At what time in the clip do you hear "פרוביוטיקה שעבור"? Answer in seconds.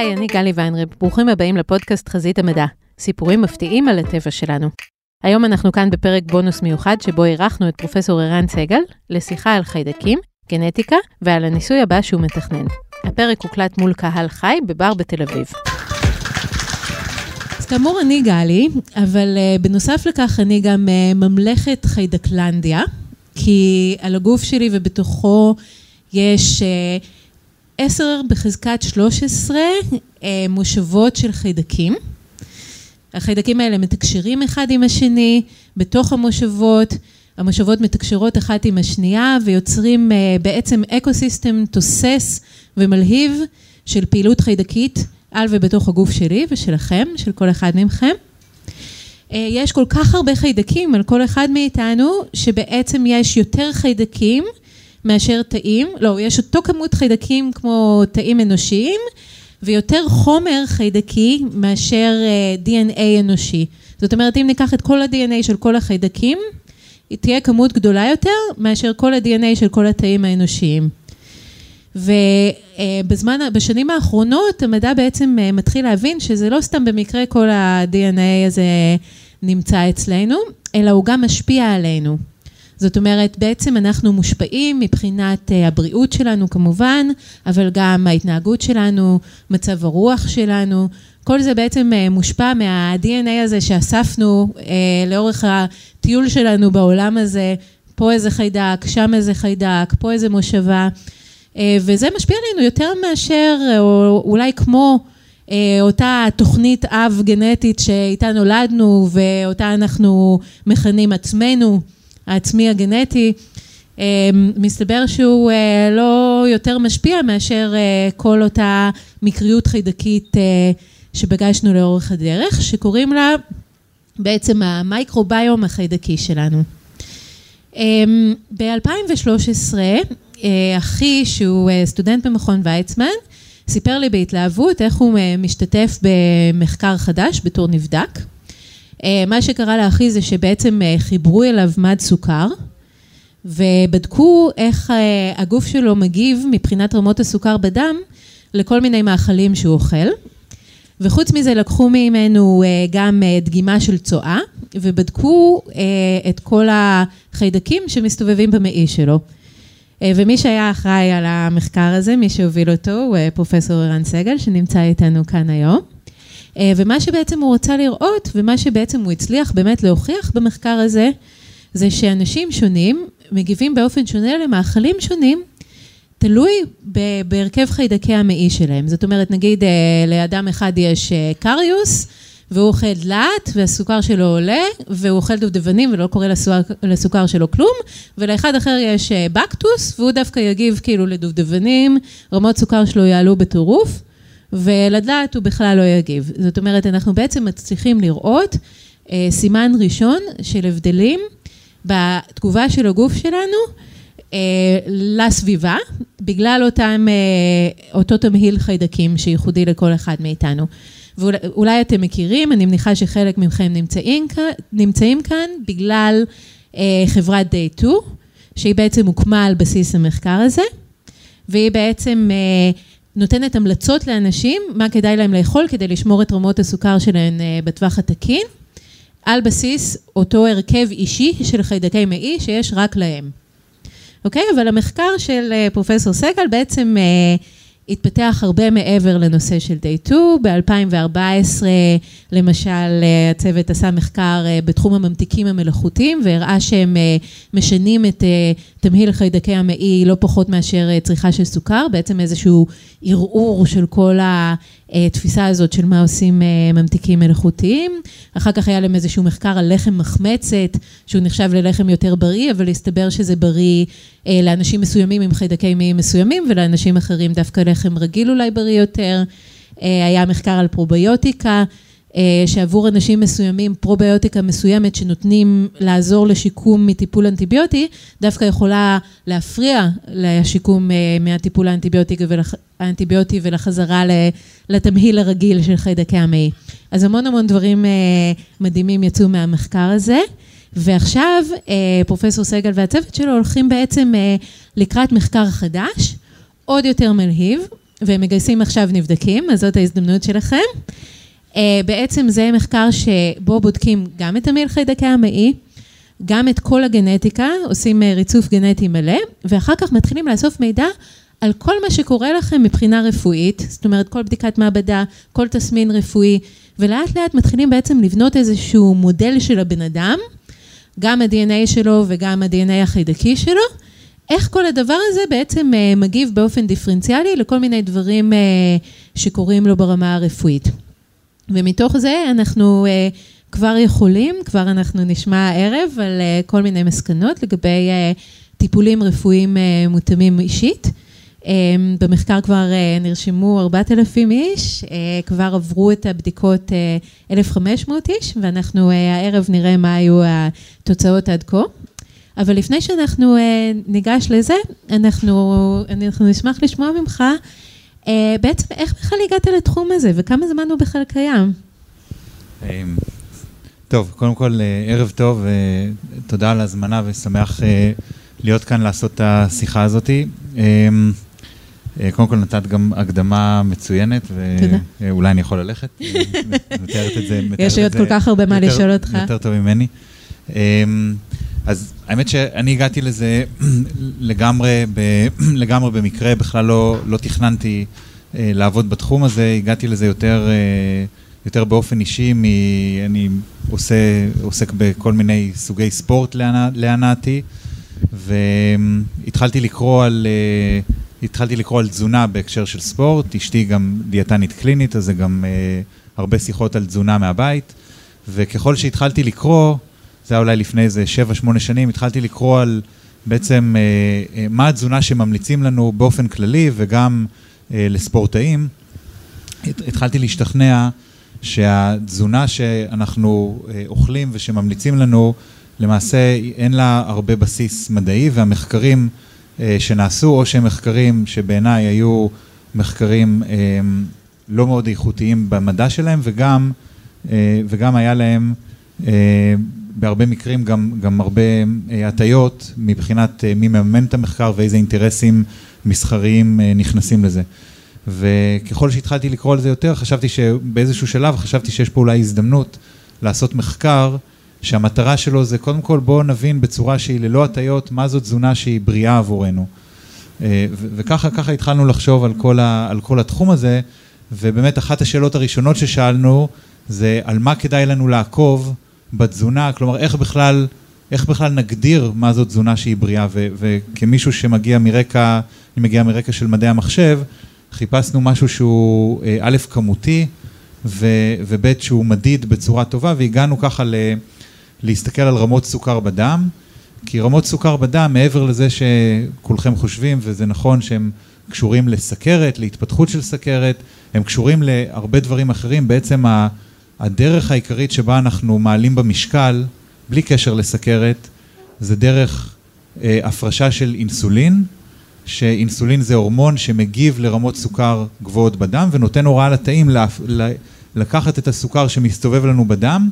270.68-272.88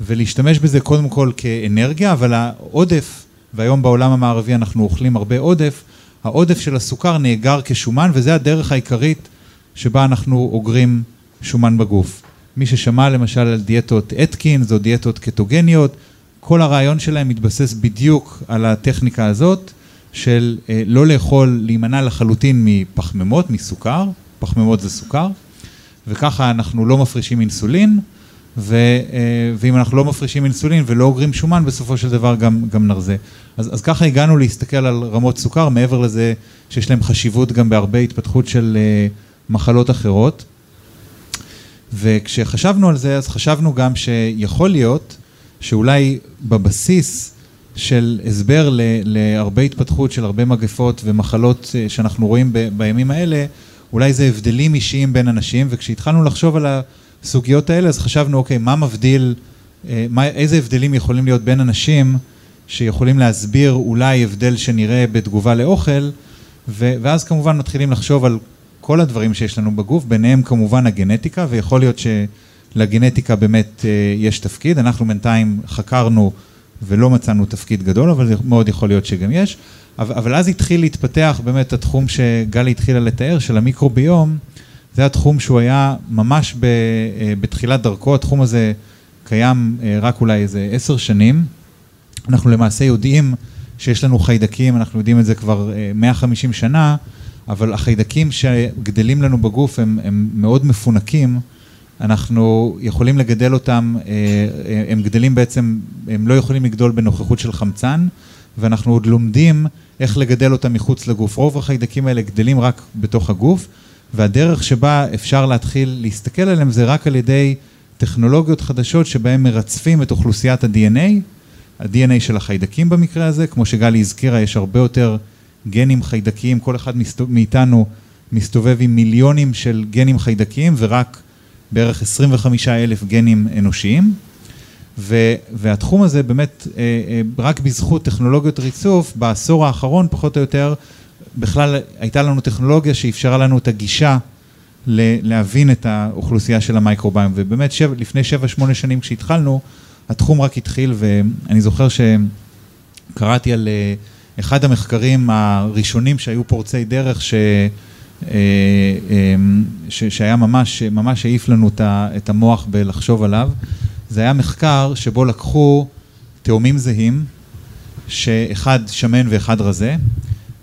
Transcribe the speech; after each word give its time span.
ולהשתמש 0.00 0.58
בזה 0.58 0.80
קודם 0.80 1.08
כל 1.08 1.32
כאנרגיה, 1.36 2.12
אבל 2.12 2.34
העודף, 2.34 3.24
והיום 3.54 3.82
בעולם 3.82 4.10
המערבי 4.10 4.54
אנחנו 4.54 4.82
אוכלים 4.82 5.16
הרבה 5.16 5.38
עודף, 5.38 5.82
העודף 6.24 6.60
של 6.60 6.76
הסוכר 6.76 7.18
נאגר 7.18 7.60
כשומן 7.64 8.10
וזה 8.14 8.34
הדרך 8.34 8.72
העיקרית 8.72 9.28
שבה 9.74 10.04
אנחנו 10.04 10.50
אוגרים 10.52 11.02
שומן 11.42 11.78
בגוף. 11.78 12.22
מי 12.56 12.66
ששמע 12.66 13.08
למשל 13.08 13.40
על 13.40 13.60
דיאטות 13.60 14.12
אתקינס 14.22 14.72
או 14.72 14.78
דיאטות 14.78 15.18
קטוגניות, 15.18 15.96
כל 16.40 16.62
הרעיון 16.62 16.98
שלהם 16.98 17.28
מתבסס 17.28 17.74
בדיוק 17.74 18.42
על 18.48 18.64
הטכניקה 18.64 19.26
הזאת 19.26 19.70
של 20.12 20.58
אה, 20.68 20.82
לא 20.86 21.06
לאכול, 21.06 21.60
להימנע 21.62 22.02
לחלוטין 22.02 22.62
מפחמימות, 22.64 23.50
מסוכר, 23.50 24.08
פחמימות 24.38 24.80
זה 24.80 24.90
סוכר, 24.90 25.28
וככה 26.06 26.50
אנחנו 26.50 26.86
לא 26.86 26.98
מפרישים 26.98 27.40
אינסולין, 27.40 28.00
ו, 28.56 28.74
אה, 29.12 29.52
ואם 29.56 29.76
אנחנו 29.76 29.96
לא 29.96 30.04
מפרישים 30.04 30.44
אינסולין 30.44 30.84
ולא 30.86 31.04
אוגרים 31.04 31.32
שומן, 31.32 31.64
בסופו 31.64 31.96
של 31.96 32.08
דבר 32.08 32.34
גם, 32.34 32.62
גם 32.72 32.86
נרזה. 32.86 33.16
אז, 33.56 33.74
אז 33.74 33.82
ככה 33.82 34.04
הגענו 34.04 34.36
להסתכל 34.36 34.86
על 34.86 35.02
רמות 35.02 35.38
סוכר, 35.38 35.68
מעבר 35.68 35.98
לזה 35.98 36.34
שיש 36.70 36.90
להם 36.90 37.02
חשיבות 37.02 37.52
גם 37.52 37.68
בהרבה 37.68 37.98
התפתחות 37.98 38.48
של 38.48 38.78
אה, 38.80 39.06
מחלות 39.50 39.90
אחרות. 39.90 40.44
וכשחשבנו 41.92 42.88
על 42.88 42.96
זה, 42.96 43.16
אז 43.16 43.28
חשבנו 43.28 43.74
גם 43.74 43.96
שיכול 43.96 44.70
להיות 44.70 45.16
שאולי 45.60 46.18
בבסיס 46.42 47.34
של 47.76 48.20
הסבר 48.26 48.68
ל, 48.70 48.80
להרבה 49.04 49.62
התפתחות 49.62 50.12
של 50.12 50.24
הרבה 50.24 50.44
מגפות 50.44 51.02
ומחלות 51.04 51.72
אה, 51.74 51.88
שאנחנו 51.88 52.26
רואים 52.26 52.52
ב, 52.52 52.68
בימים 52.76 53.10
האלה, 53.10 53.46
אולי 53.92 54.12
זה 54.12 54.24
הבדלים 54.24 54.74
אישיים 54.74 55.12
בין 55.12 55.28
אנשים, 55.28 55.66
וכשהתחלנו 55.70 56.24
לחשוב 56.24 56.56
על 56.56 56.66
הסוגיות 57.22 57.70
האלה, 57.70 57.88
אז 57.88 57.98
חשבנו, 57.98 58.38
אוקיי, 58.38 58.58
מה 58.58 58.76
מבדיל, 58.76 59.34
אה, 59.88 60.06
מה, 60.10 60.26
איזה 60.26 60.56
הבדלים 60.56 60.94
יכולים 60.94 61.24
להיות 61.24 61.42
בין 61.42 61.60
אנשים 61.60 62.16
שיכולים 62.66 63.18
להסביר 63.18 63.72
אולי 63.72 64.24
הבדל 64.24 64.56
שנראה 64.56 65.04
בתגובה 65.12 65.54
לאוכל, 65.54 66.10
ו, 66.68 66.94
ואז 67.02 67.24
כמובן 67.24 67.58
מתחילים 67.58 67.92
לחשוב 67.92 68.24
על 68.24 68.38
כל 68.90 69.00
הדברים 69.00 69.34
שיש 69.34 69.58
לנו 69.58 69.76
בגוף, 69.76 70.04
ביניהם 70.04 70.42
כמובן 70.42 70.86
הגנטיקה, 70.86 71.46
ויכול 71.50 71.80
להיות 71.80 72.00
שלגנטיקה 72.74 73.36
באמת 73.36 73.84
אה, 73.84 73.90
יש 74.18 74.38
תפקיד. 74.38 74.78
אנחנו 74.78 75.06
בינתיים 75.06 75.60
חקרנו 75.66 76.32
ולא 76.82 77.10
מצאנו 77.10 77.46
תפקיד 77.46 77.82
גדול, 77.82 78.10
אבל 78.10 78.26
זה 78.26 78.34
מאוד 78.44 78.68
יכול 78.68 78.88
להיות 78.88 79.06
שגם 79.06 79.32
יש. 79.32 79.56
אבל, 79.98 80.14
אבל 80.14 80.34
אז 80.34 80.48
התחיל 80.48 80.80
להתפתח 80.80 81.40
באמת 81.44 81.72
התחום 81.72 82.08
שגלי 82.08 82.70
התחילה 82.70 83.00
לתאר, 83.00 83.38
של 83.38 83.56
המיקרוביום. 83.56 84.38
זה 84.94 85.06
התחום 85.06 85.40
שהוא 85.40 85.58
היה 85.58 85.96
ממש 86.10 86.54
ב, 86.60 86.64
אה, 86.64 87.32
בתחילת 87.40 87.82
דרכו, 87.82 88.14
התחום 88.14 88.40
הזה 88.40 88.72
קיים 89.24 89.76
אה, 89.82 89.98
רק 90.02 90.20
אולי 90.20 90.42
איזה 90.42 90.68
עשר 90.72 90.96
שנים. 90.96 91.44
אנחנו 92.28 92.50
למעשה 92.50 92.84
יודעים 92.84 93.34
שיש 93.78 94.04
לנו 94.04 94.18
חיידקים, 94.18 94.76
אנחנו 94.76 94.98
יודעים 94.98 95.20
את 95.20 95.24
זה 95.24 95.34
כבר 95.34 95.70
150 95.94 96.52
שנה, 96.52 96.96
אבל 97.50 97.72
החיידקים 97.72 98.32
שגדלים 98.32 99.22
לנו 99.22 99.38
בגוף 99.38 99.78
הם, 99.78 99.98
הם 100.04 100.30
מאוד 100.34 100.66
מפונקים. 100.66 101.40
אנחנו 102.00 102.76
יכולים 102.80 103.18
לגדל 103.18 103.54
אותם, 103.54 103.96
אה, 103.96 104.12
אה, 104.66 104.84
הם 104.88 105.02
גדלים 105.02 105.34
בעצם, 105.34 105.78
הם 106.08 106.28
לא 106.28 106.34
יכולים 106.34 106.64
לגדול 106.64 106.90
בנוכחות 106.90 107.38
של 107.38 107.52
חמצן, 107.52 108.06
ואנחנו 108.58 108.92
עוד 108.92 109.06
לומדים 109.06 109.66
איך 110.00 110.18
לגדל 110.18 110.52
אותם 110.52 110.72
מחוץ 110.72 111.06
לגוף. 111.06 111.36
רוב 111.36 111.58
החיידקים 111.58 112.06
האלה 112.06 112.22
גדלים 112.22 112.60
רק 112.60 112.82
בתוך 113.00 113.30
הגוף, 113.30 113.68
והדרך 114.14 114.64
שבה 114.64 115.06
אפשר 115.14 115.46
להתחיל 115.46 115.98
להסתכל 116.02 116.42
עליהם 116.42 116.70
זה 116.70 116.84
רק 116.84 117.06
על 117.06 117.16
ידי 117.16 117.54
טכנולוגיות 117.98 118.60
חדשות 118.60 119.06
שבהן 119.06 119.42
מרצפים 119.42 120.02
את 120.02 120.10
אוכלוסיית 120.10 120.64
ה-DNA, 120.64 121.20
ה-DNA 121.80 122.20
של 122.20 122.36
החיידקים 122.36 122.88
במקרה 122.88 123.26
הזה, 123.26 123.46
כמו 123.46 123.66
שגלי 123.66 124.00
הזכירה, 124.00 124.40
יש 124.40 124.56
הרבה 124.56 124.80
יותר 124.80 125.16
גנים 125.68 126.02
חיידקיים, 126.02 126.60
כל 126.60 126.76
אחד 126.76 126.94
מאיתנו 127.28 127.86
מסתובב 128.32 128.76
עם 128.80 128.96
מיליונים 128.96 129.54
של 129.54 129.84
גנים 129.90 130.18
חיידקיים 130.18 130.74
ורק 130.76 131.22
בערך 131.72 132.02
25 132.02 132.68
אלף 132.68 133.04
גנים 133.04 133.48
אנושיים. 133.58 134.14
ו, 134.98 135.34
והתחום 135.52 136.02
הזה 136.02 136.22
באמת, 136.22 136.66
אה, 136.76 136.82
אה, 136.82 137.22
רק 137.38 137.60
בזכות 137.60 138.04
טכנולוגיות 138.04 138.58
ריצוף, 138.58 139.12
בעשור 139.16 139.66
האחרון 139.66 140.06
פחות 140.10 140.36
או 140.36 140.40
יותר, 140.40 140.74
בכלל 141.38 141.80
הייתה 142.00 142.22
לנו 142.22 142.40
טכנולוגיה 142.40 142.94
שאפשרה 142.94 143.38
לנו 143.38 143.58
את 143.58 143.68
הגישה 143.68 144.18
להבין 144.86 145.70
את 145.70 145.86
האוכלוסייה 145.86 146.60
של 146.60 146.76
המייקרוביום. 146.76 147.32
ובאמת 147.34 147.72
שב, 147.72 147.92
לפני 147.98 148.20
7-8 148.60 148.74
שנים 148.74 149.00
כשהתחלנו, 149.00 149.60
התחום 150.08 150.40
רק 150.40 150.56
התחיל, 150.56 150.94
ואני 150.96 151.60
זוכר 151.60 151.88
שקראתי 151.88 153.52
על 153.52 153.68
אה, 153.68 153.94
אחד 154.40 154.64
המחקרים 154.64 155.30
הראשונים 155.30 156.18
שהיו 156.18 156.46
פורצי 156.46 156.84
דרך, 156.84 157.22
ש... 157.22 157.34
אה, 158.28 158.98
אמ, 159.10 159.64
ש, 159.88 160.04
שהיה 160.04 160.36
ממש, 160.36 160.82
ממש 160.82 161.26
העיף 161.26 161.48
לנו 161.48 161.70
את 162.16 162.28
המוח 162.28 162.66
בלחשוב 162.70 163.22
עליו. 163.22 163.50
זה 164.10 164.20
היה 164.20 164.32
מחקר 164.32 164.92
שבו 164.94 165.24
לקחו 165.24 165.86
תאומים 166.42 166.78
זהים, 166.78 167.24
שאחד 168.08 168.78
שמן 168.86 169.26
ואחד 169.28 169.60
רזה, 169.60 169.96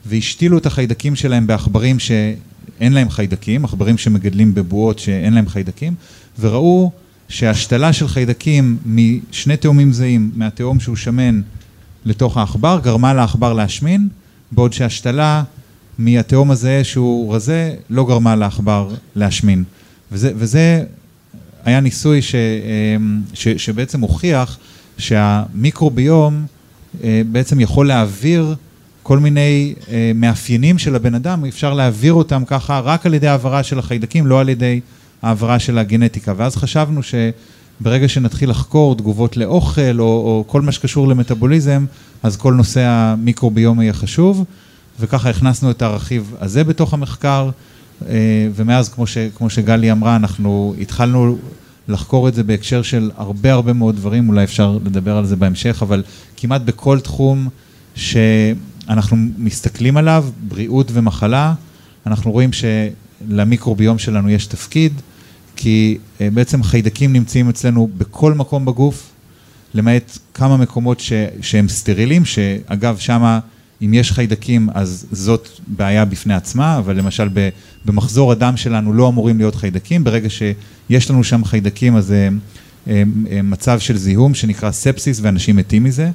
והשתילו 0.06 0.58
את 0.58 0.66
החיידקים 0.66 1.16
שלהם 1.16 1.48
בעכברים 1.48 2.00
שאין 2.00 2.94
להם 2.94 3.10
חיידקים, 3.10 3.66
עכברים 3.66 3.98
שמגדלים 3.98 4.54
בבועות 4.54 5.00
שאין 5.00 5.34
להם 5.34 5.50
חיידקים, 5.50 5.94
וראו 6.40 6.92
שהשתלה 7.30 7.94
של 7.94 8.08
חיידקים 8.08 8.78
משני 8.86 9.58
תאומים 9.58 9.94
זהים, 9.94 10.32
מהתאום 10.36 10.80
שהוא 10.80 10.96
שמן 10.96 11.42
לתוך 12.08 12.38
העכבר, 12.38 12.80
גרמה 12.84 13.14
לעכבר 13.14 13.54
להשמין, 13.54 14.08
בעוד 14.52 14.74
שהשתלה 14.74 15.44
מהתהום 15.98 16.52
הזה 16.52 16.84
שהוא 16.84 17.36
רזה, 17.36 17.76
לא 17.90 18.06
גרמה 18.06 18.36
לעכבר 18.36 18.90
להשמין. 19.16 19.64
וזה, 20.12 20.32
וזה 20.36 20.84
היה 21.66 21.80
ניסוי 21.80 22.22
ש, 22.22 22.36
אמ, 22.36 23.22
ש, 23.34 23.48
שבעצם 23.48 24.02
הוכיח 24.02 24.58
שהמיקרוביום 24.98 26.46
אה, 27.04 27.22
בעצם 27.32 27.60
יכול 27.60 27.88
להעביר 27.88 28.56
כל 29.04 29.20
מיני 29.20 29.74
אה, 29.90 30.12
מאפיינים 30.16 30.78
של 30.78 30.96
הבן 30.96 31.16
אדם, 31.16 31.46
אפשר 31.46 31.74
להעביר 31.74 32.14
אותם 32.14 32.44
ככה 32.48 32.80
רק 32.80 33.06
על 33.06 33.14
ידי 33.14 33.28
העברה 33.28 33.64
של 33.64 33.80
החיידקים, 33.80 34.28
לא 34.28 34.40
על 34.40 34.50
ידי 34.50 34.80
העברה 35.22 35.60
של 35.60 35.78
הגנטיקה. 35.78 36.34
ואז 36.38 36.56
חשבנו 36.56 37.04
שברגע 37.82 38.08
שנתחיל 38.08 38.50
לחקור 38.50 38.96
תגובות 38.96 39.38
לאוכל 39.38 40.00
או, 40.00 40.06
או 40.06 40.44
כל 40.48 40.62
מה 40.62 40.72
שקשור 40.72 41.08
למטאבוליזם, 41.08 41.86
אז 42.24 42.38
כל 42.38 42.54
נושא 42.54 42.82
המיקרוביום 42.86 43.82
יהיה 43.82 43.94
חשוב. 43.94 44.46
וככה 45.00 45.30
הכנסנו 45.30 45.72
את 45.72 45.82
הרכיב 45.82 46.36
הזה 46.40 46.64
בתוך 46.64 46.94
המחקר, 46.94 47.50
אה, 48.10 48.48
ומאז, 48.56 48.90
כמו, 48.90 49.08
ש, 49.08 49.18
כמו 49.18 49.50
שגלי 49.50 49.92
אמרה, 49.92 50.16
אנחנו 50.16 50.74
התחלנו 50.82 51.38
לחקור 51.88 52.28
את 52.28 52.34
זה 52.34 52.44
בהקשר 52.44 52.82
של 52.82 53.12
הרבה 53.18 53.54
הרבה 53.54 53.74
מאוד 53.74 53.96
דברים, 53.96 54.30
אולי 54.30 54.44
אפשר 54.44 54.78
לדבר 54.86 55.18
על 55.18 55.26
זה 55.26 55.36
בהמשך, 55.36 55.80
אבל 55.82 56.04
כמעט 56.38 56.62
בכל 56.62 57.00
תחום 57.00 57.50
שאנחנו 57.96 59.18
מסתכלים 59.38 59.98
עליו, 59.98 60.26
בריאות 60.48 60.92
ומחלה, 60.94 61.54
אנחנו 62.06 62.32
רואים 62.32 62.50
שלמיקרוביום 62.54 64.00
שלנו 64.00 64.30
יש 64.30 64.46
תפקיד, 64.46 64.94
כי 65.58 65.98
אה, 66.22 66.30
בעצם 66.34 66.64
חיידקים 66.64 67.14
נמצאים 67.14 67.50
אצלנו 67.50 67.90
בכל 67.98 68.34
מקום 68.34 68.66
בגוף, 68.66 69.10
למעט 69.74 70.18
כמה 70.34 70.58
מקומות 70.58 71.00
ש, 71.00 71.14
שהם 71.42 71.70
סטרילים, 71.70 72.26
שאגב, 72.26 72.98
שמה... 72.98 73.40
אם 73.82 73.94
יש 73.94 74.12
חיידקים, 74.12 74.70
אז 74.74 75.06
זאת 75.12 75.50
בעיה 75.68 76.06
בפני 76.06 76.34
עצמה, 76.34 76.78
אבל 76.78 76.98
למשל 76.98 77.30
במחזור 77.86 78.32
הדם 78.32 78.58
שלנו 78.58 78.94
לא 78.94 79.08
אמורים 79.08 79.38
להיות 79.38 79.56
חיידקים, 79.56 80.04
ברגע 80.04 80.28
שיש 80.30 81.12
לנו 81.12 81.24
שם 81.24 81.46
חיידקים, 81.46 81.96
אז 81.96 82.06
זה 82.06 82.30
אה, 82.88 83.04
אה, 83.32 83.42
מצב 83.42 83.80
של 83.80 83.98
זיהום 83.98 84.34
שנקרא 84.34 84.72
ספסיס, 84.72 85.20
ואנשים 85.22 85.56
מתים 85.56 85.84
מזה. 85.84 86.10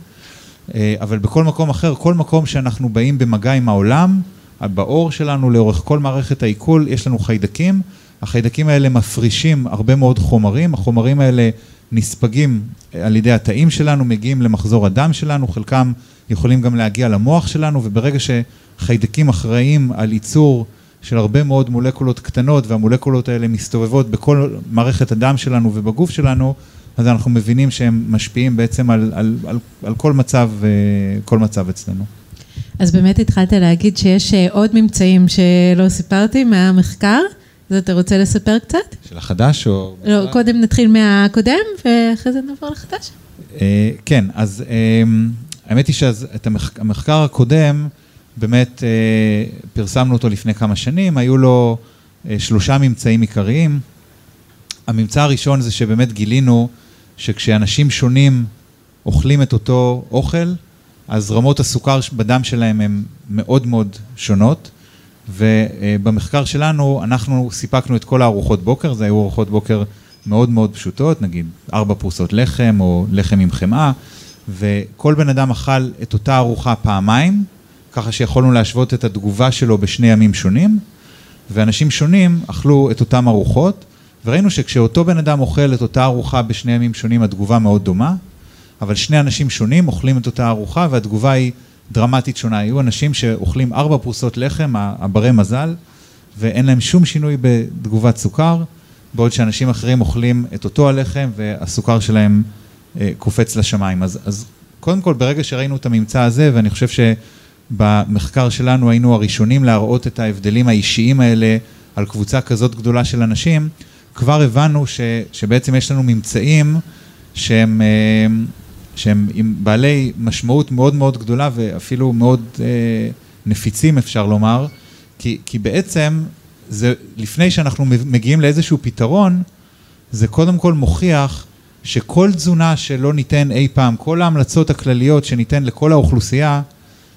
אבל 1.01 1.19
בכל 1.19 1.45
מקום 1.45 1.71
אחר, 1.71 1.95
כל 1.95 2.15
מקום 2.15 2.47
שאנחנו 2.47 2.89
באים 2.89 3.19
במגע 3.19 3.53
עם 3.53 3.69
העולם, 3.69 4.21
בעור 4.61 5.11
שלנו, 5.11 5.51
לאורך 5.51 5.77
כל 5.85 5.99
מערכת 5.99 6.43
העיכול, 6.43 6.87
יש 6.89 7.07
לנו 7.07 7.19
חיידקים. 7.19 7.81
החיידקים 8.23 8.69
האלה 8.69 8.89
מפרישים 8.89 9.67
הרבה 9.67 9.97
מאוד 9.97 10.19
חומרים, 10.19 10.75
החומרים 10.75 11.21
האלה 11.21 11.51
נספגים 11.93 12.63
על 13.03 13.17
ידי 13.17 13.33
התאים 13.33 13.71
שלנו, 13.71 14.05
מגיעים 14.05 14.43
למחזור 14.43 14.87
הדם 14.87 15.13
שלנו, 15.13 15.49
חלקם 15.49 15.93
יכולים 16.31 16.61
גם 16.61 16.77
להגיע 16.77 17.09
למוח 17.09 17.47
שלנו, 17.47 17.85
וברגע 17.85 18.19
שחיידקים 18.19 19.29
אחראים 19.29 19.93
על 19.93 20.13
ייצור 20.13 20.67
של 21.03 21.19
הרבה 21.19 21.43
מאוד 21.43 21.71
מולקולות 21.71 22.21
קטנות, 22.21 22.67
והמולקולות 22.67 23.29
האלה 23.29 23.49
מסתובבות 23.49 24.11
בכל 24.11 24.57
מערכת 24.71 25.13
הדם 25.13 25.37
שלנו 25.37 25.75
ובגוף 25.75 26.11
שלנו, 26.11 26.55
אז 26.97 27.07
אנחנו 27.07 27.31
מבינים 27.31 27.71
שהם 27.71 28.05
משפיעים 28.09 28.57
בעצם 28.57 28.91
על, 28.91 29.13
על, 29.15 29.37
על, 29.47 29.59
על 29.85 29.95
כל, 29.95 30.13
מצב, 30.13 30.51
אה, 30.63 30.69
כל 31.25 31.39
מצב 31.39 31.69
אצלנו. 31.69 32.05
אז 32.79 32.93
באמת 32.93 33.19
התחלת 33.19 33.53
להגיד 33.53 33.97
שיש 33.97 34.35
אה, 34.35 34.47
עוד 34.51 34.71
ממצאים 34.75 35.27
שלא 35.29 35.89
סיפרתי 35.89 36.45
מהמחקר, 36.45 37.21
אז 37.73 37.79
אתה 37.79 37.93
רוצה 37.93 38.19
לספר 38.19 38.59
קצת? 38.59 38.79
של 39.09 39.19
החדש 39.19 39.67
או... 39.67 39.97
לא, 40.05 40.33
קודם 40.33 40.61
נתחיל 40.61 40.89
מהקודם 40.91 41.59
ואחרי 41.85 42.33
זה 42.33 42.41
נעבור 42.41 42.71
לחדש. 42.71 43.11
אה, 43.61 43.91
כן, 44.05 44.25
אז 44.35 44.65
האמת 45.67 45.87
היא 45.87 45.95
שאת 45.95 46.47
המחקר 46.79 47.23
הקודם, 47.23 47.89
באמת 48.37 48.83
אה, 48.83 49.45
פרסמנו 49.73 50.13
אותו 50.13 50.29
לפני 50.29 50.55
כמה 50.55 50.77
שנים, 50.77 51.19
היו 51.19 51.37
לו 51.37 51.79
אה, 52.29 52.39
שלושה 52.39 52.79
ממצאים 52.79 53.21
עיקריים. 53.21 53.81
הממצא 54.87 55.23
הראשון 55.23 55.61
זה 55.61 55.71
שבאמת 55.71 56.13
גילינו 56.13 56.69
שכשאנשים 57.17 57.91
שונים 57.91 58.45
אוכלים 59.07 59.43
את 59.43 59.53
אותו 59.53 60.05
אוכל, 60.11 60.53
אז 61.09 61.31
רמות 61.31 61.61
הסוכר 61.61 62.01
בדם 62.13 62.45
שלהם 62.45 62.81
הן 62.81 63.03
מאוד 63.31 63.67
מאוד 63.67 63.97
שונות. 64.17 64.71
ובמחקר 65.29 66.45
שלנו 66.45 67.01
אנחנו 67.05 67.49
סיפקנו 67.53 67.97
את 67.97 68.05
כל 68.05 68.23
הארוחות 68.23 68.65
בוקר, 68.65 68.93
זה 68.93 69.05
היו 69.05 69.21
ארוחות 69.21 69.51
בוקר 69.51 69.83
מאוד 70.27 70.51
מאוד 70.51 70.75
פשוטות, 70.75 71.23
נגיד 71.23 71.47
ארבע 71.73 71.95
פרוסות 71.95 72.33
לחם 72.33 72.77
או 72.81 73.07
לחם 73.13 73.41
עם 73.41 73.51
חמאה. 73.51 73.93
וכל 74.49 75.15
בן 75.15 75.29
אדם 75.29 75.51
אכל 75.51 75.91
את 76.03 76.13
אותה 76.13 76.37
ארוחה 76.37 76.75
פעמיים, 76.75 77.45
ככה 77.93 78.13
שיכולנו 78.13 78.53
להשוות 78.53 78.95
את 78.95 79.05
התגובה 79.05 79.53
שלו 79.53 79.79
בשני 79.79 80.07
ימים 80.07 80.35
שונים, 80.35 80.79
ואנשים 81.51 81.91
שונים 81.91 82.41
אכלו 82.47 82.91
את 82.91 83.01
אותם 83.01 83.29
ארוחות, 83.29 83.85
וראינו 84.25 84.51
שכשאותו 84.51 85.05
בן 85.05 85.19
אדם 85.19 85.41
אוכל 85.41 85.75
את 85.75 85.83
אותה 85.83 86.05
ארוחה 86.05 86.43
בשני 86.43 86.73
ימים 86.73 86.95
שונים, 86.95 87.23
התגובה 87.23 87.59
מאוד 87.59 87.85
דומה, 87.85 88.15
אבל 88.83 88.95
שני 88.95 89.21
אנשים 89.21 89.51
שונים 89.51 89.89
אוכלים 89.89 90.19
את 90.19 90.27
אותה 90.27 90.49
ארוחה, 90.49 90.87
והתגובה 90.91 91.31
היא 91.31 91.53
דרמטית 91.93 92.37
שונה. 92.37 92.59
היו 92.59 92.81
אנשים 92.81 93.15
שאוכלים 93.15 93.73
ארבע 93.73 93.99
פרוסות 93.99 94.37
לחם, 94.37 94.73
הברי 94.77 95.33
מזל, 95.33 95.75
ואין 96.39 96.67
להם 96.67 96.81
שום 96.81 97.05
שינוי 97.05 97.37
בתגובת 97.41 98.17
סוכר, 98.17 98.63
בעוד 99.15 99.33
שאנשים 99.33 99.69
אחרים 99.69 100.01
אוכלים 100.01 100.45
את 100.55 100.65
אותו 100.65 100.89
הלחם 100.89 101.31
והסוכר 101.37 102.01
שלהם 102.01 102.43
אה, 103.01 103.11
קופץ 103.19 103.57
לשמיים. 103.57 104.03
אז, 104.03 104.19
אז 104.25 104.45
קודם 104.81 105.01
כל, 105.01 105.15
ברגע 105.15 105.45
שראינו 105.45 105.77
את 105.77 105.87
הממצא 105.87 106.21
הזה, 106.21 106.51
ואני 106.55 106.71
חושב 106.71 107.13
שבמחקר 107.71 108.49
שלנו 108.49 108.91
היינו 108.91 109.15
הראשונים 109.15 109.65
להראות 109.65 110.07
את 110.07 110.19
ההבדלים 110.19 110.69
האישיים 110.69 111.21
האלה 111.21 111.57
על 111.97 112.07
קבוצה 112.07 112.41
כזאת 112.41 112.75
גדולה 112.75 113.05
של 113.05 113.23
אנשים, 113.23 113.69
כבר 114.15 114.43
הבנו 114.43 114.87
ש, 114.87 115.01
שבעצם 115.33 115.75
יש 115.75 115.91
לנו 115.91 116.03
ממצאים 116.03 116.77
שהם 117.35 117.83
שהם 118.97 119.29
עם 119.35 119.55
בעלי 119.59 120.13
משמעות 120.19 120.73
מאוד 120.73 120.95
מאוד 120.95 121.19
גדולה 121.19 121.51
ואפילו 121.55 122.13
מאוד 122.13 122.45
אה, 122.61 122.67
נפיצים, 123.47 123.99
אפשר 123.99 124.27
לומר, 124.27 124.67
כי, 125.19 125.39
כי 125.47 125.59
בעצם 125.59 126.23
זה, 126.69 126.95
לפני 127.17 127.51
שאנחנו 127.51 127.85
מגיעים 127.85 128.41
לאיזשהו 128.41 128.79
פתרון, 128.83 129.43
זה 130.13 130.29
קודם 130.29 130.59
כל 130.59 130.73
מוכיח 130.73 131.47
שכל 131.85 132.31
תזונה 132.33 132.77
שלא 132.77 133.15
ניתן 133.15 133.51
אי 133.53 133.69
פעם, 133.75 133.97
כל 133.97 134.23
ההמלצות 134.23 134.71
הכלליות 134.71 135.25
שניתן 135.25 135.63
לכל 135.63 135.93
האוכלוסייה, 135.93 136.63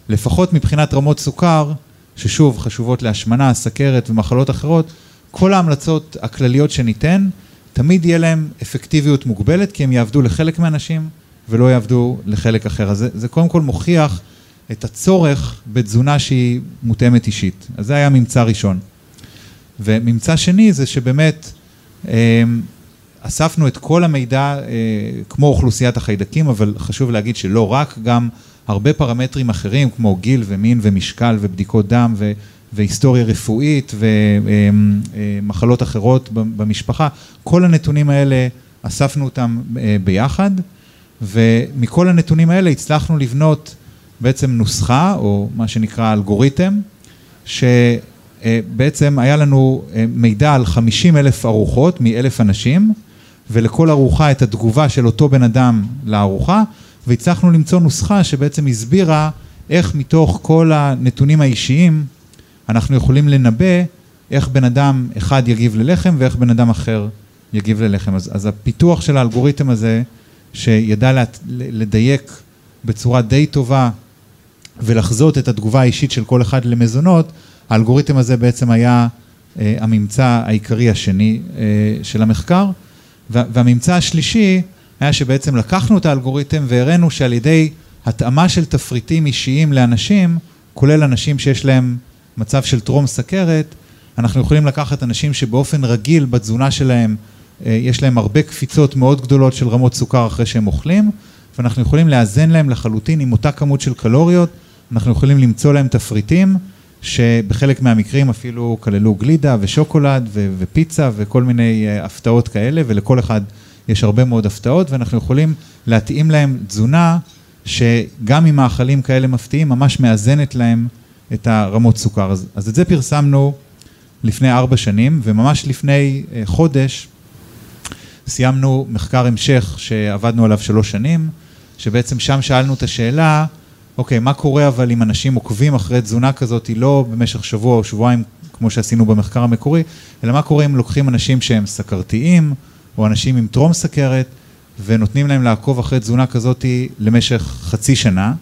לפחות 0.10 0.53
מבחינת 0.53 0.94
רמות 0.94 1.20
סוכר, 1.20 1.72
ששוב, 2.15 2.60
חשובות 2.60 3.01
להשמנה, 3.01 3.53
סכרת 3.53 4.10
ומחלות 4.10 4.50
אחרות, 4.50 4.91
כל 5.32 5.53
ההמלצות 5.53 6.17
הכלליות 6.22 6.72
שניתן, 6.72 7.29
תמיד 7.74 8.05
יהיה 8.05 8.17
להם 8.17 8.48
אפקטיביות 8.62 9.25
מוגבלת, 9.25 9.72
כי 9.72 9.84
הם 9.84 9.91
יעבדו 9.91 10.22
לחלק 10.22 10.60
מהאנשים 10.60 11.10
ולא 11.50 11.72
יעבדו 11.72 12.18
לחלק 12.25 12.66
אחר. 12.66 12.90
אז 12.90 12.98
זה, 12.98 13.10
זה 13.14 13.28
קודם 13.28 13.50
כל 13.50 13.62
מוכיח 13.62 14.22
את 14.72 14.84
הצורך 14.84 15.62
בתזונה 15.74 16.20
שהיא 16.20 16.62
מותאמת 16.84 17.28
אישית. 17.28 17.68
אז 17.78 17.86
זה 17.86 17.96
היה 17.96 18.10
ממצא 18.10 18.44
ראשון. 18.44 18.80
וממצא 19.80 20.36
שני 20.36 20.74
זה 20.74 20.86
שבאמת 20.86 21.52
אה, 22.08 22.44
אספנו 23.22 23.68
את 23.68 23.78
כל 23.78 24.04
המידע 24.04 24.60
אה, 24.60 24.64
כמו 25.30 25.48
אוכלוסיית 25.48 25.98
החיידקים, 25.98 26.48
אבל 26.48 26.74
חשוב 26.78 27.12
להגיד 27.12 27.36
שלא 27.36 27.74
רק, 27.74 27.98
גם 28.04 28.30
הרבה 28.68 28.94
פרמטרים 28.94 29.50
אחרים 29.50 29.90
כמו 29.90 30.16
גיל 30.16 30.44
ומין 30.46 30.80
ומשקל 30.82 31.38
ובדיקות 31.42 31.88
דם 31.88 32.14
ו... 32.18 32.32
והיסטוריה 32.74 33.24
רפואית 33.24 33.94
ומחלות 35.42 35.84
אחרות 35.84 36.30
במשפחה, 36.34 37.08
כל 37.44 37.66
הנתונים 37.66 38.10
האלה 38.10 38.48
אספנו 38.82 39.25
אותם 39.25 39.62
אה, 39.78 39.98
ביחד, 40.04 40.52
ומכל 41.22 42.10
הנתונים 42.10 42.50
האלה 42.50 42.69
הצלחנו 42.69 43.17
לבנות 43.17 43.75
בעצם 44.19 44.51
נוסחה, 44.51 45.13
או 45.13 45.50
מה 45.55 45.67
שנקרא 45.67 46.13
אלגוריתם, 46.13 46.79
שבעצם 47.45 49.19
היה 49.19 49.38
לנו 49.38 49.84
אה, 49.93 50.05
מידע 50.10 50.53
על 50.53 50.65
50 50.65 51.17
אלף 51.17 51.45
ארוחות 51.45 52.01
מאלף 52.01 52.41
אנשים, 52.41 52.93
ולכל 53.51 53.89
ארוחה 53.89 54.31
את 54.31 54.41
התגובה 54.41 54.89
של 54.89 55.05
אותו 55.05 55.29
בן 55.29 55.43
אדם 55.43 55.84
לארוחה, 56.05 56.63
והצלחנו 57.07 57.51
למצוא 57.51 57.79
נוסחה 57.79 58.24
שבעצם 58.24 58.67
הסבירה 58.67 59.29
איך 59.69 59.95
מתוך 59.95 60.39
כל 60.41 60.72
הנתונים 60.72 61.41
האישיים 61.41 62.05
אנחנו 62.69 62.95
יכולים 62.95 63.29
לנבא 63.29 63.84
איך 64.31 64.48
בן 64.48 64.63
אדם 64.63 65.07
אחד 65.17 65.48
יגיב 65.48 65.75
ללחם 65.75 66.15
ואיך 66.17 66.36
בן 66.36 66.50
אדם 66.50 66.69
אחר 66.69 67.07
יגיב 67.53 67.81
ללחם. 67.81 68.15
אז, 68.15 68.29
אז 68.34 68.45
הפיתוח 68.45 69.01
של 69.01 69.17
האלגוריתם 69.17 69.69
הזה, 69.69 70.03
שידע 70.56 71.24
לדייק 71.48 72.32
בצורה 72.86 73.22
די 73.22 73.46
טובה 73.46 73.90
ולחזות 74.82 75.38
את 75.38 75.48
התגובה 75.48 75.82
האישית 75.82 76.12
של 76.12 76.26
כל 76.26 76.42
אחד 76.42 76.66
למזונות, 76.66 77.32
האלגוריתם 77.70 78.18
הזה 78.18 78.38
בעצם 78.38 78.72
היה 78.72 79.08
אה, 79.60 79.76
הממצא 79.80 80.42
העיקרי 80.46 80.90
השני 80.90 81.40
אה, 81.58 81.64
של 82.04 82.22
המחקר. 82.22 82.70
והממצא 83.30 83.94
השלישי 83.94 84.62
היה 85.00 85.14
שבעצם 85.14 85.56
לקחנו 85.56 85.98
את 85.98 86.06
האלגוריתם 86.06 86.64
והראינו 86.68 87.12
שעל 87.12 87.34
ידי 87.34 87.70
התאמה 88.06 88.50
של 88.50 88.66
תפריטים 88.66 89.26
אישיים 89.26 89.74
לאנשים, 89.74 90.38
כולל 90.74 91.04
אנשים 91.04 91.40
שיש 91.40 91.66
להם 91.66 91.98
מצב 92.38 92.64
של 92.64 92.80
טרום 92.80 93.08
סכרת, 93.08 93.76
אנחנו 94.18 94.42
יכולים 94.42 94.66
לקחת 94.66 95.04
אנשים 95.04 95.34
שבאופן 95.34 95.84
רגיל 95.84 96.26
בתזונה 96.26 96.72
שלהם 96.72 97.16
יש 97.66 98.04
להם 98.04 98.18
הרבה 98.18 98.42
קפיצות 98.42 98.96
מאוד 98.96 99.22
גדולות 99.22 99.54
של 99.54 99.68
רמות 99.68 99.94
סוכר 99.94 100.28
אחרי 100.28 100.46
שהם 100.46 100.68
אוכלים, 100.68 101.12
ואנחנו 101.58 101.82
יכולים 101.82 102.08
לאזן 102.08 102.50
להם 102.50 102.70
לחלוטין 102.70 103.20
עם 103.20 103.32
אותה 103.32 103.52
כמות 103.52 103.82
של 103.82 103.94
קלוריות, 103.94 104.50
אנחנו 104.92 105.12
יכולים 105.12 105.38
למצוא 105.38 105.74
להם 105.74 105.88
תפריטים 105.88 106.58
שבחלק 107.02 107.82
מהמקרים 107.82 108.30
אפילו 108.30 108.78
כללו 108.80 109.16
גלידה 109.16 109.58
ושוקולד 109.60 110.30
ו- 110.34 110.50
ופיצה 110.58 111.10
וכל 111.16 111.44
מיני 111.44 111.86
uh, 111.86 112.06
הפתעות 112.06 112.48
כאלה, 112.48 112.82
ולכל 112.88 113.20
אחד 113.20 113.42
יש 113.88 114.04
הרבה 114.04 114.26
מאוד 114.26 114.46
הפתעות, 114.46 114.91
ואנחנו 114.91 115.18
יכולים 115.18 115.54
להתאים 115.88 116.32
להם 116.32 116.58
תזונה 116.68 117.18
שגם 117.65 118.46
עם 118.46 118.56
מאכלים 118.56 119.02
כאלה 119.02 119.28
מפתיעים, 119.28 119.70
ממש 119.70 120.00
מאזנת 120.00 120.56
להם 120.56 120.88
את 121.34 121.48
הרמות 121.48 121.98
סוכר. 121.98 122.32
אז, 122.32 122.48
אז 122.56 122.70
את 122.70 122.76
זה 122.76 122.86
פרסמנו 122.86 123.54
לפני 124.24 124.52
ארבע 124.52 124.78
שנים, 124.78 125.22
וממש 125.24 125.68
לפני 125.68 126.24
uh, 126.30 126.36
חודש 126.46 127.08
סיימנו 128.28 128.88
מחקר 128.90 129.26
המשך 129.26 129.76
שעבדנו 129.78 130.46
עליו 130.46 130.58
שלוש 130.58 130.92
שנים, 130.92 131.30
שבעצם 131.78 132.20
שם 132.20 132.42
שאלנו 132.42 132.74
את 132.74 132.84
השאלה, 132.84 133.46
אוקיי, 133.98 134.20
מה 134.20 134.34
קורה 134.34 134.68
אבל 134.68 134.92
אם 134.92 135.02
אנשים 135.02 135.36
עוקבים 135.36 135.74
אחרי 135.74 136.02
תזונה 136.02 136.32
כזאת, 136.32 136.68
היא 136.68 136.78
לא 136.78 137.06
במשך 137.12 137.46
שבוע 137.46 137.78
או 137.78 137.84
שבועיים, 137.84 138.24
כמו 138.54 138.70
שעשינו 138.70 139.06
במחקר 139.06 139.44
המקורי, 139.44 139.84
אלא 140.24 140.34
מה 140.34 140.42
קורה 140.42 140.66
אם 140.66 140.76
לוקחים 140.76 141.10
אנשים 141.10 141.42
שהם 141.42 141.66
סכרתיים, 141.66 142.54
או 142.98 143.08
אנשים 143.08 143.38
עם 143.38 143.48
טרום 143.52 143.74
סכרת, 143.74 144.28
ונותנים 144.86 145.28
להם 145.28 145.44
לעקוב 145.44 145.80
אחרי 145.80 146.00
תזונה 146.00 146.26
כזאת 146.26 146.66
למשך 147.00 147.42
חצי 147.62 147.96
שנה. 147.96 148.34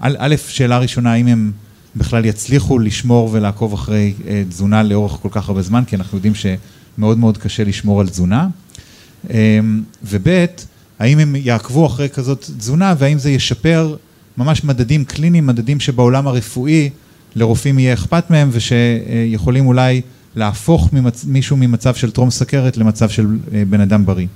א', 0.00 0.34
שאלה 0.48 0.78
ראשונה, 0.78 1.12
האם 1.12 1.26
הם 1.26 1.52
בכלל 1.96 2.24
יצליחו 2.24 2.78
לשמור 2.78 3.28
ולעקוב 3.32 3.72
אחרי 3.72 4.14
אה, 4.28 4.42
תזונה 4.48 4.82
לאורך 4.82 5.12
כל 5.12 5.28
כך 5.30 5.48
הרבה 5.48 5.62
זמן, 5.62 5.84
כי 5.86 5.96
אנחנו 5.96 6.18
יודעים 6.18 6.32
שמאוד 6.34 7.18
מאוד 7.18 7.38
קשה 7.38 7.64
לשמור 7.64 8.00
על 8.00 8.08
תזונה. 8.08 8.48
אה, 9.30 9.58
וב', 10.02 10.46
האם 10.98 11.18
הם 11.18 11.36
יעקבו 11.36 11.86
אחרי 11.86 12.08
כזאת 12.08 12.46
תזונה, 12.58 12.94
והאם 12.98 13.18
זה 13.18 13.30
ישפר 13.30 13.96
ממש 14.36 14.64
מדדים 14.64 15.04
קליניים, 15.04 15.46
מדדים 15.46 15.80
שבעולם 15.80 16.26
הרפואי 16.26 16.90
לרופאים 17.36 17.78
יהיה 17.78 17.94
אכפת 17.94 18.30
מהם 18.30 18.48
ושיכולים 18.52 19.66
אולי 19.66 20.00
להפוך 20.36 20.92
ממצ... 20.92 21.24
מישהו 21.24 21.56
ממצב 21.56 21.94
של 21.94 22.10
טרום 22.10 22.30
סכרת 22.30 22.76
למצב 22.76 23.08
של 23.08 23.26
אה, 23.54 23.62
בן 23.70 23.80
אדם 23.80 24.06
בריא. 24.06 24.26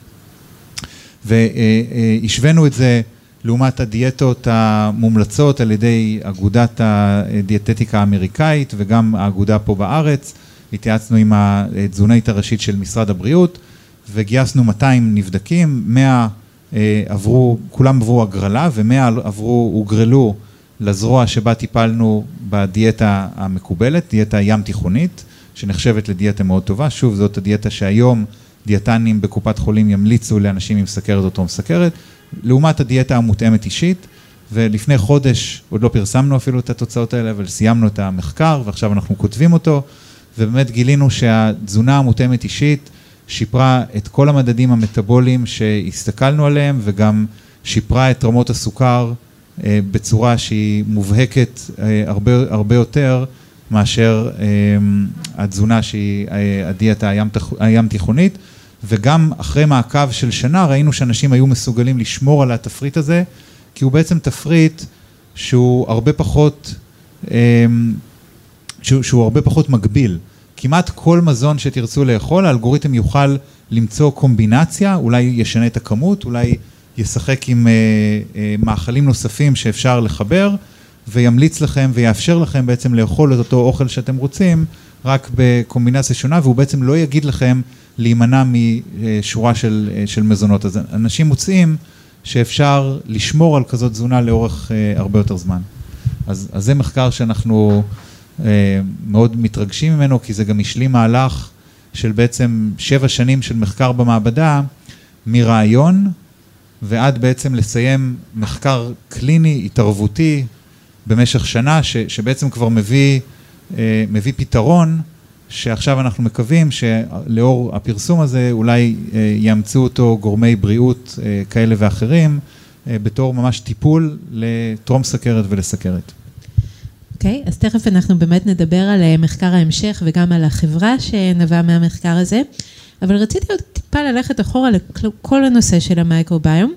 והשווינו 1.24 2.66
את 2.66 2.72
זה 2.72 3.00
לעומת 3.44 3.80
הדיאטות 3.80 4.46
המומלצות 4.50 5.60
על 5.60 5.70
ידי 5.70 6.20
אגודת 6.22 6.80
הדיאטטיקה 6.84 8.00
האמריקאית 8.00 8.74
וגם 8.76 9.14
האגודה 9.14 9.58
פה 9.58 9.74
בארץ. 9.74 10.34
התייעצנו 10.72 11.16
עם 11.16 11.32
התזונאית 11.34 12.28
הראשית 12.28 12.60
של 12.60 12.76
משרד 12.76 13.10
הבריאות 13.10 13.58
וגייסנו 14.12 14.64
200 14.64 15.14
נבדקים, 15.14 15.82
100 15.86 16.28
אה, 16.74 17.02
עברו, 17.08 17.58
כולם 17.70 18.02
עברו 18.02 18.22
הגרלה 18.22 18.70
ומאה 18.74 19.06
עברו, 19.06 19.70
הוגרלו 19.74 20.34
לזרוע 20.80 21.26
שבה 21.26 21.54
טיפלנו 21.54 22.24
בדיאטה 22.50 23.28
המקובלת, 23.36 24.04
דיאטה 24.10 24.40
ים 24.40 24.62
תיכונית, 24.62 25.24
שנחשבת 25.54 26.08
לדיאטה 26.08 26.44
מאוד 26.44 26.62
טובה. 26.62 26.90
שוב, 26.90 27.14
זאת 27.14 27.38
הדיאטה 27.38 27.70
שהיום 27.70 28.24
דיאטנים 28.66 29.20
בקופת 29.20 29.58
חולים 29.58 29.90
ימליצו 29.90 30.40
לאנשים 30.40 30.76
עם 30.76 30.86
סכרת 30.86 31.24
או 31.24 31.30
טרום 31.30 31.48
סכרת, 31.48 31.92
לעומת 32.42 32.80
הדיאטה 32.80 33.16
המותאמת 33.16 33.64
אישית. 33.64 34.06
ולפני 34.52 34.98
חודש, 34.98 35.62
עוד 35.70 35.82
לא 35.82 35.88
פרסמנו 35.88 36.36
אפילו 36.36 36.58
את 36.58 36.70
התוצאות 36.70 37.14
האלה, 37.14 37.30
אבל 37.30 37.46
סיימנו 37.46 37.86
את 37.86 37.98
המחקר 37.98 38.62
ועכשיו 38.64 38.92
אנחנו 38.92 39.18
כותבים 39.18 39.52
אותו, 39.52 39.82
ובאמת 40.38 40.70
גילינו 40.70 41.10
שהתזונה 41.10 41.98
המותאמת 41.98 42.44
אישית 42.44 42.90
שיפרה 43.26 43.82
את 43.96 44.08
כל 44.08 44.28
המדדים 44.28 44.70
המטאבוליים 44.70 45.46
שהסתכלנו 45.46 46.46
עליהם 46.46 46.80
וגם 46.84 47.26
שיפרה 47.64 48.10
את 48.10 48.24
רמות 48.24 48.50
הסוכר 48.50 49.12
אה, 49.64 49.80
בצורה 49.90 50.38
שהיא 50.38 50.84
מובהקת 50.86 51.60
אה, 51.78 52.04
הרבה, 52.06 52.32
הרבה 52.50 52.74
יותר 52.74 53.24
מאשר 53.70 54.30
אה, 54.38 54.46
התזונה 55.36 55.82
שהיא 55.82 56.26
הדיאטה 56.66 57.08
הים, 57.08 57.28
הים 57.60 57.88
תיכונית 57.88 58.38
וגם 58.84 59.32
אחרי 59.38 59.64
מעקב 59.64 60.10
של 60.10 60.30
שנה 60.30 60.66
ראינו 60.66 60.92
שאנשים 60.92 61.32
היו 61.32 61.46
מסוגלים 61.46 61.98
לשמור 61.98 62.42
על 62.42 62.52
התפריט 62.52 62.96
הזה 62.96 63.22
כי 63.74 63.84
הוא 63.84 63.92
בעצם 63.92 64.18
תפריט 64.18 64.82
שהוא 65.34 65.90
הרבה 65.90 66.12
פחות, 66.12 66.74
שהוא, 68.82 69.02
שהוא 69.02 69.22
הרבה 69.22 69.42
פחות 69.42 69.68
מגביל. 69.68 70.18
כמעט 70.56 70.90
כל 70.94 71.20
מזון 71.20 71.58
שתרצו 71.58 72.04
לאכול, 72.04 72.46
האלגוריתם 72.46 72.94
יוכל 72.94 73.36
למצוא 73.70 74.10
קומבינציה, 74.10 74.94
אולי 74.94 75.22
ישנה 75.22 75.66
את 75.66 75.76
הכמות, 75.76 76.24
אולי 76.24 76.56
ישחק 76.98 77.48
עם 77.48 77.66
אה, 77.66 77.72
אה, 78.36 78.54
מאכלים 78.58 79.04
נוספים 79.04 79.56
שאפשר 79.56 80.00
לחבר, 80.00 80.54
וימליץ 81.08 81.60
לכם 81.60 81.90
ויאפשר 81.94 82.38
לכם 82.38 82.66
בעצם 82.66 82.94
לאכול 82.94 83.34
את 83.34 83.38
אותו 83.38 83.56
אוכל 83.56 83.88
שאתם 83.88 84.16
רוצים, 84.16 84.64
רק 85.04 85.30
בקומבינציה 85.34 86.16
שונה, 86.16 86.40
והוא 86.42 86.54
בעצם 86.54 86.82
לא 86.82 86.98
יגיד 86.98 87.24
לכם 87.24 87.60
להימנע 87.98 88.44
משורה 88.44 89.54
של, 89.54 89.90
אה, 89.96 90.06
של 90.06 90.22
מזונות. 90.22 90.64
אז 90.64 90.78
אנשים 90.92 91.26
מוצאים 91.26 91.76
שאפשר 92.24 92.98
לשמור 93.06 93.56
על 93.56 93.64
כזאת 93.64 93.92
תזונה 93.92 94.20
לאורך 94.20 94.70
אה, 94.72 95.00
הרבה 95.00 95.18
יותר 95.18 95.36
זמן. 95.36 95.60
אז, 96.26 96.48
אז 96.52 96.64
זה 96.64 96.74
מחקר 96.74 97.10
שאנחנו... 97.10 97.82
אה, 98.44 98.80
מאוד 99.06 99.40
מתרגשים 99.40 99.92
ממנו, 99.92 100.22
כי 100.22 100.32
זה 100.32 100.44
גם 100.44 100.60
השלים 100.60 100.92
מהלך 100.92 101.50
של 101.94 102.12
בעצם 102.12 102.70
שבע 102.78 103.08
שנים 103.08 103.42
של 103.42 103.56
מחקר 103.56 103.92
במעבדה, 103.92 104.62
מרעיון 105.26 106.10
ועד 106.82 107.18
בעצם 107.18 107.54
לסיים 107.54 108.16
מחקר 108.34 108.92
קליני, 109.08 109.62
התערבותי, 109.64 110.44
במשך 111.06 111.46
שנה, 111.46 111.82
ש, 111.82 111.96
שבעצם 111.96 112.50
כבר 112.50 112.68
מביא, 112.68 113.20
אה, 113.78 114.04
מביא 114.10 114.32
פתרון, 114.36 115.00
שעכשיו 115.48 116.00
אנחנו 116.00 116.24
מקווים 116.24 116.70
שלאור 116.70 117.76
הפרסום 117.76 118.20
הזה 118.20 118.48
אולי 118.52 118.96
אה, 119.14 119.34
יאמצו 119.38 119.82
אותו 119.82 120.18
גורמי 120.20 120.56
בריאות 120.56 121.18
כאלה 121.50 121.74
ואחרים, 121.78 122.40
בתור 122.86 123.34
ממש 123.34 123.60
טיפול 123.60 124.18
לטרום 124.30 125.04
סכרת 125.04 125.44
ולסכרת. 125.48 126.12
אוקיי, 127.24 127.42
okay, 127.44 127.48
אז 127.48 127.58
תכף 127.58 127.86
אנחנו 127.86 128.18
באמת 128.18 128.46
נדבר 128.46 128.80
על 128.80 129.00
מחקר 129.18 129.46
ההמשך 129.46 130.02
וגם 130.06 130.32
על 130.32 130.44
החברה 130.44 131.00
שנבעה 131.00 131.62
מהמחקר 131.62 132.08
הזה, 132.16 132.42
אבל 133.02 133.16
רציתי 133.16 133.46
עוד 133.50 133.60
טיפה 133.72 134.02
ללכת 134.02 134.40
אחורה 134.40 134.70
לכל 135.02 135.44
הנושא 135.44 135.80
של 135.80 135.98
המייקרוביום. 135.98 136.74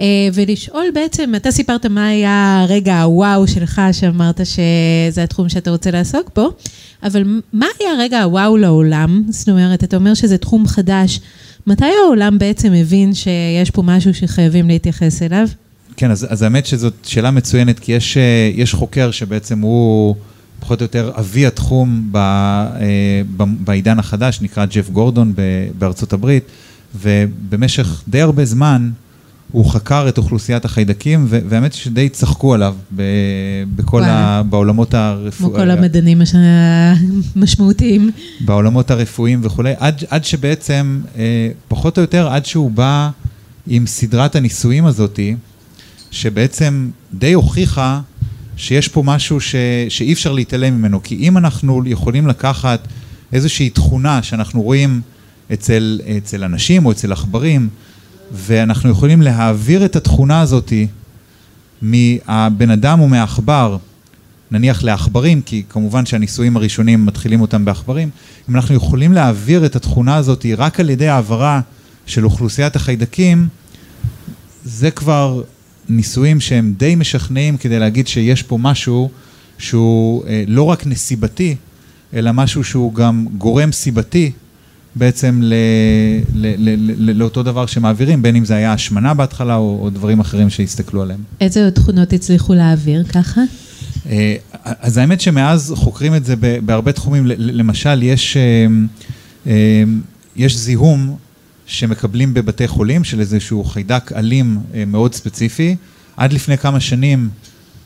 אה, 0.00 0.06
ולשאול 0.34 0.84
בעצם, 0.94 1.34
אתה 1.34 1.50
סיפרת 1.50 1.86
מה 1.86 2.06
היה 2.06 2.64
רגע 2.68 3.02
הוואו 3.02 3.46
שלך, 3.48 3.80
שאמרת 3.92 4.40
שזה 4.46 5.22
התחום 5.22 5.48
שאתה 5.48 5.70
רוצה 5.70 5.90
לעסוק 5.90 6.30
בו, 6.36 6.50
אבל 7.02 7.40
מה 7.52 7.66
היה 7.80 7.90
רגע 7.98 8.22
הוואו 8.22 8.56
לעולם? 8.56 9.24
זאת 9.28 9.48
אומרת, 9.48 9.84
אתה 9.84 9.96
אומר 9.96 10.14
שזה 10.14 10.38
תחום 10.38 10.66
חדש. 10.66 11.20
מתי 11.66 11.92
העולם 12.04 12.38
בעצם 12.38 12.72
הבין 12.72 13.14
שיש 13.14 13.70
פה 13.70 13.82
משהו 13.82 14.14
שחייבים 14.14 14.68
להתייחס 14.68 15.22
אליו? 15.22 15.48
כן, 15.96 16.10
אז, 16.10 16.26
אז 16.30 16.42
האמת 16.42 16.66
שזאת 16.66 16.94
שאלה 17.02 17.30
מצוינת, 17.30 17.78
כי 17.78 17.92
יש, 17.92 18.16
אה, 18.16 18.50
יש 18.54 18.74
חוקר 18.74 19.10
שבעצם 19.10 19.60
הוא 19.60 20.16
פחות 20.60 20.80
או 20.80 20.84
יותר 20.84 21.12
אבי 21.18 21.46
התחום 21.46 22.08
ב, 22.12 22.16
אה, 22.16 23.22
ב, 23.36 23.44
בעידן 23.64 23.98
החדש, 23.98 24.40
נקרא 24.42 24.64
ג'ף 24.64 24.90
גורדון 24.90 25.34
בארצות 25.78 26.12
הברית, 26.12 26.44
ובמשך 26.94 28.02
די 28.08 28.20
הרבה 28.20 28.44
זמן, 28.44 28.90
הוא 29.52 29.70
חקר 29.70 30.08
את 30.08 30.18
אוכלוסיית 30.18 30.64
החיידקים, 30.64 31.26
והאמת 31.28 31.72
היא 31.72 31.80
שדי 31.80 32.08
צחקו 32.08 32.54
עליו 32.54 32.74
ב, 32.96 33.02
בכל 33.76 34.02
ה... 34.02 34.42
בעולמות 34.42 34.94
הרפואיים. 34.94 35.54
כמו 35.54 35.64
כל 35.64 35.70
המדענים 35.70 36.22
המשמעותיים. 37.36 38.10
בעולמות 38.40 38.90
הרפואיים 38.90 39.40
וכולי, 39.42 39.72
עד, 39.78 40.04
עד 40.10 40.24
שבעצם, 40.24 41.00
אה, 41.16 41.48
פחות 41.68 41.98
או 41.98 42.02
יותר, 42.02 42.28
עד 42.28 42.46
שהוא 42.46 42.70
בא 42.70 43.10
עם 43.66 43.86
סדרת 43.86 44.36
הניסויים 44.36 44.86
הזאתי, 44.86 45.36
שבעצם 46.14 46.90
די 47.14 47.32
הוכיחה 47.32 48.00
שיש 48.56 48.88
פה 48.88 49.02
משהו 49.02 49.40
ש, 49.40 49.54
שאי 49.88 50.12
אפשר 50.12 50.32
להתעלם 50.32 50.74
ממנו. 50.74 51.02
כי 51.02 51.16
אם 51.16 51.38
אנחנו 51.38 51.82
יכולים 51.86 52.26
לקחת 52.26 52.88
איזושהי 53.32 53.70
תכונה 53.70 54.22
שאנחנו 54.22 54.62
רואים 54.62 55.00
אצל, 55.52 56.00
אצל 56.18 56.44
אנשים 56.44 56.86
או 56.86 56.92
אצל 56.92 57.12
עכברים, 57.12 57.68
ואנחנו 58.32 58.90
יכולים 58.90 59.22
להעביר 59.22 59.84
את 59.84 59.96
התכונה 59.96 60.40
הזאתי 60.40 60.86
מהבן 61.82 62.70
אדם 62.70 63.00
או 63.00 63.08
מהעכבר, 63.08 63.76
נניח 64.50 64.82
לעכברים, 64.82 65.42
כי 65.42 65.62
כמובן 65.68 66.06
שהניסויים 66.06 66.56
הראשונים 66.56 67.06
מתחילים 67.06 67.40
אותם 67.40 67.64
בעכברים, 67.64 68.10
אם 68.50 68.56
אנחנו 68.56 68.74
יכולים 68.74 69.12
להעביר 69.12 69.66
את 69.66 69.76
התכונה 69.76 70.16
הזאתי 70.16 70.54
רק 70.54 70.80
על 70.80 70.90
ידי 70.90 71.08
העברה 71.08 71.60
של 72.06 72.24
אוכלוסיית 72.24 72.76
החיידקים, 72.76 73.48
זה 74.64 74.90
כבר 74.90 75.42
ניסויים 75.88 76.40
שהם 76.40 76.74
די 76.76 76.94
משכנעים 76.94 77.56
כדי 77.56 77.78
להגיד 77.78 78.08
שיש 78.08 78.42
פה 78.42 78.58
משהו 78.58 79.10
שהוא 79.58 80.24
אה, 80.26 80.44
לא 80.46 80.62
רק 80.62 80.86
נסיבתי, 80.86 81.56
אלא 82.14 82.32
משהו 82.32 82.64
שהוא 82.64 82.94
גם 82.94 83.26
גורם 83.38 83.72
סיבתי 83.72 84.32
בעצם 84.96 85.40
ל, 85.42 85.54
ל, 86.34 86.46
ל, 86.58 86.74
ל, 87.10 87.18
לאותו 87.18 87.42
דבר 87.42 87.66
שמעבירים, 87.66 88.22
בין 88.22 88.36
אם 88.36 88.44
זה 88.44 88.54
היה 88.54 88.72
השמנה 88.72 89.14
בהתחלה 89.14 89.56
או, 89.56 89.78
או 89.82 89.90
דברים 89.90 90.20
אחרים 90.20 90.50
שהסתכלו 90.50 91.02
עליהם. 91.02 91.20
איזה 91.40 91.70
תכונות 91.70 92.12
הצליחו 92.12 92.54
להעביר 92.54 93.04
ככה? 93.04 93.40
אה, 94.10 94.36
אז 94.62 94.98
האמת 94.98 95.20
שמאז 95.20 95.74
חוקרים 95.76 96.14
את 96.14 96.24
זה 96.24 96.34
בהרבה 96.64 96.92
תחומים, 96.92 97.26
למשל 97.26 98.02
יש, 98.02 98.36
אה, 99.46 99.52
יש 100.36 100.56
זיהום 100.56 101.16
שמקבלים 101.66 102.34
בבתי 102.34 102.68
חולים 102.68 103.04
של 103.04 103.20
איזשהו 103.20 103.64
חיידק 103.64 104.12
אלים 104.12 104.58
מאוד 104.86 105.14
ספציפי. 105.14 105.76
עד 106.16 106.32
לפני 106.32 106.58
כמה 106.58 106.80
שנים 106.80 107.28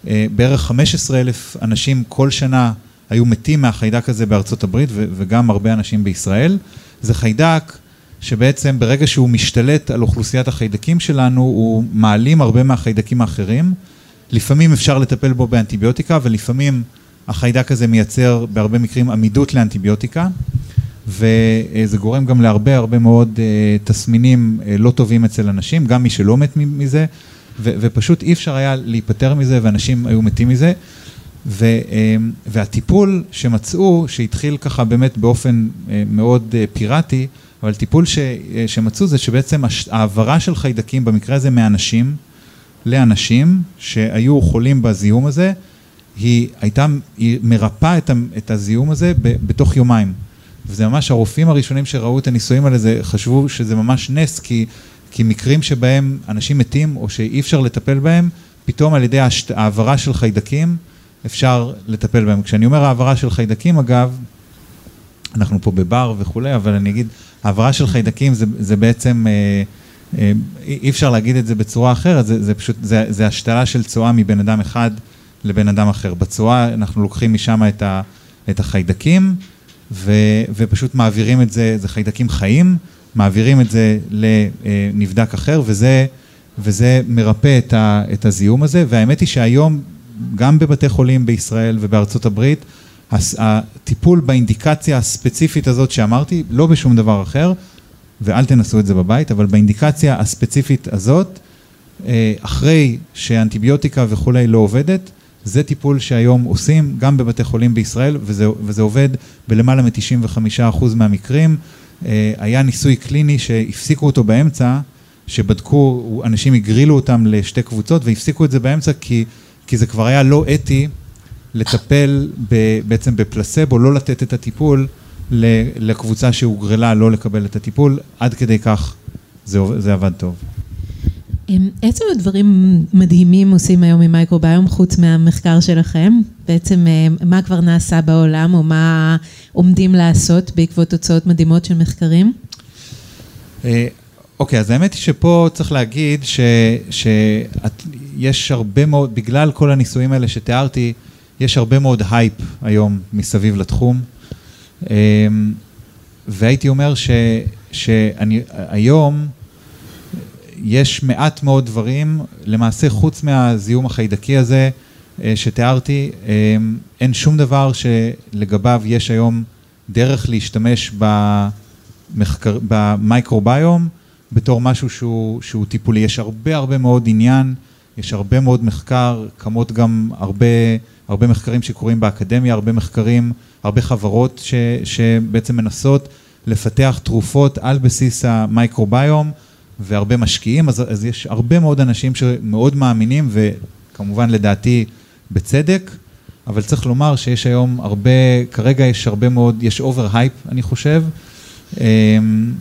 בערך 0.04 0.60
15 0.60 1.20
אלף 1.20 1.56
אנשים 1.62 2.04
כל 2.08 2.30
שנה 2.30 2.72
היו 3.10 3.24
מתים 3.26 3.60
מהחיידק 3.60 4.08
הזה 4.08 4.26
בארצות 4.26 4.64
הברית 4.64 4.90
וגם 4.92 5.50
הרבה 5.50 5.72
אנשים 5.72 6.04
בישראל. 6.04 6.58
זה 7.02 7.14
חיידק 7.14 7.78
שבעצם 8.20 8.78
ברגע 8.78 9.06
שהוא 9.06 9.28
משתלט 9.28 9.90
על 9.90 10.02
אוכלוסיית 10.02 10.48
החיידקים 10.48 11.00
שלנו, 11.00 11.40
הוא 11.40 11.84
מעלים 11.92 12.40
הרבה 12.40 12.62
מהחיידקים 12.62 13.20
האחרים. 13.20 13.74
לפעמים 14.30 14.72
אפשר 14.72 14.98
לטפל 14.98 15.32
בו 15.32 15.46
באנטיביוטיקה, 15.46 16.18
ולפעמים 16.22 16.82
החיידק 17.28 17.72
הזה 17.72 17.86
מייצר 17.86 18.46
בהרבה 18.52 18.78
מקרים 18.78 19.10
עמידות 19.10 19.54
לאנטיביוטיקה, 19.54 20.28
וזה 21.08 21.96
גורם 21.98 22.24
גם 22.24 22.40
להרבה 22.40 22.76
הרבה 22.76 22.98
מאוד 22.98 23.38
אה, 23.38 23.76
תסמינים 23.84 24.60
אה, 24.66 24.76
לא 24.78 24.90
טובים 24.90 25.24
אצל 25.24 25.48
אנשים, 25.48 25.86
גם 25.86 26.02
מי 26.02 26.10
שלא 26.10 26.36
מת 26.36 26.56
מזה, 26.56 27.06
ופשוט 27.62 28.22
אי 28.22 28.32
אפשר 28.32 28.54
היה 28.54 28.76
להיפטר 28.76 29.34
מזה, 29.34 29.58
ואנשים 29.62 30.06
היו 30.06 30.22
מתים 30.22 30.48
מזה. 30.48 30.72
ו, 31.46 31.64
אמ, 31.90 32.30
והטיפול 32.46 33.24
שמצאו, 33.30 34.08
שהתחיל 34.08 34.56
ככה 34.56 34.84
באמת 34.84 35.18
באופן 35.18 35.68
אה, 35.90 36.02
מאוד 36.10 36.54
אה, 36.54 36.64
פיראטי, 36.72 37.26
אבל 37.62 37.74
טיפול 37.74 38.06
ש, 38.06 38.18
אה, 38.18 38.64
שמצאו 38.66 39.06
זה 39.06 39.18
שבעצם 39.18 39.62
העברה 39.90 40.40
של 40.40 40.54
חיידקים, 40.54 41.04
במקרה 41.04 41.36
הזה 41.36 41.50
מאנשים 41.50 42.16
לאנשים 42.86 43.62
שהיו 43.78 44.40
חולים 44.40 44.82
בזיהום 44.82 45.26
הזה, 45.26 45.52
היא 46.16 46.48
הייתה, 46.60 46.86
היא 47.18 47.38
מרפאה 47.42 47.98
את, 47.98 48.10
את 48.36 48.50
הזיהום 48.50 48.90
הזה 48.90 49.12
ב, 49.22 49.34
בתוך 49.46 49.76
יומיים. 49.76 50.12
וזה 50.68 50.88
ממש, 50.88 51.10
הרופאים 51.10 51.48
הראשונים 51.48 51.86
שראו 51.86 52.18
את 52.18 52.26
הניסויים 52.26 52.64
האלה, 52.64 52.78
זה 52.78 52.98
חשבו 53.02 53.48
שזה 53.48 53.76
ממש 53.76 54.10
נס, 54.10 54.38
כי, 54.38 54.66
כי 55.10 55.22
מקרים 55.22 55.62
שבהם 55.62 56.18
אנשים 56.28 56.58
מתים 56.58 56.96
או 56.96 57.08
שאי 57.08 57.40
אפשר 57.40 57.60
לטפל 57.60 57.98
בהם, 57.98 58.28
פתאום 58.64 58.94
על 58.94 59.02
ידי 59.02 59.18
העברה 59.54 59.98
של 59.98 60.14
חיידקים, 60.14 60.76
אפשר 61.26 61.72
לטפל 61.86 62.24
בהם. 62.24 62.42
כשאני 62.42 62.66
אומר 62.66 62.84
העברה 62.84 63.16
של 63.16 63.30
חיידקים, 63.30 63.78
אגב, 63.78 64.18
אנחנו 65.34 65.58
פה 65.62 65.70
בבר 65.70 66.14
וכולי, 66.18 66.54
אבל 66.54 66.72
אני 66.72 66.90
אגיד, 66.90 67.06
העברה 67.44 67.72
של 67.72 67.86
חיידקים 67.86 68.34
זה, 68.34 68.46
זה 68.58 68.76
בעצם, 68.76 69.26
אה, 69.28 69.62
אה, 70.18 70.32
אי 70.66 70.90
אפשר 70.90 71.10
להגיד 71.10 71.36
את 71.36 71.46
זה 71.46 71.54
בצורה 71.54 71.92
אחרת, 71.92 72.26
זה, 72.26 72.42
זה 72.42 72.54
פשוט, 72.54 72.76
זה, 72.82 73.04
זה 73.08 73.26
השתלה 73.26 73.66
של 73.66 73.82
צואה 73.82 74.12
מבן 74.12 74.40
אדם 74.40 74.60
אחד 74.60 74.90
לבן 75.44 75.68
אדם 75.68 75.88
אחר. 75.88 76.14
בצואה 76.14 76.74
אנחנו 76.74 77.02
לוקחים 77.02 77.32
משם 77.32 77.62
את, 77.68 77.82
ה, 77.82 78.02
את 78.50 78.60
החיידקים, 78.60 79.34
ו, 79.92 80.12
ופשוט 80.54 80.94
מעבירים 80.94 81.42
את 81.42 81.52
זה, 81.52 81.78
זה 81.78 81.88
חיידקים 81.88 82.28
חיים, 82.28 82.76
מעבירים 83.14 83.60
את 83.60 83.70
זה 83.70 83.98
לנבדק 84.10 85.34
אחר, 85.34 85.62
וזה, 85.66 86.06
וזה 86.58 87.00
מרפא 87.08 87.58
את, 87.58 87.72
ה, 87.72 88.02
את 88.12 88.24
הזיהום 88.24 88.62
הזה, 88.62 88.84
והאמת 88.88 89.20
היא 89.20 89.28
שהיום 89.28 89.80
גם 90.34 90.58
בבתי 90.58 90.88
חולים 90.88 91.26
בישראל 91.26 91.78
ובארצות 91.80 92.26
הברית, 92.26 92.64
הטיפול 93.38 94.20
באינדיקציה 94.20 94.98
הספציפית 94.98 95.68
הזאת 95.68 95.90
שאמרתי, 95.90 96.42
לא 96.50 96.66
בשום 96.66 96.96
דבר 96.96 97.22
אחר, 97.22 97.52
ואל 98.20 98.44
תנסו 98.44 98.80
את 98.80 98.86
זה 98.86 98.94
בבית, 98.94 99.30
אבל 99.30 99.46
באינדיקציה 99.46 100.20
הספציפית 100.20 100.88
הזאת, 100.92 101.38
אה, 102.06 102.34
אחרי 102.40 102.98
שאנטיביוטיקה 103.14 104.06
וכולי 104.08 104.46
לא 104.46 104.58
עובדת, 104.58 105.10
זה 105.44 105.62
טיפול 105.62 105.98
שהיום 105.98 106.44
עושים 106.44 106.96
גם 106.98 107.16
בבתי 107.16 107.44
חולים 107.44 107.74
בישראל, 107.74 108.16
וזה, 108.22 108.46
וזה 108.64 108.82
עובד 108.82 109.08
בלמעלה 109.48 109.82
מ-95% 109.82 110.84
מהמקרים. 110.96 111.56
אה, 112.06 112.32
היה 112.38 112.62
ניסוי 112.62 112.96
קליני 112.96 113.38
שהפסיקו 113.38 114.06
אותו 114.06 114.24
באמצע, 114.24 114.80
שבדקו, 115.26 116.22
אנשים 116.24 116.54
הגרילו 116.54 116.94
אותם 116.94 117.26
לשתי 117.26 117.62
קבוצות 117.62 118.04
והפסיקו 118.04 118.44
את 118.44 118.50
זה 118.50 118.60
באמצע 118.60 118.92
כי 119.00 119.24
כי 119.68 119.76
זה 119.76 119.86
כבר 119.86 120.06
היה 120.06 120.22
לא 120.22 120.44
אתי 120.54 120.88
לטפל 121.54 122.30
ב, 122.48 122.80
בעצם 122.88 123.16
בפלסבו, 123.16 123.78
לא 123.78 123.94
לתת 123.94 124.22
את 124.22 124.32
הטיפול 124.32 124.86
לקבוצה 125.30 126.32
שהוגרלה 126.32 126.94
לא 126.94 127.10
לקבל 127.10 127.44
את 127.44 127.56
הטיפול, 127.56 127.98
עד 128.20 128.34
כדי 128.34 128.58
כך 128.58 128.94
זה, 129.44 129.60
זה 129.78 129.92
עבד 129.92 130.12
טוב. 130.16 130.34
איזה 131.82 132.04
דברים 132.18 132.80
מדהימים 132.92 133.50
עושים 133.50 133.82
היום 133.82 134.00
עם 134.00 134.12
מייקרוביום 134.12 134.68
חוץ 134.68 134.98
מהמחקר 134.98 135.60
שלכם? 135.60 136.12
בעצם 136.48 136.86
מה 137.24 137.42
כבר 137.42 137.60
נעשה 137.60 138.00
בעולם 138.00 138.54
או 138.54 138.62
מה 138.62 139.16
עומדים 139.52 139.94
לעשות 139.94 140.52
בעקבות 140.56 140.90
תוצאות 140.90 141.26
מדהימות 141.26 141.64
של 141.64 141.74
מחקרים? 141.74 142.32
אה, 143.64 143.86
אוקיי, 144.40 144.60
אז 144.60 144.70
האמת 144.70 144.94
היא 144.94 145.00
שפה 145.00 145.48
צריך 145.54 145.72
להגיד 145.72 146.24
שיש 146.90 148.50
הרבה 148.50 148.86
מאוד, 148.86 149.14
בגלל 149.14 149.52
כל 149.52 149.70
הניסויים 149.70 150.12
האלה 150.12 150.28
שתיארתי, 150.28 150.92
יש 151.40 151.58
הרבה 151.58 151.78
מאוד 151.78 152.02
הייפ 152.10 152.32
היום 152.62 152.98
מסביב 153.12 153.56
לתחום. 153.56 154.00
אמ, 154.90 155.52
והייתי 156.28 156.68
אומר 156.68 156.94
ש, 156.94 157.10
שאני 157.72 158.40
היום, 158.68 159.26
יש 160.64 161.02
מעט 161.02 161.42
מאוד 161.42 161.66
דברים, 161.66 162.20
למעשה 162.44 162.90
חוץ 162.90 163.22
מהזיהום 163.22 163.86
החיידקי 163.86 164.36
הזה 164.36 164.70
אה, 165.22 165.32
שתיארתי, 165.36 166.10
אה, 166.26 166.56
אין 167.00 167.14
שום 167.14 167.36
דבר 167.36 167.72
שלגביו 167.72 168.82
יש 168.84 169.10
היום 169.10 169.42
דרך 169.90 170.28
להשתמש 170.28 170.92
במחקר, 170.98 172.58
במייקרוביום 172.68 173.88
בתור 174.32 174.60
משהו 174.60 174.90
שהוא, 174.90 175.42
שהוא 175.42 175.66
טיפולי. 175.66 176.00
יש 176.00 176.18
הרבה 176.18 176.56
הרבה 176.56 176.78
מאוד 176.78 177.04
עניין, 177.06 177.54
יש 177.98 178.12
הרבה 178.12 178.40
מאוד 178.40 178.64
מחקר, 178.64 179.26
כמות 179.38 179.72
גם 179.72 180.10
הרבה, 180.18 180.46
הרבה 181.08 181.26
מחקרים 181.26 181.62
שקורים 181.62 182.00
באקדמיה, 182.00 182.54
הרבה 182.54 182.72
מחקרים, 182.72 183.32
הרבה 183.62 183.82
חברות 183.82 184.40
ש, 184.44 184.54
שבעצם 184.84 185.56
מנסות 185.56 186.08
לפתח 186.46 187.00
תרופות 187.02 187.58
על 187.58 187.78
בסיס 187.78 188.24
המייקרוביום. 188.24 189.30
והרבה 189.80 190.16
משקיעים, 190.16 190.68
אז, 190.68 190.92
אז 190.92 191.04
יש 191.04 191.26
הרבה 191.26 191.60
מאוד 191.60 191.80
אנשים 191.80 192.14
שמאוד 192.14 192.76
מאמינים, 192.76 193.28
וכמובן 193.30 194.30
לדעתי 194.30 194.84
בצדק, 195.30 195.90
אבל 196.46 196.62
צריך 196.62 196.86
לומר 196.86 197.16
שיש 197.16 197.46
היום 197.46 197.80
הרבה, 197.80 198.44
כרגע 198.50 198.84
יש 198.84 199.06
הרבה 199.06 199.28
מאוד, 199.28 199.62
יש 199.62 199.80
over 199.80 200.08
hype, 200.12 200.32
אני 200.48 200.62
חושב, 200.62 201.04
אמ, 201.80 202.52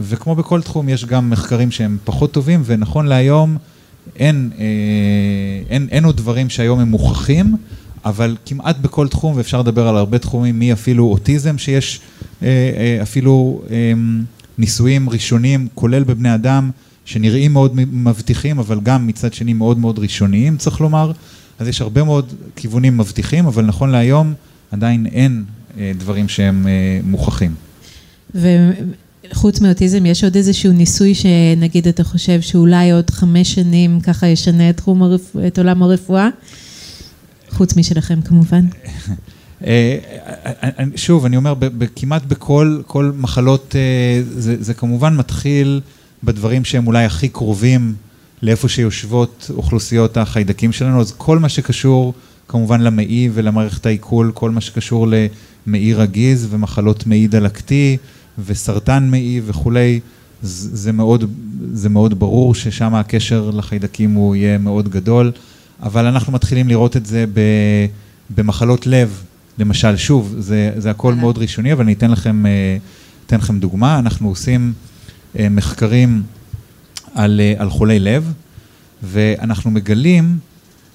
וכמו 0.00 0.34
בכל 0.34 0.62
תחום, 0.62 0.88
יש 0.88 1.04
גם 1.04 1.30
מחקרים 1.30 1.70
שהם 1.70 1.98
פחות 2.04 2.32
טובים, 2.32 2.62
ונכון 2.64 3.06
להיום 3.06 3.56
אין, 4.16 4.50
אה, 4.58 4.64
אין, 5.70 5.88
אין 5.90 6.04
עוד 6.04 6.16
דברים 6.16 6.50
שהיום 6.50 6.80
הם 6.80 6.88
מוכחים, 6.88 7.56
אבל 8.04 8.36
כמעט 8.46 8.76
בכל 8.78 9.08
תחום, 9.08 9.36
ואפשר 9.36 9.60
לדבר 9.60 9.88
על 9.88 9.96
הרבה 9.96 10.18
תחומים, 10.18 10.58
מי 10.58 10.72
אפילו 10.72 11.04
אוטיזם, 11.04 11.58
שיש 11.58 12.00
אה, 12.42 12.48
אה, 12.48 13.02
אפילו 13.02 13.62
אמ, 13.70 14.24
ניסויים 14.58 15.10
ראשונים, 15.10 15.68
כולל 15.74 16.04
בבני 16.04 16.34
אדם, 16.34 16.70
שנראים 17.04 17.52
מאוד 17.52 17.72
מבטיחים, 17.92 18.58
אבל 18.58 18.80
גם 18.82 19.06
מצד 19.06 19.32
שני 19.32 19.52
מאוד 19.52 19.78
מאוד 19.78 19.98
ראשוניים, 19.98 20.56
צריך 20.56 20.80
לומר. 20.80 21.12
אז 21.58 21.68
יש 21.68 21.80
הרבה 21.80 22.04
מאוד 22.04 22.32
כיוונים 22.56 22.96
מבטיחים, 22.96 23.46
אבל 23.46 23.64
נכון 23.64 23.90
להיום 23.90 24.34
עדיין 24.70 25.06
אין 25.06 25.44
אה, 25.78 25.92
דברים 25.98 26.28
שהם 26.28 26.66
אה, 26.66 27.00
מוכחים. 27.04 27.54
וחוץ 28.34 29.60
מאוטיזם, 29.60 30.06
יש 30.06 30.24
עוד 30.24 30.36
איזשהו 30.36 30.72
ניסוי 30.72 31.14
שנגיד 31.14 31.88
אתה 31.88 32.04
חושב 32.04 32.40
שאולי 32.40 32.90
עוד 32.90 33.10
חמש 33.10 33.54
שנים 33.54 34.00
ככה 34.00 34.26
ישנה 34.26 34.70
את, 34.70 34.80
הרפ... 34.86 35.36
את 35.46 35.58
עולם 35.58 35.82
הרפואה? 35.82 36.28
חוץ 37.50 37.76
משלכם 37.76 38.20
כמובן. 38.20 38.64
אה, 39.66 39.98
שוב, 40.96 41.24
אני 41.24 41.36
אומר, 41.36 41.54
כמעט 41.96 42.22
בכל 42.24 43.12
מחלות, 43.16 43.76
אה, 43.76 44.22
זה, 44.24 44.62
זה 44.62 44.74
כמובן 44.74 45.16
מתחיל 45.16 45.80
בדברים 46.24 46.64
שהם 46.64 46.86
אולי 46.86 47.04
הכי 47.04 47.28
קרובים 47.28 47.94
לאיפה 48.42 48.68
שיושבות 48.68 49.50
אוכלוסיות 49.54 50.16
החיידקים 50.16 50.72
שלנו, 50.72 51.00
אז 51.00 51.12
כל 51.16 51.38
מה 51.38 51.48
שקשור 51.48 52.14
כמובן 52.48 52.80
למעי 52.80 53.30
ולמערכת 53.34 53.86
העיכול, 53.86 54.30
כל 54.34 54.50
מה 54.50 54.60
שקשור 54.60 55.06
למעי 55.66 55.94
רגיז 55.94 56.48
ומחלות 56.50 57.06
מעי 57.06 57.26
דלקתי 57.26 57.96
וסרטן 58.46 59.08
מעי 59.10 59.40
וכולי, 59.46 60.00
זה 60.42 60.92
מאוד, 60.92 61.24
זה 61.72 61.88
מאוד 61.88 62.18
ברור 62.18 62.54
ששם 62.54 62.94
הקשר 62.94 63.50
לחיידקים 63.50 64.14
הוא 64.14 64.36
יהיה 64.36 64.58
מאוד 64.58 64.88
גדול, 64.88 65.32
אבל 65.82 66.06
אנחנו 66.06 66.32
מתחילים 66.32 66.68
לראות 66.68 66.96
את 66.96 67.06
זה 67.06 67.24
במחלות 68.36 68.86
לב. 68.86 69.22
למשל, 69.58 69.96
שוב, 69.96 70.34
זה, 70.38 70.72
זה 70.76 70.90
הכל 70.90 71.14
מאוד 71.14 71.38
ראשוני, 71.38 71.72
אבל 71.72 71.82
אני 71.82 71.92
אתן 71.92 72.10
לכם, 72.10 72.46
אה, 72.46 72.76
אתן 73.26 73.36
לכם 73.36 73.58
דוגמה. 73.58 73.98
אנחנו 73.98 74.28
עושים 74.28 74.72
אה, 75.38 75.48
מחקרים 75.48 76.22
על, 77.14 77.40
אה, 77.40 77.54
על 77.58 77.70
חולי 77.70 77.98
לב, 77.98 78.32
ואנחנו 79.02 79.70
מגלים 79.70 80.38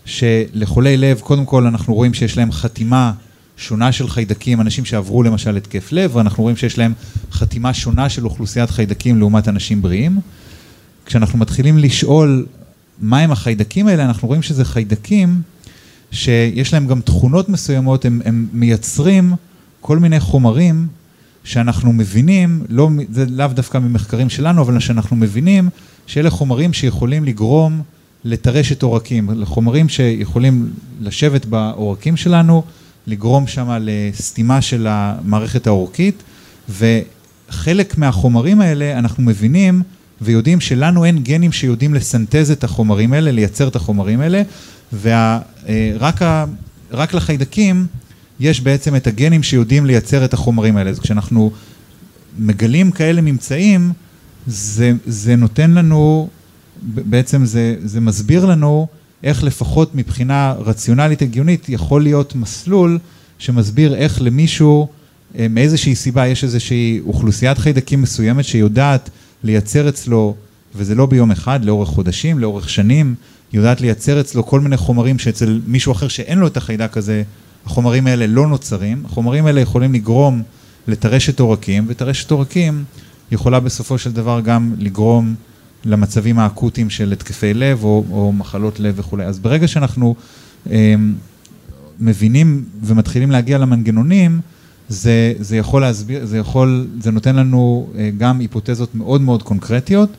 שלחולי 0.05 0.97
לב, 0.97 1.19
קודם 1.19 1.45
כל 1.45 1.67
אנחנו 1.67 1.93
רואים 1.93 2.13
שיש 2.13 2.37
להם 2.37 2.51
חתימה 2.51 3.13
שונה 3.57 3.91
של 3.91 4.09
חיידקים, 4.09 4.61
אנשים 4.61 4.85
שעברו 4.85 5.23
למשל 5.23 5.57
התקף 5.57 5.91
לב, 5.91 6.15
ואנחנו 6.15 6.43
רואים 6.43 6.57
שיש 6.57 6.77
להם 6.77 6.93
חתימה 7.31 7.73
שונה 7.73 8.09
של 8.09 8.25
אוכלוסיית 8.25 8.69
חיידקים 8.69 9.17
לעומת 9.19 9.47
אנשים 9.47 9.81
בריאים. 9.81 10.19
כשאנחנו 11.05 11.39
מתחילים 11.39 11.77
לשאול 11.77 12.45
מהם 13.01 13.31
החיידקים 13.31 13.87
האלה, 13.87 14.05
אנחנו 14.05 14.27
רואים 14.27 14.41
שזה 14.41 14.65
חיידקים 14.65 15.41
שיש 16.11 16.73
להם 16.73 16.87
גם 16.87 17.01
תכונות 17.01 17.49
מסוימות, 17.49 18.05
הם, 18.05 18.21
הם 18.25 18.47
מייצרים 18.53 19.33
כל 19.81 19.99
מיני 19.99 20.19
חומרים 20.19 20.87
שאנחנו 21.43 21.93
מבינים, 21.93 22.63
לא, 22.69 22.89
זה 23.11 23.25
לאו 23.29 23.47
דווקא 23.47 23.77
ממחקרים 23.77 24.29
שלנו, 24.29 24.61
אבל 24.61 24.79
שאנחנו 24.79 25.15
מבינים 25.15 25.69
שאלה 26.07 26.29
חומרים 26.29 26.73
שיכולים 26.73 27.25
לגרום 27.25 27.81
לטרשת 28.23 28.83
עורקים, 28.83 29.29
לחומרים 29.35 29.89
שיכולים 29.89 30.69
לשבת 31.01 31.45
בעורקים 31.45 32.17
שלנו, 32.17 32.63
לגרום 33.07 33.47
שם 33.47 33.77
לסתימה 33.81 34.61
של 34.61 34.87
המערכת 34.89 35.67
העורקית, 35.67 36.23
חלק 37.49 37.97
מהחומרים 37.97 38.61
האלה 38.61 38.99
אנחנו 38.99 39.23
מבינים 39.23 39.81
ויודעים 40.21 40.61
שלנו 40.61 41.05
אין 41.05 41.19
גנים 41.23 41.51
שיודעים 41.51 41.93
לסנטז 41.93 42.51
את 42.51 42.63
החומרים 42.63 43.13
האלה, 43.13 43.31
לייצר 43.31 43.67
את 43.67 43.75
החומרים 43.75 44.21
האלה, 44.21 44.41
ורק 44.93 46.21
אה, 46.21 46.45
רק 46.91 47.13
לחיידקים 47.13 47.87
יש 48.39 48.61
בעצם 48.61 48.95
את 48.95 49.07
הגנים 49.07 49.43
שיודעים 49.43 49.85
לייצר 49.85 50.25
את 50.25 50.33
החומרים 50.33 50.77
האלה. 50.77 50.89
אז 50.89 50.99
כשאנחנו 50.99 51.51
מגלים 52.39 52.91
כאלה 52.91 53.21
ממצאים, 53.21 53.91
זה, 54.47 54.91
זה 55.05 55.35
נותן 55.35 55.71
לנו, 55.71 56.29
בעצם 56.83 57.45
זה, 57.45 57.75
זה 57.83 58.01
מסביר 58.01 58.45
לנו 58.45 58.87
איך 59.23 59.43
לפחות 59.43 59.95
מבחינה 59.95 60.55
רציונלית 60.59 61.21
הגיונית 61.21 61.69
יכול 61.69 62.03
להיות 62.03 62.35
מסלול 62.35 62.99
שמסביר 63.39 63.95
איך 63.95 64.21
למישהו, 64.21 64.87
אה, 65.37 65.47
מאיזושהי 65.49 65.95
סיבה 65.95 66.27
יש 66.27 66.43
איזושהי 66.43 66.99
אוכלוסיית 67.05 67.57
חיידקים 67.57 68.01
מסוימת 68.01 68.45
שיודעת 68.45 69.09
לייצר 69.43 69.89
אצלו, 69.89 70.35
וזה 70.75 70.95
לא 70.95 71.05
ביום 71.05 71.31
אחד, 71.31 71.65
לאורך 71.65 71.89
חודשים, 71.89 72.39
לאורך 72.39 72.69
שנים, 72.69 73.15
יודעת 73.53 73.81
לייצר 73.81 74.21
אצלו 74.21 74.45
כל 74.45 74.59
מיני 74.59 74.77
חומרים 74.77 75.19
שאצל 75.19 75.61
מישהו 75.67 75.91
אחר 75.91 76.07
שאין 76.07 76.39
לו 76.39 76.47
את 76.47 76.57
החיידק 76.57 76.97
הזה, 76.97 77.23
החומרים 77.65 78.07
האלה 78.07 78.27
לא 78.27 78.47
נוצרים. 78.47 79.03
החומרים 79.05 79.45
האלה 79.45 79.61
יכולים 79.61 79.93
לגרום 79.93 80.43
לטרשת 80.87 81.39
עורקים, 81.39 81.85
וטרשת 81.87 82.31
עורקים 82.31 82.83
יכולה 83.31 83.59
בסופו 83.59 83.97
של 83.97 84.11
דבר 84.11 84.41
גם 84.41 84.75
לגרום 84.77 85.35
למצבים 85.85 86.39
האקוטיים 86.39 86.89
של 86.89 87.11
התקפי 87.11 87.53
לב 87.53 87.83
או, 87.83 88.03
או 88.11 88.31
מחלות 88.31 88.79
לב 88.79 88.93
וכולי. 88.97 89.25
אז 89.25 89.39
ברגע 89.39 89.67
שאנחנו 89.67 90.15
אה, 90.71 90.95
מבינים 91.99 92.65
ומתחילים 92.83 93.31
להגיע 93.31 93.57
למנגנונים, 93.57 94.41
זה, 94.89 95.33
זה 95.39 95.57
יכול 95.57 95.81
להסביר, 95.81 96.25
זה 96.25 96.37
יכול, 96.37 96.87
זה 97.01 97.11
נותן 97.11 97.35
לנו 97.35 97.89
אה, 97.97 98.09
גם 98.17 98.39
היפותזות 98.39 98.95
מאוד 98.95 99.21
מאוד 99.21 99.43
קונקרטיות, 99.43 100.09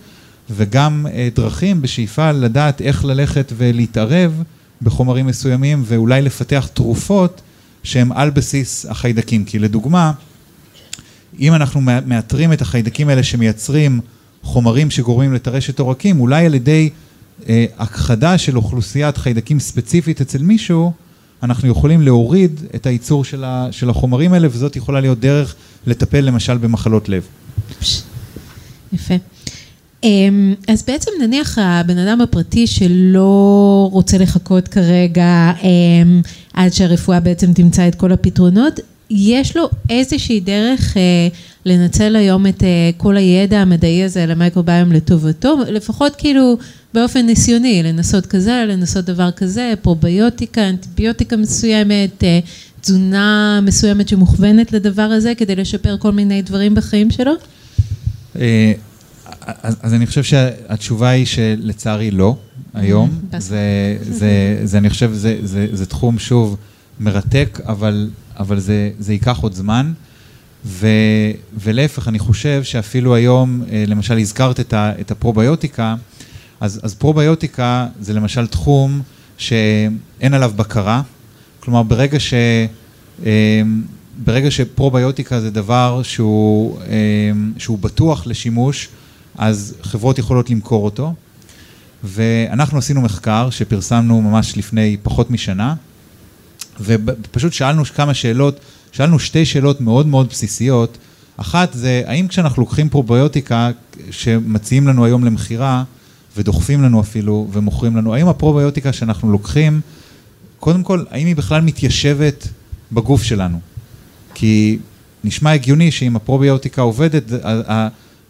וגם 0.57 1.07
אה, 1.13 1.29
דרכים 1.35 1.83
בשאיפה 1.83 2.33
לדעת 2.33 2.83
איך 2.83 3.05
ללכת 3.05 3.53
ולהתערב 3.57 4.43
בחומרים 4.83 5.27
מסוימים, 5.27 5.83
ואולי 5.87 6.23
לפתח 6.23 6.69
תרופות 6.75 7.41
שהן 7.83 8.13
על 8.13 8.31
בסיס 8.31 8.87
החיידקים. 8.87 9.45
כי 9.45 9.59
לדוגמה, 9.59 10.13
אם 11.39 11.55
אנחנו 11.55 11.81
מאתרים 11.81 12.53
את 12.53 12.63
החיידקים 12.63 13.09
האלה 13.09 13.23
שמייצרים 13.23 14.01
חומרים 14.43 14.91
שגורמים 14.91 15.33
לטרשת 15.33 15.79
עורקים, 15.79 16.21
אולי 16.21 16.47
על 16.47 16.55
ידי 16.55 16.91
אה, 17.49 17.65
הכחדה 17.79 18.39
של 18.39 18.57
אוכלוסיית 18.57 19.17
חיידקים 19.17 19.61
ספציפית 19.61 20.21
אצל 20.21 20.43
מישהו, 20.43 20.93
אנחנו 21.43 21.69
יכולים 21.69 22.03
להוריד 22.03 22.61
את 22.75 22.87
הייצור 22.87 23.25
של, 23.25 23.45
ה, 23.45 23.69
של 23.71 23.91
החומרים 23.91 24.33
האלה, 24.33 24.49
וזאת 24.51 24.77
יכולה 24.77 25.01
להיות 25.01 25.21
דרך 25.21 25.55
לטפל 25.87 26.21
למשל 26.21 26.59
במחלות 26.59 27.09
לב. 27.09 27.27
יפה. 28.93 29.15
אמ, 30.05 30.55
אז 30.69 30.83
בעצם 30.83 31.11
נניח 31.21 31.59
הבן 31.61 31.99
אדם 31.99 32.21
הפרטי 32.21 32.67
שלא 32.67 33.89
רוצה 33.93 34.19
לחכות 34.19 34.69
כרגע 34.69 35.53
אמ, 35.63 36.23
עד 36.55 36.73
שהרפואה 36.73 37.21
בעצם 37.21 37.53
תמצא 37.53 37.89
את 37.89 37.95
כל 37.95 38.13
הפתרונות, 38.13 38.81
יש 39.11 39.57
לו 39.57 39.69
איזושהי 39.91 40.41
דרך 40.41 40.97
אה, 40.97 41.29
לנצל 41.65 42.17
היום 42.17 42.47
את 42.47 42.63
אה, 42.63 42.91
כל 42.97 43.17
הידע 43.17 43.59
המדעי 43.59 44.05
הזה 44.05 44.23
על 44.23 44.31
המייקרוביום 44.31 44.93
לטובתו, 44.93 45.57
לפחות 45.69 46.17
כאילו 46.17 46.57
באופן 46.95 47.27
ניסיוני, 47.27 47.83
לנסות 47.83 48.27
כזה, 48.27 48.65
לנסות 48.69 49.05
דבר 49.05 49.31
כזה, 49.31 49.75
פרוביוטיקה, 49.83 50.69
אנטיביוטיקה 50.69 51.37
מסוימת, 51.37 52.25
אה, 52.25 52.41
תזונה 52.81 53.61
מסוימת 53.63 54.09
שמוכוונת 54.09 54.73
לדבר 54.73 55.03
הזה 55.03 55.35
כדי 55.35 55.57
לשפר 55.57 55.99
כל 55.99 56.13
מיני 56.13 56.43
דברים 56.43 56.75
בחיים 56.75 57.11
שלו? 57.11 57.33
אז, 59.41 59.77
אז 59.83 59.95
אני 59.95 60.07
חושב 60.07 60.23
שהתשובה 60.23 61.09
היא 61.09 61.27
שלצערי 61.27 62.11
לא, 62.11 62.37
היום. 62.75 63.11
Mm-hmm. 63.11 63.39
זה, 63.39 63.97
זה, 64.03 64.61
זה, 64.65 64.79
אני 64.79 64.91
חושב, 64.91 65.13
זה, 65.13 65.39
זה, 65.43 65.67
זה 65.73 65.87
תחום, 65.87 66.19
שוב, 66.19 66.57
מרתק, 67.01 67.61
אבל, 67.67 68.11
אבל 68.39 68.61
זה, 68.61 68.91
זה 68.99 69.13
ייקח 69.13 69.39
עוד 69.39 69.55
זמן. 69.55 69.93
ו, 70.65 70.87
ולהפך, 71.59 72.09
אני 72.09 72.19
חושב 72.19 72.63
שאפילו 72.63 73.15
היום, 73.15 73.63
אה, 73.71 73.85
למשל, 73.87 74.19
הזכרת 74.19 74.61
את, 74.61 74.73
ה, 74.73 74.93
את 75.01 75.11
הפרוביוטיקה, 75.11 75.95
אז, 76.61 76.81
אז 76.83 76.95
פרוביוטיקה 76.95 77.87
זה 78.01 78.13
למשל 78.13 78.47
תחום 78.47 79.03
שאין 79.39 80.35
עליו 80.35 80.53
בקרה, 80.57 81.03
כלומר 81.61 81.83
ברגע, 81.83 82.21
ש, 82.21 82.35
ברגע 84.25 84.51
שפרוביוטיקה 84.51 85.41
זה 85.41 85.51
דבר 85.51 86.01
שהוא, 86.03 86.79
שהוא 87.59 87.79
בטוח 87.79 88.27
לשימוש, 88.27 88.89
אז 89.41 89.75
חברות 89.83 90.19
יכולות 90.19 90.51
למכור 90.51 90.85
אותו. 90.85 91.15
ואנחנו 92.05 92.79
עשינו 92.79 93.01
מחקר 93.01 93.51
שפרסמנו 93.51 94.23
ממש 94.23 94.57
לפני 94.57 94.97
פחות 95.03 95.31
משנה, 95.31 95.75
ופשוט 96.81 97.53
שאלנו 97.53 97.85
כמה 97.85 98.15
שאלות, 98.15 98.61
שאלנו 98.93 99.19
שתי 99.19 99.45
שאלות 99.45 99.81
מאוד 99.81 100.07
מאוד 100.07 100.29
בסיסיות. 100.29 100.99
אחת 101.37 101.73
זה, 101.73 102.03
האם 102.07 102.29
כשאנחנו 102.29 102.63
לוקחים 102.63 102.89
פרוביוטיקה 102.89 103.71
שמציעים 104.11 104.89
לנו 104.89 105.05
היום 105.05 105.25
למכירה, 105.25 105.85
ודוחפים 106.37 106.83
לנו 106.83 107.01
אפילו, 107.01 107.49
ומוכרים 107.53 107.97
לנו, 107.97 108.15
האם 108.15 108.29
הפרוביוטיקה 108.29 108.93
שאנחנו 108.93 109.33
לוקחים, 109.33 109.81
קודם 110.59 110.83
כל, 110.83 111.05
האם 111.11 111.27
היא 111.27 111.37
בכלל 111.37 111.61
מתיישבת 111.61 112.49
בגוף 112.93 113.23
שלנו? 113.23 113.61
כי 114.35 114.79
נשמע 115.25 115.53
הגיוני 115.53 115.91
שאם 115.91 116.17
הפרוביוטיקה 116.17 116.83
עובדת, 116.83 117.23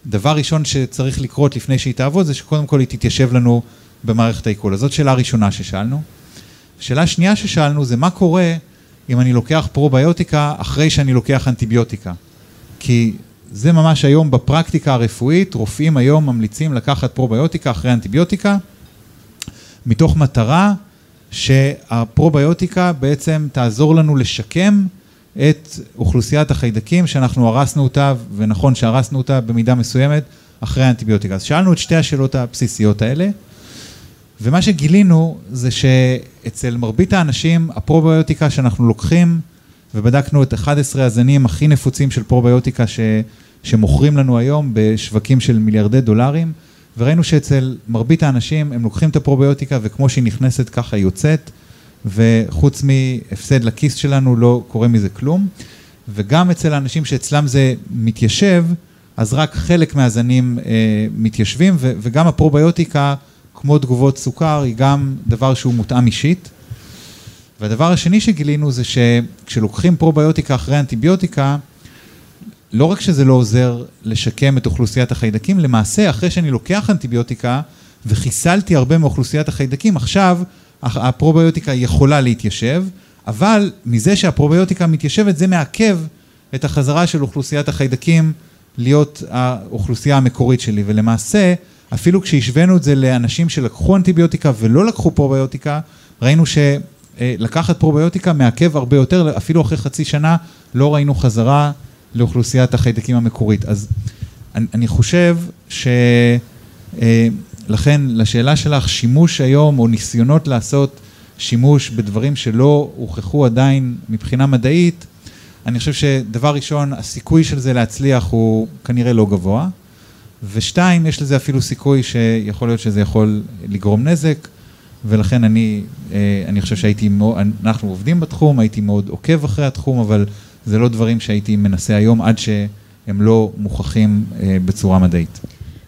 הדבר 0.07 0.37
ראשון 0.37 0.65
שצריך 0.65 1.21
לקרות 1.21 1.57
לפני 1.57 1.79
שהיא 1.79 1.95
תעבוד, 1.95 2.27
זה 2.27 2.35
שקודם 2.35 2.67
כל 2.67 2.81
היא 2.81 2.89
תתיישב 2.89 3.33
לנו 3.33 3.63
במערכת 4.05 4.47
העיכול. 4.47 4.75
אז 4.75 4.81
זאת 4.81 4.93
שאלה 4.93 5.15
ראשונה 5.15 5.53
ששאלנו. 5.53 6.03
שאלה 6.81 7.07
שנייה 7.07 7.37
ששאלנו 7.37 7.85
זה 7.85 7.97
מה 7.97 8.11
קורה 8.11 8.55
אם 9.09 9.21
אני 9.21 9.33
לוקח 9.33 9.69
פרוביוטיקה 9.73 10.55
אחרי 10.59 10.91
שאני 10.91 11.13
לוקח 11.13 11.49
אנטיביוטיקה. 11.49 12.13
כי 12.79 13.13
זה 13.53 13.73
ממש 13.73 14.05
היום 14.05 14.31
בפרקטיקה 14.31 14.95
הרפואית, 14.95 15.55
רופאים 15.55 15.97
היום 15.97 16.27
ממליצים 16.27 16.73
לקחת 16.73 17.15
פרוביוטיקה 17.15 17.71
אחרי 17.71 17.93
אנטיביוטיקה, 17.93 18.57
מתוך 19.87 20.17
מטרה 20.17 20.73
שהפרוביוטיקה 21.31 22.93
בעצם 22.93 23.49
תעזור 23.53 23.95
לנו 23.95 24.17
לשקם 24.17 24.87
את 25.39 25.69
אוכלוסיית 25.99 26.51
החיידקים 26.51 27.07
שאנחנו 27.07 27.49
הרסנו 27.49 27.83
אותה, 27.83 28.15
ונכון 28.37 28.75
שהרסנו 28.75 29.19
אותה 29.19 29.41
במידה 29.41 29.75
מסוימת, 29.75 30.25
אחרי 30.61 30.85
האנטיביוטיקה. 30.85 31.35
אז 31.35 31.43
שאלנו 31.43 31.73
את 31.73 31.79
שתי 31.79 31.97
השאלות 31.97 32.35
הבסיסיות 32.35 33.03
האלה, 33.03 33.29
ומה 34.41 34.63
שגילינו 34.63 35.39
זה 35.53 35.71
שאצל 35.71 36.77
מרבית 36.77 37.13
האנשים, 37.13 37.71
הפרוביוטיקה 37.75 38.51
שאנחנו 38.51 38.87
לוקחים, 38.87 39.41
ובדקנו 39.95 40.43
את 40.43 40.55
11 40.55 41.05
הזנים 41.05 41.47
הכי 41.47 41.69
נפוצים 41.69 42.11
של 42.11 42.23
פרוביוטיקה 42.23 42.87
ש, 42.87 43.01
שמוכרים 43.63 44.17
לנו 44.17 44.39
היום 44.39 44.71
בשווקים 44.75 45.41
של 45.41 45.59
מיליארדי 45.59 46.01
דולרים, 46.01 46.53
וראינו 46.99 47.25
שאצל 47.25 47.77
מרבית 47.89 48.23
האנשים 48.23 48.73
הם 48.73 48.83
לוקחים 48.83 49.11
את 49.11 49.17
הפרוביוטיקה 49.17 49.79
וכמו 49.83 50.09
שהיא 50.09 50.25
נכנסת 50.25 50.69
ככה 50.69 50.97
היא 50.97 51.03
יוצאת, 51.03 51.51
וחוץ 52.07 52.83
מהפסד 52.83 53.65
לכיס 53.65 53.95
שלנו 53.95 54.37
לא 54.37 54.65
קורה 54.69 54.89
מזה 54.89 55.09
כלום. 55.09 55.49
וגם 56.15 56.51
אצל 56.51 56.73
האנשים 56.73 57.05
שאצלם 57.05 57.47
זה 57.47 57.75
מתיישב, 57.91 58.65
אז 59.17 59.35
רק 59.35 59.55
חלק 59.55 59.95
מהזנים 59.95 60.59
אה, 60.59 61.07
מתיישבים, 61.17 61.77
ו- 61.79 61.93
וגם 62.01 62.27
הפרוביוטיקה, 62.27 63.15
כמו 63.55 63.79
תגובות 63.79 64.19
סוכר, 64.19 64.63
היא 64.63 64.75
גם 64.77 65.15
דבר 65.27 65.55
שהוא 65.55 65.75
מותאם 65.75 66.07
אישית. 66.07 66.49
והדבר 67.61 67.93
השני 67.93 68.21
שגילינו 68.21 68.73
זה 68.73 68.83
שכשלוקחים 68.85 69.97
פרוביוטיקה 69.97 70.55
אחרי 70.55 70.81
אנטיביוטיקה, 70.81 71.57
לא 72.73 72.85
רק 72.85 73.01
שזה 73.01 73.25
לא 73.25 73.33
עוזר 73.33 73.85
לשקם 74.05 74.59
את 74.59 74.67
אוכלוסיית 74.67 75.13
החיידקים, 75.13 75.59
למעשה 75.59 76.11
אחרי 76.11 76.31
שאני 76.31 76.51
לוקח 76.51 76.91
אנטיביוטיקה 76.91 77.61
וחיסלתי 78.07 78.77
הרבה 78.77 78.99
מאוכלוסיית 78.99 79.49
החיידקים, 79.49 79.97
עכשיו 79.97 80.39
הפרוביוטיקה 80.83 81.75
יכולה 81.75 82.21
להתיישב, 82.21 82.85
אבל 83.27 83.71
מזה 83.87 84.17
שהפרוביוטיקה 84.17 84.87
מתיישבת 84.87 85.37
זה 85.37 85.47
מעכב 85.47 85.99
את 86.55 86.65
החזרה 86.65 87.07
של 87.07 87.23
אוכלוסיית 87.23 87.69
החיידקים 87.69 88.33
להיות 88.79 89.23
האוכלוסייה 89.31 90.17
המקורית 90.17 90.61
שלי, 90.61 90.83
ולמעשה 90.87 91.55
אפילו 91.95 92.23
כשהשווינו 92.23 92.77
את 92.77 92.83
זה 92.83 92.95
לאנשים 92.95 93.49
שלקחו 93.49 93.97
אנטיביוטיקה 93.97 94.53
ולא 94.59 94.87
לקחו 94.87 95.11
פרוביוטיקה, 95.11 95.81
ראינו 96.23 96.45
שלקחת 96.47 97.81
פרוביוטיקה 97.81 98.33
מעכב 98.33 98.77
הרבה 98.77 98.97
יותר, 98.97 99.37
אפילו 99.37 99.63
אחרי 99.63 99.79
חצי 99.79 100.05
שנה 100.05 100.37
לא 100.75 100.95
ראינו 100.95 101.15
חזרה 101.15 101.73
לאוכלוסיית 102.15 102.75
החיידקים 102.75 103.17
המקורית. 103.17 103.65
אז 103.65 103.89
אני, 104.55 104.67
אני 104.75 104.89
חושב 104.89 105.39
ש... 105.69 105.87
לכן, 107.71 108.01
לשאלה 108.09 108.57
שלך, 108.57 108.89
שימוש 108.89 109.41
היום 109.41 109.79
או 109.79 109.87
ניסיונות 109.87 110.49
לעשות 110.49 111.01
שימוש 111.39 111.91
בדברים 111.91 112.37
שלא 112.37 112.91
הוכחו 112.97 113.45
עדיין 113.45 113.95
מבחינה 114.09 114.47
מדעית, 114.47 115.07
אני 115.67 115.79
חושב 115.79 115.93
שדבר 115.93 116.55
ראשון, 116.55 116.93
הסיכוי 116.93 117.45
של 117.45 117.59
זה 117.59 117.73
להצליח 117.73 118.27
הוא 118.31 118.69
כנראה 118.85 119.13
לא 119.13 119.27
גבוה, 119.31 119.69
ושתיים, 120.53 121.07
יש 121.07 121.23
לזה 121.23 121.37
אפילו 121.37 121.63
סיכוי 121.63 122.03
שיכול 122.03 122.69
להיות 122.69 122.81
שזה 122.81 123.01
יכול 123.01 123.43
לגרום 123.69 124.09
נזק, 124.09 124.49
ולכן 125.05 125.45
אני, 125.45 125.83
אה, 126.13 126.45
אני 126.49 126.61
חושב 126.61 126.77
שהייתי, 126.77 127.11
אנחנו 127.65 127.89
עובדים 127.89 128.21
בתחום, 128.21 128.59
הייתי 128.59 128.81
מאוד 128.81 129.09
עוקב 129.09 129.45
אחרי 129.45 129.67
התחום, 129.67 129.99
אבל 129.99 130.27
זה 130.67 130.79
לא 130.79 130.89
דברים 130.89 131.21
שהייתי 131.21 131.57
מנסה 131.57 131.97
היום 131.97 132.23
עד 132.23 132.39
שהם 132.39 133.23
לא 133.23 133.53
מוכחים 133.57 134.25
אה, 134.41 134.57
בצורה 134.65 134.99
מדעית. 134.99 135.41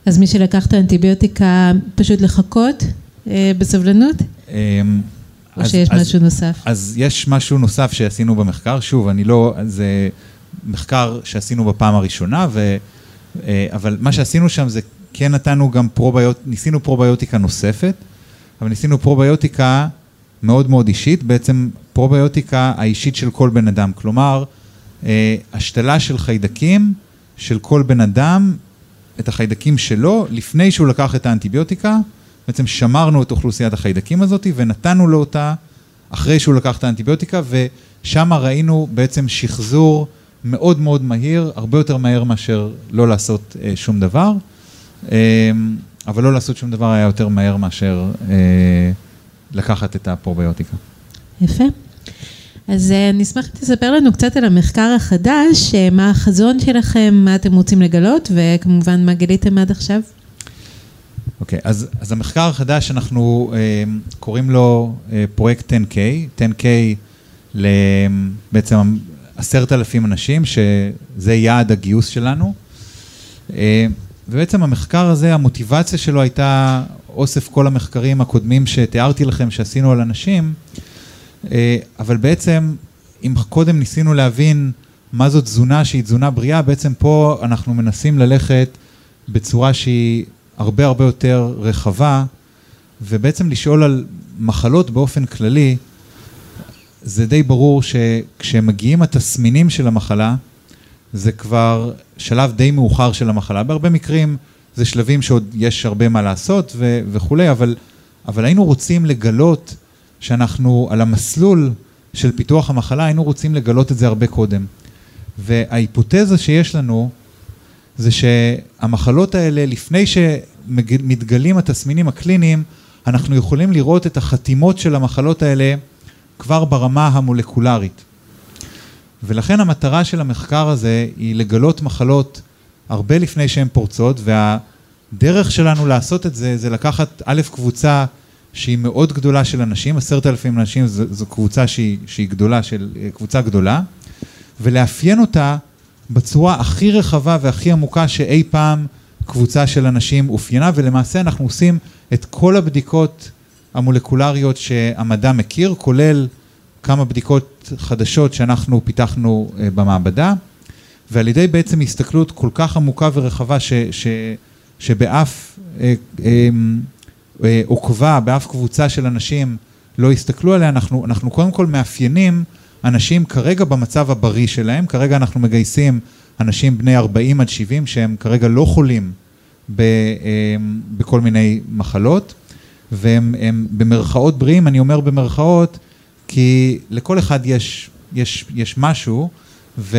אז 0.06 0.18
מי 0.18 0.26
שלקח 0.26 0.66
את 0.66 0.72
האנטיביוטיקה, 0.72 1.72
פשוט 1.94 2.20
לחכות 2.20 2.84
אה, 3.26 3.52
בסבלנות? 3.58 4.16
אמ, 4.48 5.00
או 5.56 5.66
שיש 5.66 5.88
אז, 5.90 6.00
משהו 6.00 6.20
נוסף? 6.20 6.62
אז 6.64 6.94
יש 6.96 7.28
משהו 7.28 7.58
נוסף 7.58 7.92
שעשינו 7.92 8.34
במחקר, 8.34 8.80
שוב, 8.80 9.08
אני 9.08 9.24
לא, 9.24 9.54
זה 9.64 10.08
מחקר 10.66 11.20
שעשינו 11.24 11.64
בפעם 11.64 11.94
הראשונה, 11.94 12.46
ו, 12.50 12.76
אה, 13.46 13.66
אבל 13.72 13.96
מה 14.00 14.12
שעשינו 14.12 14.48
שם 14.48 14.68
זה 14.68 14.80
כן 15.12 15.32
נתנו 15.32 15.70
גם 15.70 15.88
פרוביוט, 15.88 16.36
ניסינו 16.46 16.82
פרוביוטיקה 16.82 17.38
נוספת, 17.38 17.94
אבל 18.60 18.68
ניסינו 18.68 18.98
פרוביוטיקה 18.98 19.88
מאוד 20.42 20.70
מאוד 20.70 20.88
אישית, 20.88 21.22
בעצם 21.22 21.68
פרוביוטיקה 21.92 22.72
האישית 22.76 23.16
של 23.16 23.30
כל 23.30 23.50
בן 23.50 23.68
אדם, 23.68 23.92
כלומר, 23.94 24.44
אה, 25.06 25.36
השתלה 25.52 26.00
של 26.00 26.18
חיידקים 26.18 26.94
של 27.36 27.58
כל 27.58 27.82
בן 27.82 28.00
אדם 28.00 28.52
את 29.22 29.28
החיידקים 29.28 29.78
שלו 29.78 30.26
לפני 30.30 30.70
שהוא 30.70 30.86
לקח 30.86 31.14
את 31.14 31.26
האנטיביוטיקה, 31.26 31.96
בעצם 32.46 32.66
שמרנו 32.66 33.22
את 33.22 33.30
אוכלוסיית 33.30 33.72
החיידקים 33.72 34.22
הזאת 34.22 34.46
ונתנו 34.54 35.08
לו 35.08 35.18
אותה 35.18 35.54
אחרי 36.10 36.40
שהוא 36.40 36.54
לקח 36.54 36.78
את 36.78 36.84
האנטיביוטיקה, 36.84 37.40
ושם 37.50 38.32
ראינו 38.32 38.88
בעצם 38.94 39.28
שחזור 39.28 40.08
מאוד 40.44 40.80
מאוד 40.80 41.02
מהיר, 41.02 41.52
הרבה 41.56 41.78
יותר 41.78 41.96
מהר 41.96 42.24
מאשר 42.24 42.70
לא 42.90 43.08
לעשות 43.08 43.56
אה, 43.62 43.72
שום 43.76 44.00
דבר, 44.00 44.32
אה, 45.12 45.50
אבל 46.06 46.22
לא 46.22 46.32
לעשות 46.32 46.56
שום 46.56 46.70
דבר 46.70 46.92
היה 46.92 47.06
יותר 47.06 47.28
מהר 47.28 47.56
מאשר 47.56 48.10
אה, 48.30 48.92
לקחת 49.52 49.96
את 49.96 50.08
הפרוביוטיקה. 50.08 50.76
יפה. 51.40 51.64
אז 52.68 52.90
אה, 52.90 53.10
אני 53.10 53.22
אשמח 53.22 53.46
שתספר 53.46 53.92
לנו 53.92 54.12
קצת 54.12 54.36
על 54.36 54.44
המחקר 54.44 54.94
החדש, 54.96 55.74
אה, 55.74 55.88
מה 55.90 56.10
החזון 56.10 56.60
שלכם, 56.60 57.14
מה 57.14 57.34
אתם 57.34 57.54
רוצים 57.54 57.82
לגלות, 57.82 58.30
וכמובן 58.34 59.06
מה 59.06 59.14
גיליתם 59.14 59.58
עד 59.58 59.70
עכשיו. 59.70 60.00
אוקיי, 61.40 61.58
okay, 61.58 61.62
אז, 61.64 61.88
אז 62.00 62.12
המחקר 62.12 62.40
החדש, 62.48 62.90
אנחנו 62.90 63.52
אה, 63.54 63.84
קוראים 64.20 64.50
לו 64.50 64.94
אה, 65.12 65.24
פרויקט 65.34 65.72
10K, 65.72 65.96
10K 66.38 66.64
לבעצם 67.54 68.96
עשרת 69.36 69.72
אלפים 69.72 70.04
אנשים, 70.04 70.44
שזה 70.44 71.34
יעד 71.34 71.72
הגיוס 71.72 72.06
שלנו. 72.06 72.54
אה, 73.54 73.86
ובעצם 74.28 74.62
המחקר 74.62 75.06
הזה, 75.06 75.34
המוטיבציה 75.34 75.98
שלו 75.98 76.20
הייתה 76.20 76.82
אוסף 77.08 77.48
כל 77.48 77.66
המחקרים 77.66 78.20
הקודמים 78.20 78.66
שתיארתי 78.66 79.24
לכם 79.24 79.50
שעשינו 79.50 79.92
על 79.92 80.00
אנשים, 80.00 80.54
אה, 80.76 80.91
אבל 81.98 82.16
בעצם, 82.16 82.74
אם 83.24 83.34
קודם 83.48 83.78
ניסינו 83.78 84.14
להבין 84.14 84.72
מה 85.12 85.30
זאת 85.30 85.44
תזונה 85.44 85.84
שהיא 85.84 86.02
תזונה 86.02 86.30
בריאה, 86.30 86.62
בעצם 86.62 86.92
פה 86.98 87.38
אנחנו 87.42 87.74
מנסים 87.74 88.18
ללכת 88.18 88.68
בצורה 89.28 89.74
שהיא 89.74 90.24
הרבה 90.56 90.86
הרבה 90.86 91.04
יותר 91.04 91.54
רחבה, 91.58 92.24
ובעצם 93.02 93.50
לשאול 93.50 93.82
על 93.82 94.04
מחלות 94.38 94.90
באופן 94.90 95.26
כללי, 95.26 95.76
זה 97.02 97.26
די 97.26 97.42
ברור 97.42 97.82
שכשמגיעים 97.82 99.02
התסמינים 99.02 99.70
של 99.70 99.86
המחלה, 99.86 100.34
זה 101.12 101.32
כבר 101.32 101.92
שלב 102.18 102.52
די 102.52 102.70
מאוחר 102.70 103.12
של 103.12 103.28
המחלה. 103.28 103.62
בהרבה 103.62 103.90
מקרים 103.90 104.36
זה 104.76 104.84
שלבים 104.84 105.22
שעוד 105.22 105.54
יש 105.54 105.86
הרבה 105.86 106.08
מה 106.08 106.22
לעשות 106.22 106.72
ו- 106.76 107.00
וכולי, 107.12 107.50
אבל, 107.50 107.76
אבל 108.28 108.44
היינו 108.44 108.64
רוצים 108.64 109.06
לגלות 109.06 109.74
שאנחנו 110.22 110.88
על 110.90 111.00
המסלול 111.00 111.70
של 112.14 112.36
פיתוח 112.36 112.70
המחלה, 112.70 113.04
היינו 113.04 113.24
רוצים 113.24 113.54
לגלות 113.54 113.92
את 113.92 113.98
זה 113.98 114.06
הרבה 114.06 114.26
קודם. 114.26 114.64
וההיפותזה 115.38 116.38
שיש 116.38 116.74
לנו 116.74 117.10
זה 117.98 118.10
שהמחלות 118.10 119.34
האלה, 119.34 119.66
לפני, 119.66 120.06
ש, 120.06 120.18
מתגלים 121.02 121.58
התסמינים 121.58 122.08
הקליניים, 122.08 122.62
אנחנו 123.06 123.36
יכולים 123.36 123.72
לראות 123.72 124.06
את 124.06 124.16
החתימות 124.16 124.78
של 124.78 124.94
המחלות 124.94 125.42
האלה 125.42 125.74
כבר 126.38 126.64
ברמה 126.64 127.08
המולקולרית. 127.08 128.04
ולכן 129.22 129.60
המטרה 129.60 130.04
של 130.04 130.20
המחקר 130.20 130.68
הזה 130.68 131.08
היא 131.16 131.34
לגלות 131.34 131.82
מחלות 131.82 132.40
הרבה 132.88 133.18
לפני 133.18 133.48
שהן 133.48 133.68
פורצות, 133.72 134.20
והדרך 134.24 135.50
שלנו 135.50 135.86
לעשות 135.86 136.26
את 136.26 136.34
זה, 136.34 136.56
זה 136.56 136.70
לקחת 136.70 137.22
א', 137.24 137.42
קבוצה 137.52 138.04
שהיא 138.52 138.78
מאוד 138.78 139.12
גדולה 139.12 139.44
של 139.44 139.62
אנשים, 139.62 139.96
עשרת 139.96 140.26
אלפים 140.26 140.58
אנשים 140.58 140.86
זו, 140.86 141.04
זו 141.10 141.26
קבוצה 141.26 141.66
שהיא, 141.66 141.98
שהיא 142.06 142.28
גדולה, 142.28 142.62
של, 142.62 142.88
קבוצה 143.14 143.40
גדולה, 143.40 143.80
ולאפיין 144.60 145.20
אותה 145.20 145.56
בצורה 146.10 146.54
הכי 146.54 146.92
רחבה 146.92 147.38
והכי 147.40 147.72
עמוקה 147.72 148.08
שאי 148.08 148.42
פעם 148.50 148.86
קבוצה 149.26 149.66
של 149.66 149.86
אנשים 149.86 150.28
אופיינה, 150.28 150.70
ולמעשה 150.74 151.20
אנחנו 151.20 151.44
עושים 151.44 151.78
את 152.12 152.24
כל 152.24 152.56
הבדיקות 152.56 153.30
המולקולריות 153.74 154.56
שהמדע 154.56 155.32
מכיר, 155.32 155.74
כולל 155.78 156.28
כמה 156.82 157.04
בדיקות 157.04 157.72
חדשות 157.76 158.34
שאנחנו 158.34 158.80
פיתחנו 158.84 159.52
אה, 159.58 159.68
במעבדה, 159.74 160.34
ועל 161.10 161.28
ידי 161.28 161.46
בעצם 161.46 161.80
הסתכלות 161.80 162.30
כל 162.30 162.48
כך 162.54 162.76
עמוקה 162.76 163.08
ורחבה 163.14 163.60
ש, 163.60 163.72
ש, 163.90 164.06
שבאף 164.78 165.58
אה, 165.80 165.94
אה, 166.24 166.48
עוקבה, 167.66 168.20
באף 168.20 168.46
קבוצה 168.46 168.88
של 168.88 169.06
אנשים 169.06 169.56
לא 169.98 170.12
הסתכלו 170.12 170.54
עליה, 170.54 170.68
אנחנו, 170.68 171.04
אנחנו 171.04 171.30
קודם 171.30 171.50
כל 171.50 171.66
מאפיינים 171.66 172.44
אנשים 172.84 173.24
כרגע 173.24 173.64
במצב 173.64 174.10
הבריא 174.10 174.46
שלהם, 174.46 174.86
כרגע 174.86 175.16
אנחנו 175.16 175.40
מגייסים 175.40 176.00
אנשים 176.40 176.78
בני 176.78 176.96
40 176.96 177.40
עד 177.40 177.48
70 177.48 177.86
שהם 177.86 178.16
כרגע 178.20 178.48
לא 178.48 178.64
חולים 178.64 179.12
ב, 179.76 179.82
בכל 180.96 181.20
מיני 181.20 181.60
מחלות, 181.72 182.34
והם 182.92 183.66
במרכאות 183.70 184.38
בריאים, 184.38 184.68
אני 184.68 184.78
אומר 184.78 185.00
במרכאות, 185.00 185.78
כי 186.28 186.78
לכל 186.90 187.18
אחד 187.18 187.40
יש, 187.46 187.90
יש, 188.14 188.44
יש 188.54 188.78
משהו, 188.78 189.30
ו, 189.78 189.98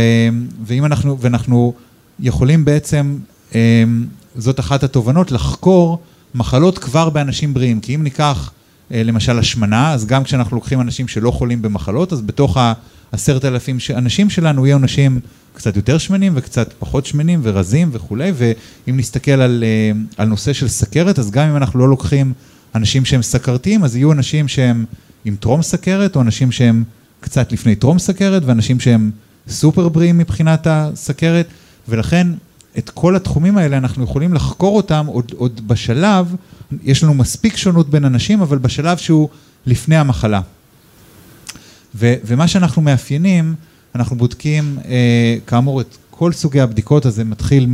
ואם 0.66 0.86
אנחנו, 0.86 1.20
ואנחנו 1.20 1.74
יכולים 2.20 2.66
בעצם, 2.66 3.18
אמ, 3.56 4.06
זאת 4.36 4.60
אחת 4.60 4.84
התובנות, 4.84 5.32
לחקור 5.32 6.00
מחלות 6.36 6.78
כבר 6.78 7.10
באנשים 7.10 7.54
בריאים. 7.54 7.80
כי 7.80 7.96
אם 7.96 8.04
ניקח 8.04 8.52
אה, 8.92 9.04
למשל 9.04 9.40
השמנה, 9.40 9.94
אז 9.94 10.06
גם 10.06 10.24
כשאנחנו 10.24 10.56
לוקחים 10.56 10.82
אנשים 10.82 11.08
שלא 11.08 11.32
חולים 11.32 11.62
במחלות, 11.62 12.14
אז 12.14 12.22
בתוך 12.22 12.58
העשרת 13.12 13.46
אלפים 13.46 13.78
אנשים 13.96 14.30
שלנו 14.30 14.66
יהיו 14.66 14.78
אנשים 14.78 15.20
קצת 15.54 15.76
יותר 15.76 15.98
שמנים 15.98 16.34
וקצת 16.36 16.74
פחות 16.80 17.06
שמנים 17.06 17.40
ורזים 17.44 17.90
וכולי, 17.92 18.32
ואם 18.36 18.98
נסתכל 18.98 19.32
על, 19.32 19.64
אה, 19.64 19.92
על 20.18 20.28
נושא 20.28 20.54
של 20.54 20.68
סכרת, 20.68 21.20
אז 21.20 21.32
גם 21.32 21.50
אם 21.50 21.58
אנחנו 21.58 21.80
לא 21.80 21.90
לוקחים 21.90 22.34
אנשים 22.76 23.06
שהם 23.06 23.22
סכרתיים, 23.22 23.84
אז 23.84 23.96
יהיו 23.96 24.12
אנשים 24.12 24.48
שהם 24.48 24.86
עם 25.26 25.36
טרום 25.40 25.62
סכרת, 25.62 26.16
או 26.16 26.22
אנשים 26.22 26.52
שהם 26.52 26.84
קצת 27.20 27.52
לפני 27.52 27.76
טרום 27.76 28.00
סכרת, 28.00 28.44
ואנשים 28.46 28.80
שהם 28.80 29.12
סופר 29.48 29.90
בריאים 29.90 30.18
מבחינת 30.18 30.68
הסכרת, 30.70 31.48
ולכן 31.88 32.28
את 32.78 32.90
כל 32.90 33.16
התחומים 33.16 33.58
האלה 33.58 33.78
אנחנו 33.78 34.04
יכולים 34.04 34.34
לחקור 34.34 34.78
אותם 34.78 35.06
עוד, 35.06 35.32
עוד 35.38 35.68
בשלב, 35.68 36.36
יש 36.84 37.04
לנו 37.04 37.14
מספיק 37.14 37.58
שונות 37.58 37.90
בין 37.90 38.06
אנשים, 38.06 38.42
אבל 38.42 38.58
בשלב 38.58 38.98
שהוא 38.98 39.30
לפני 39.66 39.98
המחלה. 39.98 40.42
ו, 41.96 42.14
ומה 42.26 42.48
שאנחנו 42.48 42.82
מאפיינים, 42.82 43.56
אנחנו 43.96 44.16
בודקים 44.16 44.78
אה, 44.86 45.38
כאמור 45.48 45.82
את 45.82 45.98
כל 46.10 46.32
סוגי 46.32 46.62
הבדיקות, 46.62 47.06
אז 47.06 47.16
זה 47.16 47.24
מתחיל 47.24 47.68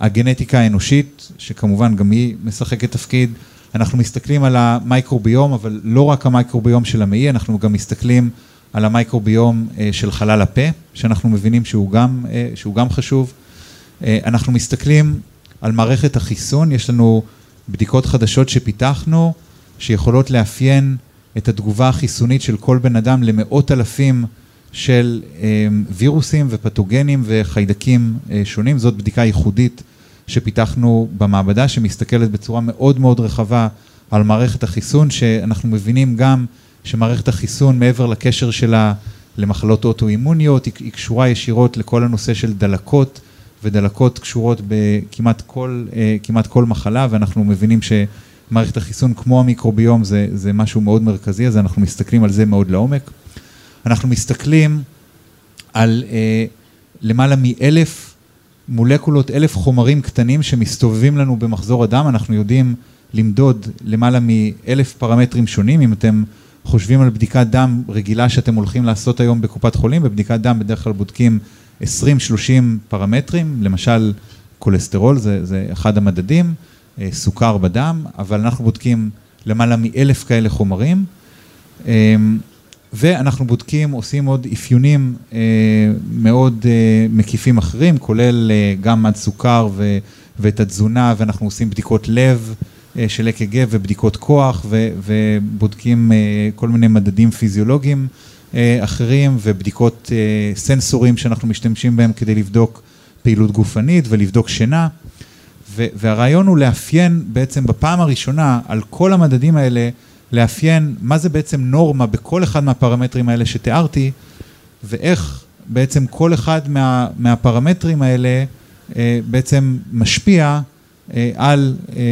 מהגנטיקה 0.00 0.58
האנושית, 0.58 1.28
שכמובן 1.38 1.96
גם 1.96 2.10
היא 2.10 2.36
משחקת 2.44 2.92
תפקיד, 2.92 3.30
אנחנו 3.74 3.98
מסתכלים 3.98 4.44
על 4.44 4.56
המייקרוביום, 4.56 5.52
אבל 5.52 5.80
לא 5.84 6.02
רק 6.02 6.26
המייקרוביום 6.26 6.84
של 6.84 7.02
המעי, 7.02 7.30
אנחנו 7.30 7.58
גם 7.58 7.72
מסתכלים 7.72 8.30
על 8.72 8.84
המייקרוביום 8.84 9.68
אה, 9.78 9.88
של 9.92 10.10
חלל 10.10 10.42
הפה, 10.42 10.68
שאנחנו 10.94 11.28
מבינים 11.28 11.64
שהוא 11.64 11.90
גם, 11.90 12.24
אה, 12.30 12.50
שהוא 12.54 12.74
גם 12.74 12.90
חשוב. 12.90 13.32
אה, 14.04 14.18
אנחנו 14.26 14.52
מסתכלים 14.52 15.20
על 15.60 15.72
מערכת 15.72 16.16
החיסון, 16.16 16.72
יש 16.72 16.90
לנו 16.90 17.22
בדיקות 17.68 18.06
חדשות 18.06 18.48
שפיתחנו, 18.48 19.32
שיכולות 19.78 20.30
לאפיין 20.30 20.96
את 21.36 21.48
התגובה 21.48 21.88
החיסונית 21.88 22.42
של 22.42 22.56
כל 22.56 22.78
בן 22.78 22.96
אדם 22.96 23.22
למאות 23.22 23.72
אלפים 23.72 24.24
של 24.72 25.22
וירוסים 25.90 26.46
ופתוגנים 26.50 27.22
וחיידקים 27.26 28.18
שונים. 28.44 28.78
זאת 28.78 28.96
בדיקה 28.96 29.24
ייחודית 29.24 29.82
שפיתחנו 30.26 31.08
במעבדה, 31.18 31.68
שמסתכלת 31.68 32.30
בצורה 32.30 32.60
מאוד 32.60 32.98
מאוד 32.98 33.20
רחבה 33.20 33.68
על 34.10 34.22
מערכת 34.22 34.62
החיסון, 34.62 35.10
שאנחנו 35.10 35.68
מבינים 35.68 36.16
גם 36.16 36.46
שמערכת 36.84 37.28
החיסון, 37.28 37.78
מעבר 37.78 38.06
לקשר 38.06 38.50
שלה 38.50 38.92
למחלות 39.36 39.84
אוטואימוניות, 39.84 40.64
היא 40.64 40.92
קשורה 40.92 41.28
ישירות 41.28 41.76
לכל 41.76 42.04
הנושא 42.04 42.34
של 42.34 42.52
דלקות, 42.52 43.20
ודלקות 43.62 44.18
קשורות 44.18 44.60
בכמעט 44.68 45.42
כל, 45.46 45.84
אה, 45.96 46.16
כמעט 46.22 46.46
כל 46.46 46.64
מחלה, 46.64 47.06
ואנחנו 47.10 47.44
מבינים 47.44 47.78
שמערכת 47.82 48.76
החיסון, 48.76 49.14
כמו 49.14 49.40
המיקרוביום, 49.40 50.04
זה, 50.04 50.28
זה 50.34 50.52
משהו 50.52 50.80
מאוד 50.80 51.02
מרכזי, 51.02 51.46
אז 51.46 51.56
אנחנו 51.56 51.82
מסתכלים 51.82 52.24
על 52.24 52.32
זה 52.32 52.46
מאוד 52.46 52.70
לעומק. 52.70 53.10
אנחנו 53.86 54.08
מסתכלים 54.08 54.82
על 55.72 56.04
אה, 56.10 56.44
למעלה 57.02 57.36
מאלף 57.38 58.14
מולקולות, 58.68 59.30
אלף 59.30 59.56
חומרים 59.56 60.02
קטנים 60.02 60.42
שמסתובבים 60.42 61.18
לנו 61.18 61.36
במחזור 61.36 61.84
הדם, 61.84 62.04
אנחנו 62.08 62.34
יודעים 62.34 62.74
למדוד 63.14 63.66
למעלה 63.84 64.18
מאלף 64.20 64.92
פרמטרים 64.92 65.46
שונים, 65.46 65.80
אם 65.80 65.92
אתם 65.92 66.22
חושבים 66.64 67.00
על 67.00 67.10
בדיקת 67.10 67.46
דם 67.50 67.82
רגילה 67.88 68.28
שאתם 68.28 68.54
הולכים 68.54 68.84
לעשות 68.84 69.20
היום 69.20 69.40
בקופת 69.40 69.74
חולים, 69.74 70.02
בבדיקת 70.02 70.40
דם 70.40 70.58
בדרך 70.58 70.84
כלל 70.84 70.92
בודקים 70.92 71.38
20-30 71.82 71.86
פרמטרים, 72.88 73.62
למשל 73.62 74.12
כולסטרול 74.58 75.18
זה, 75.18 75.44
זה 75.44 75.68
אחד 75.72 75.96
המדדים, 75.98 76.54
אה, 77.00 77.08
סוכר 77.12 77.58
בדם, 77.58 78.04
אבל 78.18 78.40
אנחנו 78.40 78.64
בודקים 78.64 79.10
למעלה 79.46 79.76
מאלף 79.76 80.24
כאלה 80.24 80.48
חומרים. 80.48 81.04
אמ, 81.86 82.38
ואנחנו 82.92 83.46
בודקים, 83.46 83.90
עושים 83.90 84.26
עוד 84.26 84.46
אפיונים 84.52 85.14
אה, 85.32 85.38
מאוד 86.12 86.66
אה, 86.68 87.06
מקיפים 87.10 87.58
אחרים, 87.58 87.98
כולל 87.98 88.50
אה, 88.50 88.74
גם 88.80 89.06
עד 89.06 89.16
סוכר 89.16 89.68
ו, 89.76 89.98
ואת 90.38 90.60
התזונה, 90.60 91.14
ואנחנו 91.18 91.46
עושים 91.46 91.70
בדיקות 91.70 92.08
לב 92.08 92.54
אה, 92.98 93.08
של 93.08 93.28
אק"ג 93.28 93.64
ובדיקות 93.70 94.16
כוח, 94.16 94.66
ו, 94.68 94.88
ובודקים 95.04 96.12
אה, 96.12 96.16
כל 96.54 96.68
מיני 96.68 96.88
מדדים 96.88 97.30
פיזיולוגיים 97.30 98.08
אה, 98.10 98.31
אחרים, 98.80 99.36
ובדיקות 99.42 100.12
אה, 100.12 100.52
סנסורים 100.56 101.16
שאנחנו 101.16 101.48
משתמשים 101.48 101.96
בהם 101.96 102.12
כדי 102.12 102.34
לבדוק 102.34 102.82
פעילות 103.22 103.52
גופנית 103.52 104.04
ולבדוק 104.08 104.48
שינה. 104.48 104.88
והרעיון 105.76 106.46
הוא 106.46 106.58
לאפיין 106.58 107.22
בעצם 107.26 107.66
בפעם 107.66 108.00
הראשונה 108.00 108.60
על 108.68 108.80
כל 108.90 109.12
המדדים 109.12 109.56
האלה, 109.56 109.88
לאפיין 110.32 110.94
מה 111.00 111.18
זה 111.18 111.28
בעצם 111.28 111.60
נורמה 111.60 112.06
בכל 112.06 112.42
אחד 112.42 112.64
מהפרמטרים 112.64 113.28
האלה 113.28 113.46
שתיארתי, 113.46 114.10
ואיך 114.84 115.44
בעצם 115.66 116.06
כל 116.06 116.34
אחד 116.34 116.68
מה, 116.68 117.06
מהפרמטרים 117.18 118.02
האלה 118.02 118.44
אה, 118.96 119.20
בעצם 119.30 119.78
משפיע 119.92 120.60
אה, 121.14 121.30
על 121.36 121.76
אה, 121.96 122.02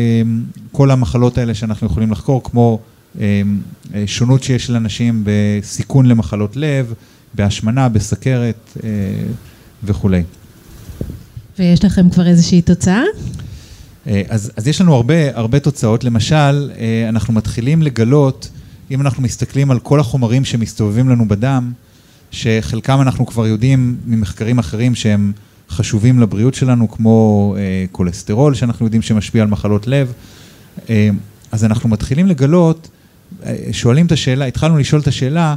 כל 0.72 0.90
המחלות 0.90 1.38
האלה 1.38 1.54
שאנחנו 1.54 1.86
יכולים 1.86 2.12
לחקור, 2.12 2.44
כמו 2.44 2.78
אה, 2.78 2.84
אה, 2.84 2.89
שונות 4.06 4.42
שיש 4.42 4.70
לאנשים 4.70 5.24
בסיכון 5.24 6.06
למחלות 6.06 6.56
לב, 6.56 6.94
בהשמנה, 7.34 7.88
בסכרת 7.88 8.76
אה, 8.84 8.88
וכולי. 9.84 10.22
ויש 11.58 11.84
לכם 11.84 12.10
כבר 12.10 12.26
איזושהי 12.26 12.62
תוצאה? 12.62 13.02
אה, 14.06 14.22
אז, 14.28 14.52
אז 14.56 14.68
יש 14.68 14.80
לנו 14.80 14.94
הרבה, 14.94 15.36
הרבה 15.38 15.60
תוצאות. 15.60 16.04
למשל, 16.04 16.70
אה, 16.78 17.08
אנחנו 17.08 17.34
מתחילים 17.34 17.82
לגלות, 17.82 18.50
אם 18.90 19.00
אנחנו 19.00 19.22
מסתכלים 19.22 19.70
על 19.70 19.78
כל 19.78 20.00
החומרים 20.00 20.44
שמסתובבים 20.44 21.08
לנו 21.08 21.28
בדם, 21.28 21.72
שחלקם 22.30 23.00
אנחנו 23.00 23.26
כבר 23.26 23.46
יודעים 23.46 23.96
ממחקרים 24.06 24.58
אחרים 24.58 24.94
שהם 24.94 25.32
חשובים 25.70 26.20
לבריאות 26.20 26.54
שלנו, 26.54 26.90
כמו 26.90 27.54
אה, 27.58 27.84
כולסטרול, 27.92 28.54
שאנחנו 28.54 28.86
יודעים 28.86 29.02
שמשפיע 29.02 29.42
על 29.42 29.48
מחלות 29.48 29.86
לב, 29.86 30.12
אז 31.52 31.64
אנחנו 31.64 31.88
מתחילים 31.88 32.26
לגלות, 32.26 32.88
שואלים 33.72 34.06
את 34.06 34.12
השאלה, 34.12 34.44
התחלנו 34.44 34.78
לשאול 34.78 35.00
את 35.00 35.06
השאלה, 35.06 35.54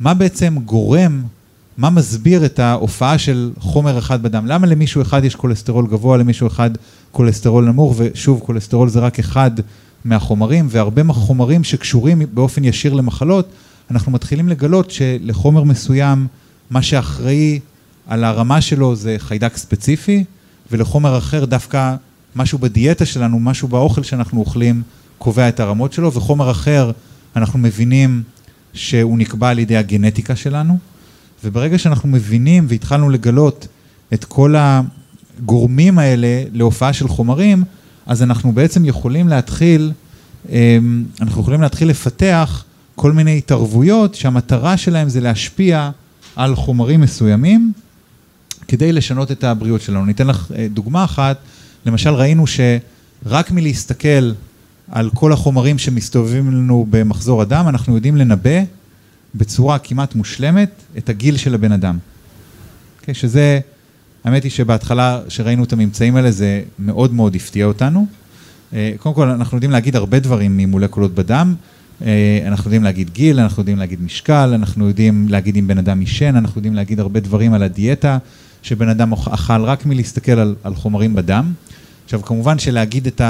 מה 0.00 0.14
בעצם 0.14 0.56
גורם 0.64 1.22
מה 1.78 1.90
מסביר 1.90 2.44
את 2.44 2.58
ההופעה 2.58 3.18
של 3.18 3.50
חומר 3.58 3.98
אחד 3.98 4.22
בדם? 4.22 4.46
למה 4.46 4.66
למישהו 4.66 5.02
אחד 5.02 5.24
יש 5.24 5.34
כולסטרול 5.34 5.86
גבוה, 5.86 6.16
למישהו 6.16 6.46
אחד 6.46 6.70
כולסטרול 7.12 7.64
נמוך, 7.64 7.94
ושוב, 7.96 8.40
כולסטרול 8.46 8.88
זה 8.88 9.00
רק 9.00 9.18
אחד 9.18 9.50
מהחומרים, 10.04 10.66
והרבה 10.70 11.02
מהחומרים 11.02 11.64
שקשורים 11.64 12.22
באופן 12.34 12.64
ישיר 12.64 12.92
למחלות, 12.92 13.48
אנחנו 13.90 14.12
מתחילים 14.12 14.48
לגלות 14.48 14.90
שלחומר 14.90 15.64
מסוים, 15.64 16.26
מה 16.70 16.82
שאחראי 16.82 17.60
על 18.06 18.24
הרמה 18.24 18.60
שלו 18.60 18.96
זה 18.96 19.16
חיידק 19.18 19.56
ספציפי, 19.56 20.24
ולחומר 20.72 21.18
אחר 21.18 21.44
דווקא 21.44 21.94
משהו 22.36 22.58
בדיאטה 22.58 23.06
שלנו, 23.06 23.40
משהו 23.40 23.68
באוכל 23.68 24.02
שאנחנו 24.02 24.40
אוכלים, 24.40 24.82
קובע 25.18 25.48
את 25.48 25.60
הרמות 25.60 25.92
שלו, 25.92 26.12
וחומר 26.12 26.50
אחר, 26.50 26.90
אנחנו 27.36 27.58
מבינים 27.58 28.22
שהוא 28.72 29.18
נקבע 29.18 29.48
על 29.48 29.58
ידי 29.58 29.76
הגנטיקה 29.76 30.36
שלנו, 30.36 30.78
וברגע 31.44 31.78
שאנחנו 31.78 32.08
מבינים 32.08 32.66
והתחלנו 32.68 33.10
לגלות 33.10 33.66
את 34.14 34.24
כל 34.24 34.54
הגורמים 34.58 35.98
האלה 35.98 36.42
להופעה 36.52 36.92
של 36.92 37.08
חומרים, 37.08 37.64
אז 38.06 38.22
אנחנו 38.22 38.52
בעצם 38.52 38.84
יכולים 38.84 39.28
להתחיל, 39.28 39.92
אמ, 40.48 41.04
אנחנו 41.20 41.40
יכולים 41.40 41.62
להתחיל 41.62 41.88
לפתח 41.88 42.64
כל 42.94 43.12
מיני 43.12 43.38
התערבויות 43.38 44.14
שהמטרה 44.14 44.76
שלהם 44.76 45.08
זה 45.08 45.20
להשפיע 45.20 45.90
על 46.36 46.56
חומרים 46.56 47.00
מסוימים 47.00 47.72
כדי 48.68 48.92
לשנות 48.92 49.32
את 49.32 49.44
הבריאות 49.44 49.82
שלנו. 49.82 50.04
ניתן 50.04 50.26
לך 50.26 50.52
אה, 50.56 50.66
דוגמה 50.70 51.04
אחת, 51.04 51.36
למשל 51.86 52.10
ראינו 52.10 52.44
שרק 52.46 53.50
מלהסתכל 53.50 54.32
על 54.90 55.10
כל 55.14 55.32
החומרים 55.32 55.78
שמסתובבים 55.78 56.50
לנו 56.50 56.86
במחזור 56.90 57.42
הדם, 57.42 57.64
אנחנו 57.68 57.94
יודעים 57.94 58.16
לנבא 58.16 58.62
בצורה 59.34 59.78
כמעט 59.78 60.14
מושלמת 60.14 60.70
את 60.98 61.08
הגיל 61.08 61.36
של 61.36 61.54
הבן 61.54 61.72
אדם. 61.72 61.98
Okay, 61.98 63.00
אוקיי? 63.00 63.14
שזה, 63.14 63.60
האמת 64.24 64.42
היא 64.42 64.50
שבהתחלה, 64.50 65.20
שראינו 65.28 65.64
את 65.64 65.72
הממצאים 65.72 66.16
האלה, 66.16 66.30
זה 66.30 66.62
מאוד 66.78 67.14
מאוד 67.14 67.34
הפתיע 67.34 67.66
אותנו. 67.66 68.06
אה, 68.72 68.92
קודם 68.98 69.14
כל, 69.14 69.28
אנחנו 69.28 69.56
יודעים 69.56 69.70
להגיד 69.70 69.96
הרבה 69.96 70.18
דברים 70.20 70.56
ממולקולות 70.56 71.14
בדם. 71.14 71.54
אה, 72.02 72.40
אנחנו 72.46 72.68
יודעים 72.68 72.84
להגיד 72.84 73.10
גיל, 73.10 73.40
אנחנו 73.40 73.60
יודעים 73.60 73.78
להגיד 73.78 74.02
משקל, 74.02 74.50
אנחנו 74.54 74.88
יודעים 74.88 75.28
להגיד 75.28 75.56
אם 75.56 75.66
בן 75.66 75.78
אדם 75.78 76.00
עישן, 76.00 76.36
אנחנו 76.36 76.58
יודעים 76.58 76.74
להגיד 76.74 77.00
הרבה 77.00 77.20
דברים 77.20 77.52
על 77.52 77.62
הדיאטה 77.62 78.18
שבן 78.62 78.88
אדם 78.88 79.12
אכל 79.12 79.62
רק 79.62 79.86
מלהסתכל 79.86 80.32
על, 80.32 80.54
על 80.62 80.74
חומרים 80.74 81.14
בדם. 81.14 81.52
עכשיו, 82.04 82.22
כמובן 82.22 82.58
שלהגיד 82.58 83.06
את 83.06 83.20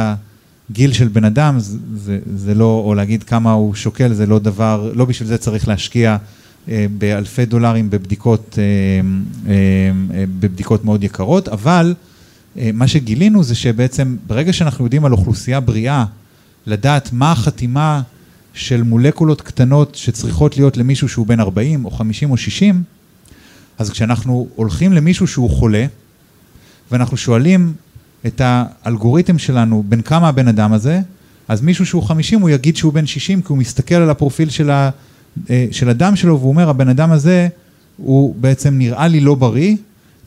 הגיל 0.70 0.92
של 0.92 1.08
בן 1.08 1.24
אדם, 1.24 1.58
זה, 1.58 1.78
זה, 1.96 2.18
זה 2.36 2.54
לא, 2.54 2.82
או 2.84 2.94
להגיד 2.94 3.22
כמה 3.22 3.52
הוא 3.52 3.74
שוקל, 3.74 4.12
זה 4.12 4.26
לא 4.26 4.38
דבר, 4.38 4.92
לא 4.94 5.04
בשביל 5.04 5.28
זה 5.28 5.38
צריך 5.38 5.68
להשקיע 5.68 6.16
אה, 6.68 6.86
באלפי 6.98 7.46
דולרים 7.46 7.90
בבדיקות, 7.90 8.58
אה, 8.58 8.64
אה, 9.50 9.54
אה, 10.14 10.24
בבדיקות 10.40 10.84
מאוד 10.84 11.04
יקרות, 11.04 11.48
אבל 11.48 11.94
אה, 12.58 12.70
מה 12.74 12.88
שגילינו 12.88 13.42
זה 13.42 13.54
שבעצם 13.54 14.16
ברגע 14.26 14.52
שאנחנו 14.52 14.84
יודעים 14.84 15.04
על 15.04 15.12
אוכלוסייה 15.12 15.60
בריאה, 15.60 16.04
לדעת 16.66 17.12
מה 17.12 17.32
החתימה 17.32 18.02
של 18.54 18.82
מולקולות 18.82 19.42
קטנות 19.42 19.94
שצריכות 19.94 20.56
להיות 20.56 20.76
למישהו 20.76 21.08
שהוא 21.08 21.26
בן 21.26 21.40
40 21.40 21.84
או 21.84 21.90
50 21.90 22.30
או 22.30 22.36
60, 22.36 22.82
אז 23.78 23.90
כשאנחנו 23.90 24.48
הולכים 24.54 24.92
למישהו 24.92 25.26
שהוא 25.26 25.50
חולה, 25.50 25.86
ואנחנו 26.90 27.16
שואלים 27.16 27.72
את 28.26 28.40
האלגוריתם 28.44 29.38
שלנו 29.38 29.84
בין 29.88 30.02
כמה 30.02 30.28
הבן 30.28 30.48
אדם 30.48 30.72
הזה, 30.72 31.00
אז 31.48 31.60
מישהו 31.60 31.86
שהוא 31.86 32.02
50 32.02 32.40
הוא 32.40 32.50
יגיד 32.50 32.76
שהוא 32.76 32.92
בן 32.92 33.06
60 33.06 33.42
כי 33.42 33.48
הוא 33.48 33.58
מסתכל 33.58 33.94
על 33.94 34.10
הפרופיל 34.10 34.50
של, 34.50 34.70
ה, 34.70 34.90
אה, 35.50 35.66
של 35.70 35.88
הדם 35.88 36.16
שלו 36.16 36.38
והוא 36.38 36.48
אומר 36.48 36.68
הבן 36.68 36.88
אדם 36.88 37.12
הזה 37.12 37.48
הוא 37.96 38.34
בעצם 38.40 38.78
נראה 38.78 39.08
לי 39.08 39.20
לא 39.20 39.34
בריא, 39.34 39.76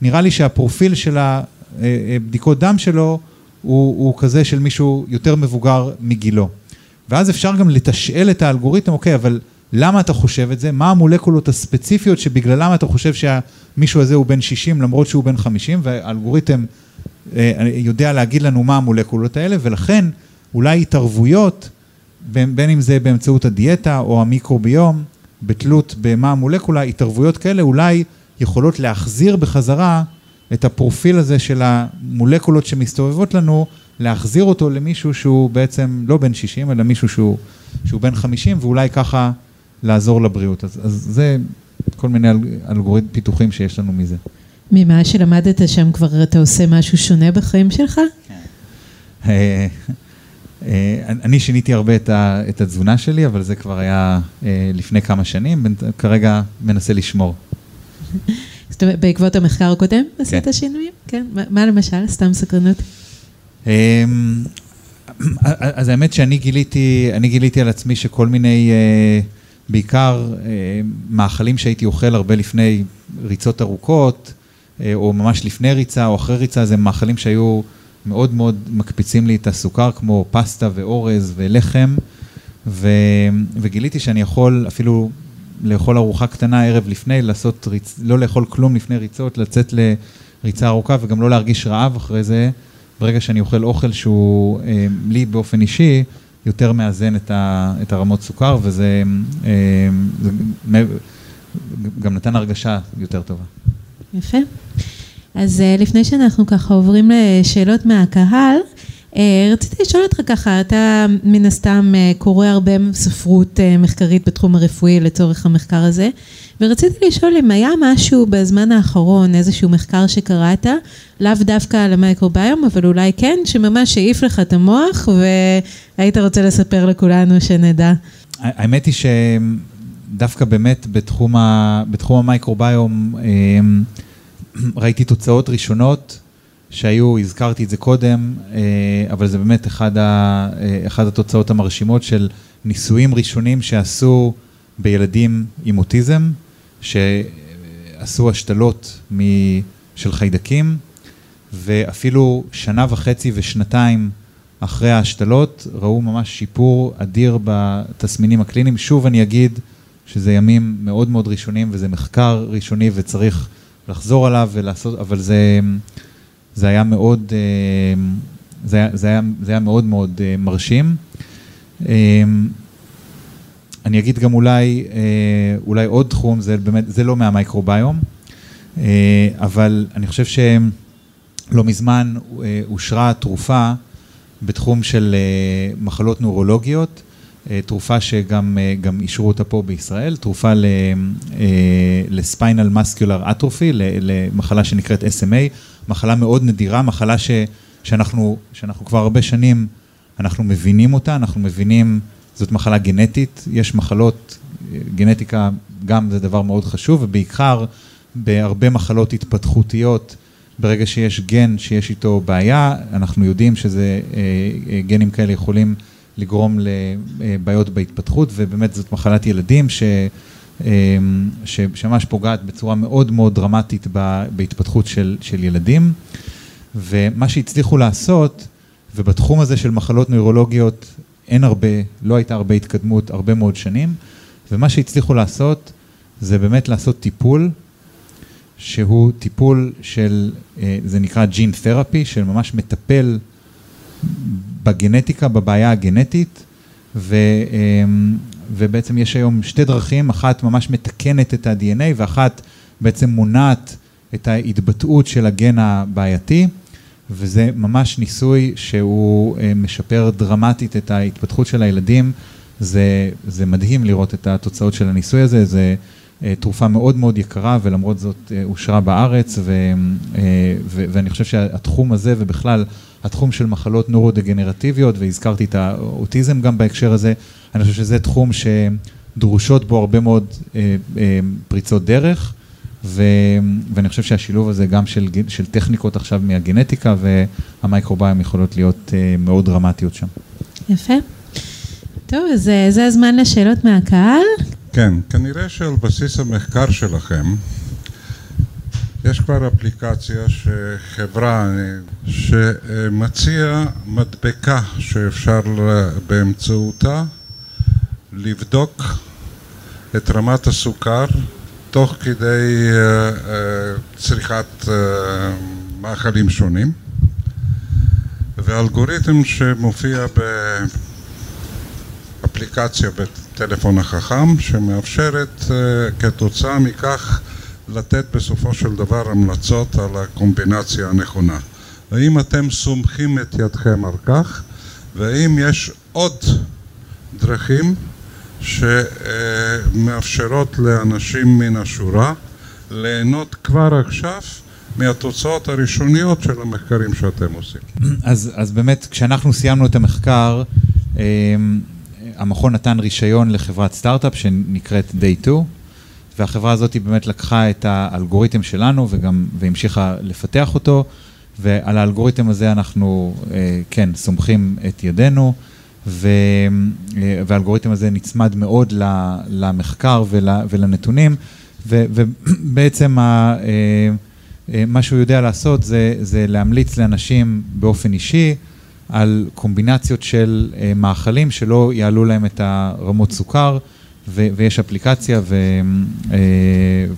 נראה 0.02 0.20
לי 0.20 0.30
שהפרופיל 0.30 0.94
של 0.94 1.18
הבדיקות 1.18 2.62
אה, 2.62 2.68
אה, 2.68 2.72
דם 2.72 2.78
שלו 2.78 3.20
הוא, 3.62 4.04
הוא 4.04 4.14
כזה 4.18 4.44
של 4.44 4.58
מישהו 4.58 5.06
יותר 5.08 5.36
מבוגר 5.36 5.90
מגילו. 6.00 6.48
ואז 7.08 7.30
אפשר 7.30 7.56
גם 7.56 7.70
לתשאל 7.70 8.30
את 8.30 8.42
האלגוריתם, 8.42 8.92
אוקיי, 8.92 9.14
אבל 9.14 9.40
למה 9.72 10.00
אתה 10.00 10.12
חושב 10.12 10.50
את 10.50 10.60
זה? 10.60 10.72
מה 10.72 10.90
המולקולות 10.90 11.48
הספציפיות 11.48 12.18
שבגללם 12.18 12.74
אתה 12.74 12.86
חושב 12.86 13.14
שהמישהו 13.14 14.00
הזה 14.00 14.14
הוא 14.14 14.26
בן 14.26 14.40
60 14.40 14.82
למרות 14.82 15.06
שהוא 15.06 15.24
בן 15.24 15.36
50, 15.36 15.80
והאלגוריתם 15.82 16.64
יודע 17.74 18.12
להגיד 18.12 18.42
לנו 18.42 18.64
מה 18.64 18.76
המולקולות 18.76 19.36
האלה, 19.36 19.56
ולכן 19.60 20.04
אולי 20.54 20.82
התערבויות, 20.82 21.68
בין, 22.32 22.56
בין 22.56 22.70
אם 22.70 22.80
זה 22.80 23.00
באמצעות 23.00 23.44
הדיאטה 23.44 23.98
או 23.98 24.20
המיקרוביום, 24.20 25.02
בתלות 25.42 25.94
במה 26.00 26.30
המולקולה, 26.30 26.82
התערבויות 26.82 27.38
כאלה 27.38 27.62
אולי 27.62 28.04
יכולות 28.40 28.80
להחזיר 28.80 29.36
בחזרה 29.36 30.02
את 30.52 30.64
הפרופיל 30.64 31.18
הזה 31.18 31.38
של 31.38 31.62
המולקולות 31.64 32.66
שמסתובבות 32.66 33.34
לנו 33.34 33.66
להחזיר 34.00 34.44
אותו 34.44 34.70
למישהו 34.70 35.14
שהוא 35.14 35.50
בעצם 35.50 36.04
לא 36.06 36.16
בן 36.16 36.34
60, 36.34 36.70
אלא 36.70 36.82
מישהו 36.82 37.08
שהוא, 37.08 37.38
שהוא 37.84 38.00
בן 38.00 38.14
50, 38.14 38.56
ואולי 38.60 38.90
ככה 38.90 39.32
לעזור 39.82 40.22
לבריאות. 40.22 40.64
אז, 40.64 40.80
אז 40.82 40.92
זה 41.10 41.36
כל 41.96 42.08
מיני 42.08 42.28
אלגוריתם 42.68 43.08
פיתוחים 43.12 43.52
שיש 43.52 43.78
לנו 43.78 43.92
מזה. 43.92 44.16
ממה 44.72 45.04
שלמדת 45.04 45.68
שם 45.68 45.92
כבר 45.92 46.22
אתה 46.22 46.38
עושה 46.38 46.66
משהו 46.66 46.98
שונה 46.98 47.32
בחיים 47.32 47.70
שלך? 47.70 48.00
כן. 48.28 48.34
אה, 49.28 49.66
אה, 50.66 51.02
אני 51.08 51.40
שיניתי 51.40 51.74
הרבה 51.74 51.96
את 52.48 52.60
התזונה 52.60 52.98
שלי, 52.98 53.26
אבל 53.26 53.42
זה 53.42 53.56
כבר 53.56 53.78
היה 53.78 54.20
אה, 54.44 54.70
לפני 54.74 55.02
כמה 55.02 55.24
שנים, 55.24 55.66
כרגע 55.98 56.42
מנסה 56.62 56.92
לשמור. 56.92 57.34
זאת 58.70 58.82
אומרת, 58.82 59.00
בעקבות 59.00 59.36
המחקר 59.36 59.72
הקודם 59.72 60.04
עשית 60.18 60.44
כן. 60.44 60.52
שינויים? 60.52 60.92
כן. 61.08 61.26
מה 61.50 61.66
למשל? 61.66 62.06
סתם 62.06 62.32
סקרנות. 62.32 62.76
אז 65.58 65.88
האמת 65.88 66.12
שאני 66.12 66.38
גיליתי, 66.38 67.10
אני 67.12 67.28
גיליתי 67.28 67.60
על 67.60 67.68
עצמי 67.68 67.96
שכל 67.96 68.26
מיני, 68.26 68.70
בעיקר 69.68 70.34
מאכלים 71.10 71.58
שהייתי 71.58 71.84
אוכל 71.84 72.14
הרבה 72.14 72.34
לפני 72.34 72.84
ריצות 73.24 73.62
ארוכות, 73.62 74.32
או 74.94 75.12
ממש 75.12 75.44
לפני 75.44 75.72
ריצה 75.72 76.06
או 76.06 76.14
אחרי 76.14 76.36
ריצה, 76.36 76.64
זה 76.64 76.76
מאכלים 76.76 77.16
שהיו 77.16 77.60
מאוד 78.06 78.34
מאוד 78.34 78.58
מקפיצים 78.70 79.26
לי 79.26 79.36
את 79.36 79.46
הסוכר, 79.46 79.92
כמו 79.92 80.24
פסטה 80.30 80.68
ואורז 80.74 81.32
ולחם, 81.36 81.96
ו, 82.66 82.88
וגיליתי 83.56 83.98
שאני 83.98 84.20
יכול 84.20 84.64
אפילו 84.68 85.10
לאכול 85.62 85.96
ארוחה 85.96 86.26
קטנה 86.26 86.64
ערב 86.64 86.88
לפני, 86.88 87.22
לעשות 87.22 87.68
ריצ... 87.70 88.00
לא 88.02 88.18
לאכול 88.18 88.44
כלום 88.48 88.76
לפני 88.76 88.96
ריצות, 88.96 89.38
לצאת 89.38 89.74
לריצה 90.44 90.68
ארוכה 90.68 90.96
וגם 91.00 91.22
לא 91.22 91.30
להרגיש 91.30 91.66
רעב 91.66 91.96
אחרי 91.96 92.24
זה. 92.24 92.50
ברגע 93.00 93.20
שאני 93.20 93.40
אוכל 93.40 93.64
אוכל 93.64 93.92
שהוא 93.92 94.60
אה, 94.60 94.86
לי 95.08 95.26
באופן 95.26 95.60
אישי, 95.60 96.04
יותר 96.46 96.72
מאזן 96.72 97.16
את, 97.16 97.30
ה, 97.30 97.74
את 97.82 97.92
הרמות 97.92 98.22
סוכר, 98.22 98.58
וזה 98.62 99.02
אה, 99.44 99.88
זה, 100.22 100.30
גם 102.00 102.14
נתן 102.14 102.36
הרגשה 102.36 102.78
יותר 102.98 103.22
טובה. 103.22 103.44
יפה. 104.14 104.38
אז 105.34 105.60
אה, 105.60 105.76
לפני 105.78 106.04
שאנחנו 106.04 106.46
ככה 106.46 106.74
עוברים 106.74 107.10
לשאלות 107.14 107.86
מהקהל, 107.86 108.56
אה, 109.16 109.50
רציתי 109.52 109.82
לשאול 109.82 110.02
אותך 110.02 110.20
ככה, 110.26 110.60
אתה 110.60 111.06
מן 111.24 111.46
הסתם 111.46 111.92
אה, 111.94 112.12
קורא 112.18 112.46
הרבה 112.46 112.72
ספרות 112.92 113.60
מחקרית 113.78 114.28
בתחום 114.28 114.56
הרפואי 114.56 115.00
לצורך 115.00 115.46
המחקר 115.46 115.76
הזה, 115.76 116.08
ורציתי 116.60 117.06
לשאול 117.06 117.32
אם 117.38 117.50
היה 117.50 117.68
משהו 117.80 118.26
בזמן 118.26 118.72
האחרון, 118.72 119.34
איזשהו 119.34 119.68
מחקר 119.68 120.06
שקראת, 120.06 120.66
לאו 121.20 121.32
דווקא 121.40 121.76
על 121.76 121.92
המייקרוביום, 121.92 122.64
אבל 122.64 122.86
אולי 122.86 123.12
כן, 123.16 123.38
שממש 123.44 123.98
העיף 123.98 124.22
לך 124.22 124.40
את 124.40 124.52
המוח, 124.52 125.08
והיית 125.98 126.18
רוצה 126.18 126.42
לספר 126.42 126.86
לכולנו 126.86 127.40
שנדע. 127.40 127.92
האמת 128.40 128.86
היא 128.86 128.94
שדווקא 130.14 130.44
באמת 130.44 130.86
בתחום, 130.92 131.36
ה... 131.36 131.84
בתחום 131.90 132.18
המייקרוביום 132.18 133.14
ראיתי 134.76 135.04
תוצאות 135.04 135.48
ראשונות. 135.48 136.20
שהיו, 136.70 137.18
הזכרתי 137.18 137.64
את 137.64 137.70
זה 137.70 137.76
קודם, 137.76 138.34
אה, 138.52 138.60
אבל 139.10 139.26
זה 139.26 139.38
באמת 139.38 139.66
אחד, 139.66 139.98
ה, 139.98 140.48
אה, 140.60 140.82
אחד 140.86 141.06
התוצאות 141.06 141.50
המרשימות 141.50 142.02
של 142.02 142.28
ניסויים 142.64 143.14
ראשונים 143.14 143.62
שעשו 143.62 144.34
בילדים 144.78 145.46
עם 145.64 145.78
אוטיזם, 145.78 146.30
שעשו 146.80 148.30
השתלות 148.30 149.00
של 149.96 150.12
חיידקים, 150.12 150.76
ואפילו 151.52 152.44
שנה 152.52 152.86
וחצי 152.88 153.32
ושנתיים 153.34 154.10
אחרי 154.60 154.90
ההשתלות, 154.90 155.66
ראו 155.74 156.02
ממש 156.02 156.38
שיפור 156.38 156.94
אדיר 156.98 157.38
בתסמינים 157.44 158.40
הקליניים. 158.40 158.78
שוב 158.78 159.06
אני 159.06 159.22
אגיד 159.22 159.58
שזה 160.12 160.32
ימים 160.32 160.76
מאוד 160.82 161.10
מאוד 161.10 161.28
ראשונים 161.28 161.68
וזה 161.70 161.88
מחקר 161.88 162.46
ראשוני 162.50 162.90
וצריך 162.94 163.48
לחזור 163.88 164.26
עליו 164.26 164.50
ולעשות, 164.52 164.98
אבל 164.98 165.18
זה... 165.18 165.60
זה 166.54 166.68
היה 166.68 166.84
מאוד, 166.84 167.32
אה, 167.32 168.02
זה 168.64 168.76
היה, 168.76 168.88
זה 168.92 169.06
היה, 169.06 169.20
זה 169.42 169.52
היה 169.52 169.60
מאוד 169.60 169.84
מאוד 169.84 170.20
אה, 170.24 170.34
מרשים. 170.38 170.96
אה, 171.88 172.22
אני 173.86 173.98
אגיד 173.98 174.18
גם 174.18 174.34
אולי, 174.34 174.84
אולי 175.66 175.84
עוד 175.84 176.06
תחום, 176.06 176.40
זה 176.40 176.56
באמת, 176.56 176.84
זה 176.88 177.04
לא 177.04 177.16
מהמייקרוביום, 177.16 178.00
אבל 179.38 179.86
אני 179.94 180.06
חושב 180.06 180.24
שלא 180.24 181.64
מזמן 181.64 182.14
אושרה 182.70 183.12
תרופה 183.14 183.72
בתחום 184.42 184.82
של 184.82 185.14
מחלות 185.80 186.20
נורולוגיות, 186.20 187.02
תרופה 187.66 188.00
שגם 188.00 188.58
אישרו 189.00 189.28
אותה 189.28 189.44
פה 189.44 189.62
בישראל, 189.66 190.16
תרופה 190.16 190.52
לספיינל 192.08 192.68
מסקיולר 192.68 193.30
אטרופי, 193.30 193.70
למחלה 193.74 194.64
שנקראת 194.64 195.02
SMA, 195.02 195.52
מחלה 195.88 196.14
מאוד 196.14 196.44
נדירה, 196.44 196.82
מחלה 196.82 197.16
שאנחנו, 197.82 198.36
שאנחנו 198.52 198.86
כבר 198.86 198.98
הרבה 198.98 199.22
שנים, 199.22 199.66
אנחנו 200.20 200.44
מבינים 200.44 200.94
אותה, 200.94 201.16
אנחנו 201.16 201.40
מבינים, 201.40 202.00
זאת 202.34 202.52
מחלה 202.52 202.78
גנטית, 202.78 203.44
יש 203.52 203.74
מחלות, 203.74 204.38
גנטיקה 204.94 205.50
גם 205.84 206.10
זה 206.10 206.18
דבר 206.18 206.42
מאוד 206.42 206.64
חשוב, 206.64 207.02
ובעיקר 207.02 207.64
בהרבה 208.14 208.70
מחלות 208.70 209.12
התפתחותיות, 209.12 210.16
ברגע 210.58 210.86
שיש 210.86 211.20
גן 211.20 211.58
שיש 211.58 211.90
איתו 211.90 212.22
בעיה, 212.24 212.76
אנחנו 212.92 213.24
יודעים 213.24 213.56
שזה, 213.56 214.00
אה, 214.14 214.20
אה, 214.70 214.80
גנים 214.80 215.10
כאלה 215.10 215.32
יכולים 215.32 215.74
לגרום 216.20 216.58
לבעיות 217.18 217.68
בהתפתחות, 217.68 218.28
ובאמת 218.34 218.74
זאת 218.74 218.92
מחלת 218.92 219.26
ילדים 219.26 219.68
ש... 219.68 219.82
שממש 221.44 222.04
פוגעת 222.04 222.44
בצורה 222.44 222.74
מאוד 222.74 223.12
מאוד 223.12 223.34
דרמטית 223.34 223.86
בהתפתחות 224.36 224.86
של, 224.86 225.16
של 225.20 225.44
ילדים. 225.44 225.92
ומה 226.74 227.28
שהצליחו 227.28 227.76
לעשות, 227.76 228.46
ובתחום 228.96 229.40
הזה 229.40 229.56
של 229.56 229.70
מחלות 229.70 230.10
נוירולוגיות 230.10 230.86
אין 231.28 231.44
הרבה, 231.44 231.68
לא 232.02 232.14
הייתה 232.14 232.34
הרבה 232.34 232.54
התקדמות 232.54 233.10
הרבה 233.10 233.34
מאוד 233.34 233.56
שנים, 233.56 233.94
ומה 234.52 234.68
שהצליחו 234.68 235.14
לעשות 235.14 235.72
זה 236.20 236.38
באמת 236.38 236.68
לעשות 236.68 237.00
טיפול 237.00 237.50
שהוא 238.58 239.12
טיפול 239.18 239.72
של, 239.82 240.32
אה, 240.62 240.78
זה 240.84 240.98
נקרא 240.98 241.26
ג'ין 241.26 241.52
תרפי, 241.62 242.04
שממש 242.04 242.54
מטפל 242.54 243.18
בגנטיקה, 244.64 245.28
בבעיה 245.28 245.70
הגנטית, 245.70 246.44
ו, 246.96 247.16
אמ, 247.52 248.16
ובעצם 248.52 248.98
יש 248.98 249.16
היום 249.16 249.42
שתי 249.42 249.64
דרכים, 249.64 250.10
אחת 250.10 250.42
ממש 250.42 250.70
מתקנת 250.70 251.34
את 251.34 251.46
ה-DNA 251.46 251.94
ואחת 251.96 252.40
בעצם 252.80 253.10
מונעת 253.10 253.76
את 254.14 254.28
ההתבטאות 254.28 255.06
של 255.06 255.26
הגן 255.26 255.58
הבעייתי, 255.58 256.48
וזה 257.10 257.50
ממש 257.56 257.98
ניסוי 257.98 258.52
שהוא 258.56 259.38
אה, 259.38 259.52
משפר 259.54 260.10
דרמטית 260.16 260.76
את 260.76 260.90
ההתפתחות 260.90 261.46
של 261.46 261.62
הילדים. 261.62 262.12
זה, 262.60 263.10
זה 263.26 263.46
מדהים 263.46 263.84
לראות 263.84 264.14
את 264.14 264.26
התוצאות 264.26 264.74
של 264.74 264.88
הניסוי 264.88 265.20
הזה, 265.20 265.44
זה 265.44 265.74
אה, 266.24 266.34
תרופה 266.40 266.68
מאוד 266.68 266.96
מאוד 266.96 267.18
יקרה 267.18 267.58
ולמרות 267.62 267.98
זאת 267.98 268.32
אה, 268.32 268.44
אושרה 268.44 268.80
בארץ 268.80 269.38
ו, 269.42 269.72
ו, 270.66 270.84
ואני 270.88 271.10
חושב 271.10 271.24
שהתחום 271.24 271.92
הזה 271.92 272.14
ובכלל 272.18 272.64
התחום 273.04 273.32
של 273.32 273.46
מחלות 273.46 273.88
נורו-דגנרטיביות 273.88 274.98
והזכרתי 274.98 275.44
את 275.44 275.54
האוטיזם 275.54 276.40
גם 276.40 276.58
בהקשר 276.58 276.92
הזה, 276.92 277.12
אני 277.54 277.62
חושב 277.64 277.74
שזה 277.74 277.98
תחום 277.98 278.30
שדרושות 278.32 279.68
בו 279.68 279.78
הרבה 279.78 280.00
מאוד 280.00 280.26
פריצות 281.48 281.84
דרך. 281.84 282.34
ו, 282.84 283.02
ואני 283.74 283.88
חושב 283.88 284.02
שהשילוב 284.02 284.48
הזה 284.48 284.66
גם 284.66 284.86
של, 284.86 285.08
של 285.28 285.46
טכניקות 285.46 285.96
עכשיו 285.96 286.20
מהגנטיקה 286.24 286.94
והמייקרוביום 287.62 288.20
יכולות 288.20 288.56
להיות 288.56 288.76
uh, 288.88 288.92
מאוד 289.18 289.44
דרמטיות 289.44 289.94
שם. 289.94 290.06
יפה. 290.68 290.94
טוב, 292.06 292.24
אז 292.34 292.48
אה, 292.48 292.66
זה 292.70 292.86
הזמן 292.86 293.16
לשאלות 293.16 293.64
מהקהל. 293.64 294.22
כן, 294.72 294.94
כנראה 295.10 295.48
שעל 295.48 295.76
בסיס 295.82 296.20
המחקר 296.20 296.70
שלכם, 296.70 297.24
יש 299.04 299.20
כבר 299.20 299.48
אפליקציה 299.48 300.24
שחברה 300.28 301.46
שמציע 302.06 303.64
מדבקה 303.86 304.60
שאפשר 304.78 305.40
באמצעותה 306.06 307.04
לבדוק 308.12 308.82
את 309.96 310.10
רמת 310.10 310.46
הסוכר 310.46 311.06
תוך 311.70 311.96
כדי 312.00 312.70
uh, 312.70 312.76
צריכת 313.96 314.68
מאכלים 315.80 316.30
שונים. 316.30 316.72
ואלגוריתם 318.38 319.24
שמופיע 319.24 320.06
באפליקציה 322.22 322.90
בטלפון 322.90 323.78
החכם 323.78 324.38
שמאפשרת 324.38 325.44
כתוצאה 325.98 326.58
מכך 326.58 327.20
לתת 327.74 328.04
בסופו 328.14 328.54
של 328.54 328.76
דבר 328.76 329.10
המלצות 329.10 329.76
על 329.78 329.96
הקומבינציה 329.96 330.88
הנכונה. 330.88 331.38
האם 331.90 332.18
אתם 332.18 332.50
סומכים 332.50 333.18
את 333.18 333.34
ידכם 333.38 333.84
על 333.84 333.94
כך 334.04 334.42
והאם 334.96 335.38
יש 335.38 335.70
עוד 335.92 336.16
דרכים 337.20 337.74
שמאפשרות 339.70 340.58
לאנשים 340.58 341.38
מן 341.38 341.56
השורה 341.56 342.14
ליהנות 342.70 343.36
כבר 343.44 343.82
עכשיו 343.86 344.20
מהתוצאות 344.76 345.48
הראשוניות 345.48 346.22
של 346.22 346.40
המחקרים 346.42 346.94
שאתם 346.94 347.32
עושים. 347.32 347.60
אז, 348.02 348.32
אז 348.34 348.52
באמת, 348.52 348.86
כשאנחנו 348.90 349.32
סיימנו 349.32 349.66
את 349.66 349.74
המחקר, 349.76 350.42
אמ, 350.96 351.60
המכון 352.16 352.52
נתן 352.52 352.80
רישיון 352.80 353.30
לחברת 353.30 353.72
סטארט-אפ 353.72 354.14
שנקראת 354.14 354.90
Day 354.90 355.22
2, 355.22 355.36
והחברה 356.20 356.52
הזאת 356.52 356.76
באמת 356.76 357.06
לקחה 357.06 357.50
את 357.50 357.64
האלגוריתם 357.64 358.42
שלנו 358.42 358.86
וגם, 358.90 359.26
והמשיכה 359.38 359.96
לפתח 360.02 360.54
אותו, 360.54 360.84
ועל 361.38 361.78
האלגוריתם 361.78 362.28
הזה 362.28 362.52
אנחנו, 362.52 363.14
אה, 363.32 363.60
כן, 363.70 363.90
סומכים 363.94 364.56
את 364.68 364.84
ידינו. 364.84 365.34
והאלגוריתם 365.86 367.70
הזה 367.70 367.90
נצמד 367.90 368.36
מאוד 368.36 368.72
למחקר 369.28 370.04
ולנתונים, 370.48 371.16
ובעצם 371.66 372.98
אה, 372.98 373.36
אה, 374.54 374.64
מה 374.66 374.82
שהוא 374.82 374.98
יודע 374.98 375.20
לעשות 375.20 375.62
זה, 375.62 375.94
זה 376.00 376.26
להמליץ 376.28 376.78
לאנשים 376.78 377.42
באופן 377.54 377.92
אישי 377.92 378.34
על 378.88 379.28
קומבינציות 379.34 380.02
של 380.02 380.50
אה, 380.56 380.72
מאכלים 380.76 381.30
שלא 381.30 381.72
יעלו 381.74 382.04
להם 382.04 382.24
את 382.24 382.40
הרמות 382.44 383.12
סוכר, 383.12 383.58
ויש 384.14 384.58
אפליקציה, 384.58 385.20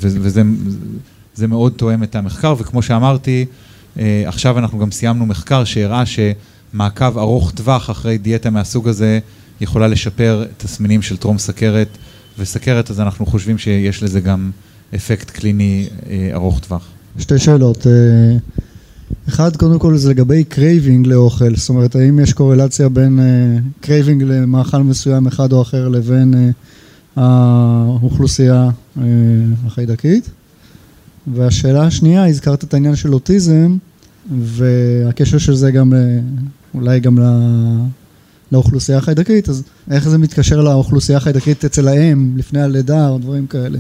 וזה 0.00 1.46
מאוד 1.48 1.72
תואם 1.76 2.02
את 2.02 2.16
המחקר, 2.16 2.54
וכמו 2.58 2.82
שאמרתי, 2.82 3.44
עכשיו 3.98 4.58
אנחנו 4.58 4.78
גם 4.78 4.90
סיימנו 4.90 5.26
מחקר 5.26 5.64
שהראה 5.64 6.06
ש... 6.06 6.18
מעקב 6.72 7.18
ארוך 7.18 7.50
טווח 7.50 7.90
אחרי 7.90 8.18
דיאטה 8.18 8.50
מהסוג 8.50 8.88
הזה 8.88 9.18
יכולה 9.60 9.88
לשפר 9.88 10.44
תסמינים 10.56 11.02
של 11.02 11.16
טרום 11.16 11.38
סכרת 11.38 11.88
וסכרת, 12.38 12.90
אז 12.90 13.00
אנחנו 13.00 13.26
חושבים 13.26 13.58
שיש 13.58 14.02
לזה 14.02 14.20
גם 14.20 14.50
אפקט 14.94 15.30
קליני 15.30 15.88
אה, 16.10 16.30
ארוך 16.32 16.60
טווח. 16.60 16.88
שתי 17.18 17.38
שאלות. 17.38 17.86
אה, 17.86 17.92
אחד, 19.28 19.56
קודם 19.56 19.78
כל 19.78 19.96
זה 19.96 20.10
לגבי 20.10 20.44
craving 20.44 21.06
לאוכל, 21.06 21.56
זאת 21.56 21.68
אומרת, 21.68 21.96
האם 21.96 22.18
יש 22.18 22.32
קורלציה 22.32 22.88
בין 22.88 23.20
craving 23.80 24.22
אה, 24.22 24.28
למאכל 24.28 24.82
מסוים 24.82 25.26
אחד 25.26 25.52
או 25.52 25.62
אחר 25.62 25.88
לבין 25.88 26.52
האוכלוסייה 27.16 28.70
החיידקית? 29.66 30.30
והשאלה 31.34 31.86
השנייה, 31.86 32.26
הזכרת 32.26 32.64
את 32.64 32.74
העניין 32.74 32.96
של 32.96 33.14
אוטיזם, 33.14 33.76
והקשר 34.38 35.38
של 35.38 35.54
זה 35.54 35.70
גם 35.70 35.92
אולי 36.74 37.00
גם 37.00 37.18
לא... 37.18 37.26
לאוכלוסייה 38.52 38.98
החיידקית, 38.98 39.48
אז 39.48 39.62
איך 39.90 40.08
זה 40.08 40.18
מתקשר 40.18 40.60
לאוכלוסייה 40.60 41.18
החיידקית 41.18 41.64
אצל 41.64 41.88
האם, 41.88 42.32
לפני 42.36 42.62
הלידה 42.62 43.08
או 43.08 43.18
דברים 43.18 43.46
כאלה? 43.46 43.78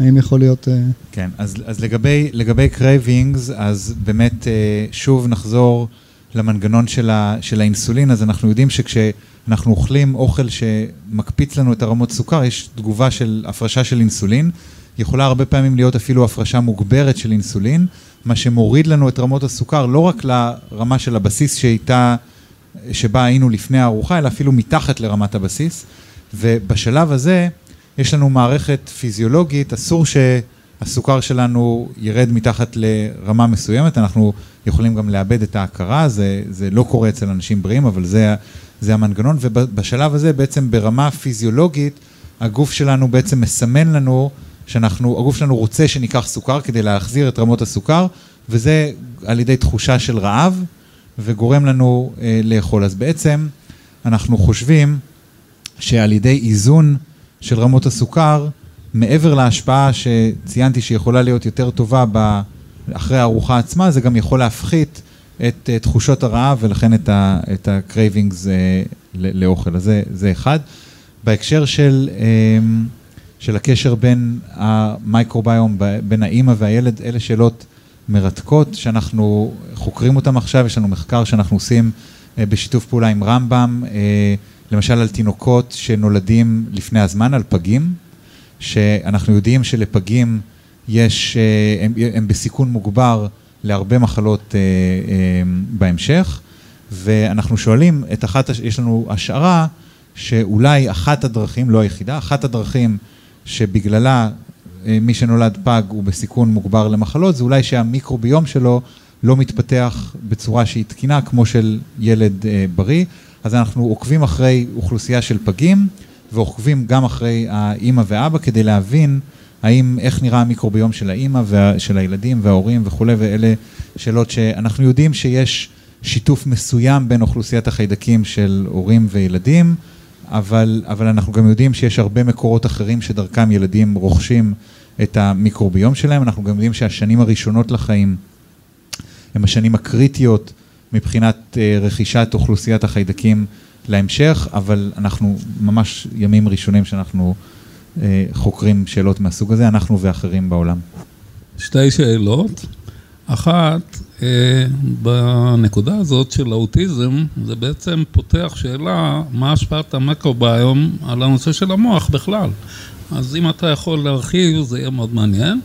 האם 0.00 0.16
יכול 0.16 0.38
להיות... 0.38 0.68
אה, 0.68 0.82
כן, 1.12 1.30
אז, 1.38 1.54
אז 1.66 1.80
לגבי, 1.80 2.30
לגבי 2.32 2.68
cravings, 2.68 3.50
אז 3.56 3.94
באמת 4.04 4.48
אה, 4.48 4.86
שוב 4.92 5.26
נחזור 5.28 5.88
למנגנון 6.34 6.86
של, 6.86 7.10
ה, 7.10 7.36
של 7.40 7.60
האינסולין, 7.60 8.10
אז 8.10 8.22
אנחנו 8.22 8.48
יודעים 8.48 8.70
שכשאנחנו 8.70 9.70
אוכלים 9.70 10.14
אוכל 10.14 10.48
שמקפיץ 10.48 11.56
לנו 11.56 11.72
את 11.72 11.82
הרמות 11.82 12.12
סוכר, 12.12 12.44
יש 12.44 12.68
תגובה 12.74 13.10
של 13.10 13.44
הפרשה 13.48 13.84
של 13.84 14.00
אינסולין, 14.00 14.50
יכולה 14.98 15.24
הרבה 15.24 15.44
פעמים 15.44 15.76
להיות 15.76 15.96
אפילו 15.96 16.24
הפרשה 16.24 16.60
מוגברת 16.60 17.16
של 17.16 17.32
אינסולין, 17.32 17.86
מה 18.24 18.36
שמוריד 18.36 18.86
לנו 18.86 19.08
את 19.08 19.18
רמות 19.18 19.42
הסוכר 19.42 19.86
לא 19.86 19.98
רק 19.98 20.24
לרמה 20.24 20.98
של 20.98 21.16
הבסיס 21.16 21.54
שאיתה, 21.54 22.16
שבה 22.92 23.24
היינו 23.24 23.50
לפני 23.50 23.78
הארוחה, 23.78 24.18
אלא 24.18 24.28
אפילו 24.28 24.52
מתחת 24.52 25.00
לרמת 25.00 25.34
הבסיס. 25.34 25.86
ובשלב 26.34 27.12
הזה 27.12 27.48
יש 27.98 28.14
לנו 28.14 28.30
מערכת 28.30 28.88
פיזיולוגית, 28.88 29.72
אסור 29.72 30.04
שהסוכר 30.06 31.20
שלנו 31.20 31.88
ירד 32.00 32.28
מתחת 32.32 32.76
לרמה 32.76 33.46
מסוימת, 33.46 33.98
אנחנו 33.98 34.32
יכולים 34.66 34.94
גם 34.94 35.08
לאבד 35.08 35.42
את 35.42 35.56
ההכרה, 35.56 36.08
זה, 36.08 36.42
זה 36.50 36.70
לא 36.70 36.82
קורה 36.82 37.08
אצל 37.08 37.28
אנשים 37.28 37.62
בריאים, 37.62 37.86
אבל 37.86 38.04
זה, 38.04 38.34
זה 38.80 38.94
המנגנון, 38.94 39.36
ובשלב 39.40 40.14
הזה 40.14 40.32
בעצם 40.32 40.70
ברמה 40.70 41.10
פיזיולוגית, 41.10 42.00
הגוף 42.40 42.72
שלנו 42.72 43.08
בעצם 43.08 43.40
מסמן 43.40 43.92
לנו 43.92 44.30
שאנחנו, 44.66 45.18
הגוף 45.18 45.36
שלנו 45.36 45.56
רוצה 45.56 45.88
שניקח 45.88 46.26
סוכר 46.26 46.60
כדי 46.60 46.82
להחזיר 46.82 47.28
את 47.28 47.38
רמות 47.38 47.62
הסוכר, 47.62 48.06
וזה 48.48 48.90
על 49.26 49.40
ידי 49.40 49.56
תחושה 49.56 49.98
של 49.98 50.18
רעב, 50.18 50.64
וגורם 51.18 51.64
לנו 51.66 52.12
אה, 52.20 52.40
לאכול. 52.44 52.84
אז 52.84 52.94
בעצם 52.94 53.46
אנחנו 54.04 54.38
חושבים 54.38 54.98
שעל 55.78 56.12
ידי 56.12 56.40
איזון 56.44 56.96
של 57.40 57.60
רמות 57.60 57.86
הסוכר, 57.86 58.48
מעבר 58.94 59.34
להשפעה 59.34 59.90
שציינתי 59.92 60.80
שיכולה 60.80 61.22
להיות 61.22 61.46
יותר 61.46 61.70
טובה 61.70 62.04
ב... 62.12 62.40
אחרי 62.92 63.18
הארוחה 63.18 63.58
עצמה, 63.58 63.90
זה 63.90 64.00
גם 64.00 64.16
יכול 64.16 64.38
להפחית 64.38 65.02
את 65.36 65.70
אה, 65.76 65.82
תחושות 65.82 66.22
הרעב 66.22 66.58
ולכן 66.60 66.94
את, 66.94 67.08
ה, 67.08 67.40
את 67.52 67.68
ה 67.68 67.77
cravings 67.77 68.46
אה, 68.46 68.48
לאוכל. 69.14 69.76
אז 69.76 69.82
זה, 69.82 70.02
זה 70.12 70.32
אחד. 70.32 70.58
בהקשר 71.24 71.64
של, 71.64 72.10
um, 72.18 72.88
של 73.38 73.56
הקשר 73.56 73.94
בין 73.94 74.38
המייקרוביום, 74.52 75.78
בין 76.08 76.22
האימא 76.22 76.54
והילד, 76.58 77.00
אלה 77.04 77.20
שאלות 77.20 77.66
מרתקות 78.08 78.74
שאנחנו 78.74 79.54
חוקרים 79.74 80.16
אותן 80.16 80.36
עכשיו, 80.36 80.66
יש 80.66 80.78
לנו 80.78 80.88
מחקר 80.88 81.24
שאנחנו 81.24 81.56
עושים 81.56 81.90
uh, 81.90 82.40
בשיתוף 82.48 82.86
פעולה 82.86 83.08
עם 83.08 83.24
רמב"ם, 83.24 83.82
למשל 84.72 84.98
על 84.98 85.08
תינוקות 85.08 85.72
שנולדים 85.72 86.66
לפני 86.72 87.00
הזמן, 87.00 87.34
על 87.34 87.42
פגים, 87.48 87.94
שאנחנו 88.58 89.34
יודעים 89.34 89.64
שלפגים 89.64 90.40
יש, 90.88 91.36
uh, 91.36 91.84
הם, 91.84 91.92
הם 92.14 92.28
בסיכון 92.28 92.68
מוגבר 92.68 93.26
להרבה 93.64 93.98
מחלות 93.98 94.54
אה, 94.54 94.60
אה, 94.60 95.42
בהמשך, 95.70 96.40
ואנחנו 96.92 97.56
שואלים 97.56 98.04
את 98.12 98.24
אחת, 98.24 98.50
יש 98.62 98.78
לנו 98.78 99.06
השערה 99.08 99.66
שאולי 100.14 100.90
אחת 100.90 101.24
הדרכים, 101.24 101.70
לא 101.70 101.78
היחידה, 101.78 102.18
אחת 102.18 102.44
הדרכים 102.44 102.98
שבגללה 103.44 104.30
אה, 104.86 104.98
מי 105.00 105.14
שנולד 105.14 105.58
פג 105.64 105.82
הוא 105.88 106.04
בסיכון 106.04 106.48
מוגבר 106.48 106.88
למחלות, 106.88 107.36
זה 107.36 107.44
אולי 107.44 107.62
שהמיקרוביום 107.62 108.46
שלו 108.46 108.80
לא 109.22 109.36
מתפתח 109.36 110.16
בצורה 110.28 110.66
שהיא 110.66 110.84
תקינה 110.88 111.20
כמו 111.20 111.46
של 111.46 111.78
ילד 112.00 112.46
אה, 112.46 112.64
בריא. 112.74 113.04
אז 113.44 113.54
אנחנו 113.54 113.84
עוקבים 113.84 114.22
אחרי 114.22 114.66
אוכלוסייה 114.76 115.22
של 115.22 115.38
פגים 115.44 115.88
ועוקבים 116.32 116.86
גם 116.86 117.04
אחרי 117.04 117.46
האימא 117.50 118.02
והאבא 118.06 118.38
כדי 118.38 118.62
להבין 118.62 119.20
האם, 119.64 119.98
איך 119.98 120.22
נראה 120.22 120.40
המיקרוביום 120.40 120.92
של 120.92 121.10
האימא 121.10 121.42
ושל 121.46 121.98
הילדים 121.98 122.40
וההורים 122.42 122.82
וכולי, 122.84 123.14
ואלה 123.18 123.54
שאלות 123.96 124.30
שאנחנו 124.30 124.84
יודעים 124.84 125.14
שיש 125.14 125.68
שיתוף 126.02 126.46
מסוים 126.46 127.08
בין 127.08 127.22
אוכלוסיית 127.22 127.68
החיידקים 127.68 128.24
של 128.24 128.66
הורים 128.68 129.06
וילדים, 129.10 129.74
אבל, 130.28 130.82
אבל 130.86 131.06
אנחנו 131.06 131.32
גם 131.32 131.48
יודעים 131.48 131.74
שיש 131.74 131.98
הרבה 131.98 132.24
מקורות 132.24 132.66
אחרים 132.66 133.02
שדרכם 133.02 133.52
ילדים 133.52 133.94
רוכשים 133.94 134.54
את 135.02 135.16
המיקרוביום 135.16 135.94
שלהם. 135.94 136.22
אנחנו 136.22 136.42
גם 136.42 136.54
יודעים 136.54 136.72
שהשנים 136.72 137.20
הראשונות 137.20 137.70
לחיים 137.70 138.16
הם 139.34 139.44
השנים 139.44 139.74
הקריטיות 139.74 140.52
מבחינת 140.92 141.36
אה, 141.56 141.78
רכישת 141.82 142.28
אוכלוסיית 142.34 142.84
החיידקים 142.84 143.46
להמשך, 143.88 144.48
אבל 144.52 144.92
אנחנו 144.98 145.38
ממש 145.60 146.06
ימים 146.16 146.48
ראשונים 146.48 146.84
שאנחנו 146.84 147.34
חוקרים 148.32 148.86
שאלות 148.86 149.20
מהסוג 149.20 149.52
הזה, 149.52 149.68
אנחנו 149.68 150.00
ואחרים 150.00 150.50
בעולם. 150.50 150.78
שתי 151.58 151.90
שאלות. 151.90 152.66
אחת, 153.26 153.98
אה, 154.22 154.66
בנקודה 155.02 155.96
הזאת 155.96 156.30
של 156.30 156.52
האוטיזם, 156.52 157.24
זה 157.44 157.54
בעצם 157.54 158.02
פותח 158.12 158.52
שאלה 158.56 159.22
מה 159.32 159.52
השפעת 159.52 159.94
המקרוביום 159.94 160.96
על 161.06 161.22
הנושא 161.22 161.52
של 161.52 161.72
המוח 161.72 162.08
בכלל. 162.08 162.50
אז 163.12 163.36
אם 163.36 163.48
אתה 163.48 163.66
יכול 163.66 163.98
להרחיב, 163.98 164.62
זה 164.62 164.78
יהיה 164.78 164.90
מאוד 164.90 165.14
מעניין. 165.14 165.60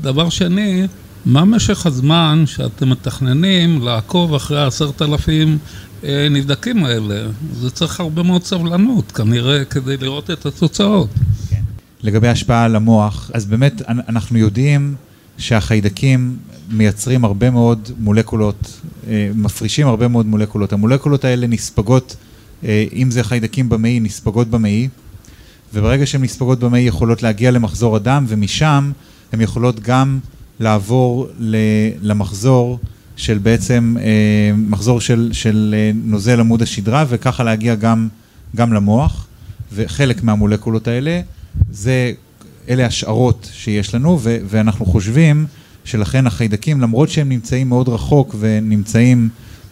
דבר 0.00 0.28
שני, 0.28 0.86
מה 1.26 1.44
משך 1.44 1.86
הזמן 1.86 2.42
שאתם 2.46 2.90
מתכננים 2.90 3.82
לעקוב 3.82 4.34
אחרי 4.34 4.60
העשרת 4.60 5.02
אלפים 5.02 5.58
אה, 6.04 6.28
נבדקים 6.30 6.84
האלה? 6.84 7.26
זה 7.52 7.70
צריך 7.70 8.00
הרבה 8.00 8.22
מאוד 8.22 8.44
סבלנות, 8.44 9.12
כנראה, 9.12 9.64
כדי 9.64 9.96
לראות 9.96 10.30
את 10.30 10.46
התוצאות. 10.46 11.08
לגבי 12.02 12.28
השפעה 12.28 12.64
על 12.64 12.76
המוח, 12.76 13.30
אז 13.34 13.46
באמת 13.46 13.82
אנחנו 13.88 14.38
יודעים 14.38 14.94
שהחיידקים 15.38 16.36
מייצרים 16.70 17.24
הרבה 17.24 17.50
מאוד 17.50 17.90
מולקולות, 17.98 18.80
אה, 19.08 19.30
מפרישים 19.34 19.86
הרבה 19.86 20.08
מאוד 20.08 20.26
מולקולות. 20.26 20.72
המולקולות 20.72 21.24
האלה 21.24 21.46
נספגות, 21.46 22.16
אה, 22.64 22.84
אם 22.92 23.10
זה 23.10 23.24
חיידקים 23.24 23.68
במעי, 23.68 24.00
נספגות 24.00 24.48
במעי, 24.48 24.88
וברגע 25.74 26.06
שהן 26.06 26.22
נספגות 26.22 26.60
במעי 26.60 26.82
יכולות 26.82 27.22
להגיע 27.22 27.50
למחזור 27.50 27.96
הדם, 27.96 28.24
ומשם 28.28 28.92
הן 29.32 29.40
יכולות 29.40 29.80
גם 29.80 30.18
לעבור 30.60 31.28
למחזור 32.02 32.78
של 33.16 33.38
בעצם, 33.38 33.96
אה, 34.00 34.52
מחזור 34.56 35.00
של, 35.00 35.30
של 35.32 35.74
נוזל 35.94 36.40
עמוד 36.40 36.62
השדרה, 36.62 37.04
וככה 37.08 37.44
להגיע 37.44 37.74
גם, 37.74 38.08
גם 38.56 38.72
למוח, 38.72 39.26
וחלק 39.72 40.22
מהמולקולות 40.22 40.88
האלה. 40.88 41.20
זה, 41.70 42.12
אלה 42.68 42.86
השערות 42.86 43.50
שיש 43.52 43.94
לנו, 43.94 44.18
ו- 44.22 44.38
ואנחנו 44.48 44.86
חושבים 44.86 45.46
שלכן 45.84 46.26
החיידקים, 46.26 46.80
למרות 46.80 47.08
שהם 47.08 47.28
נמצאים 47.28 47.68
מאוד 47.68 47.88
רחוק 47.88 48.34
ונמצאים 48.38 49.28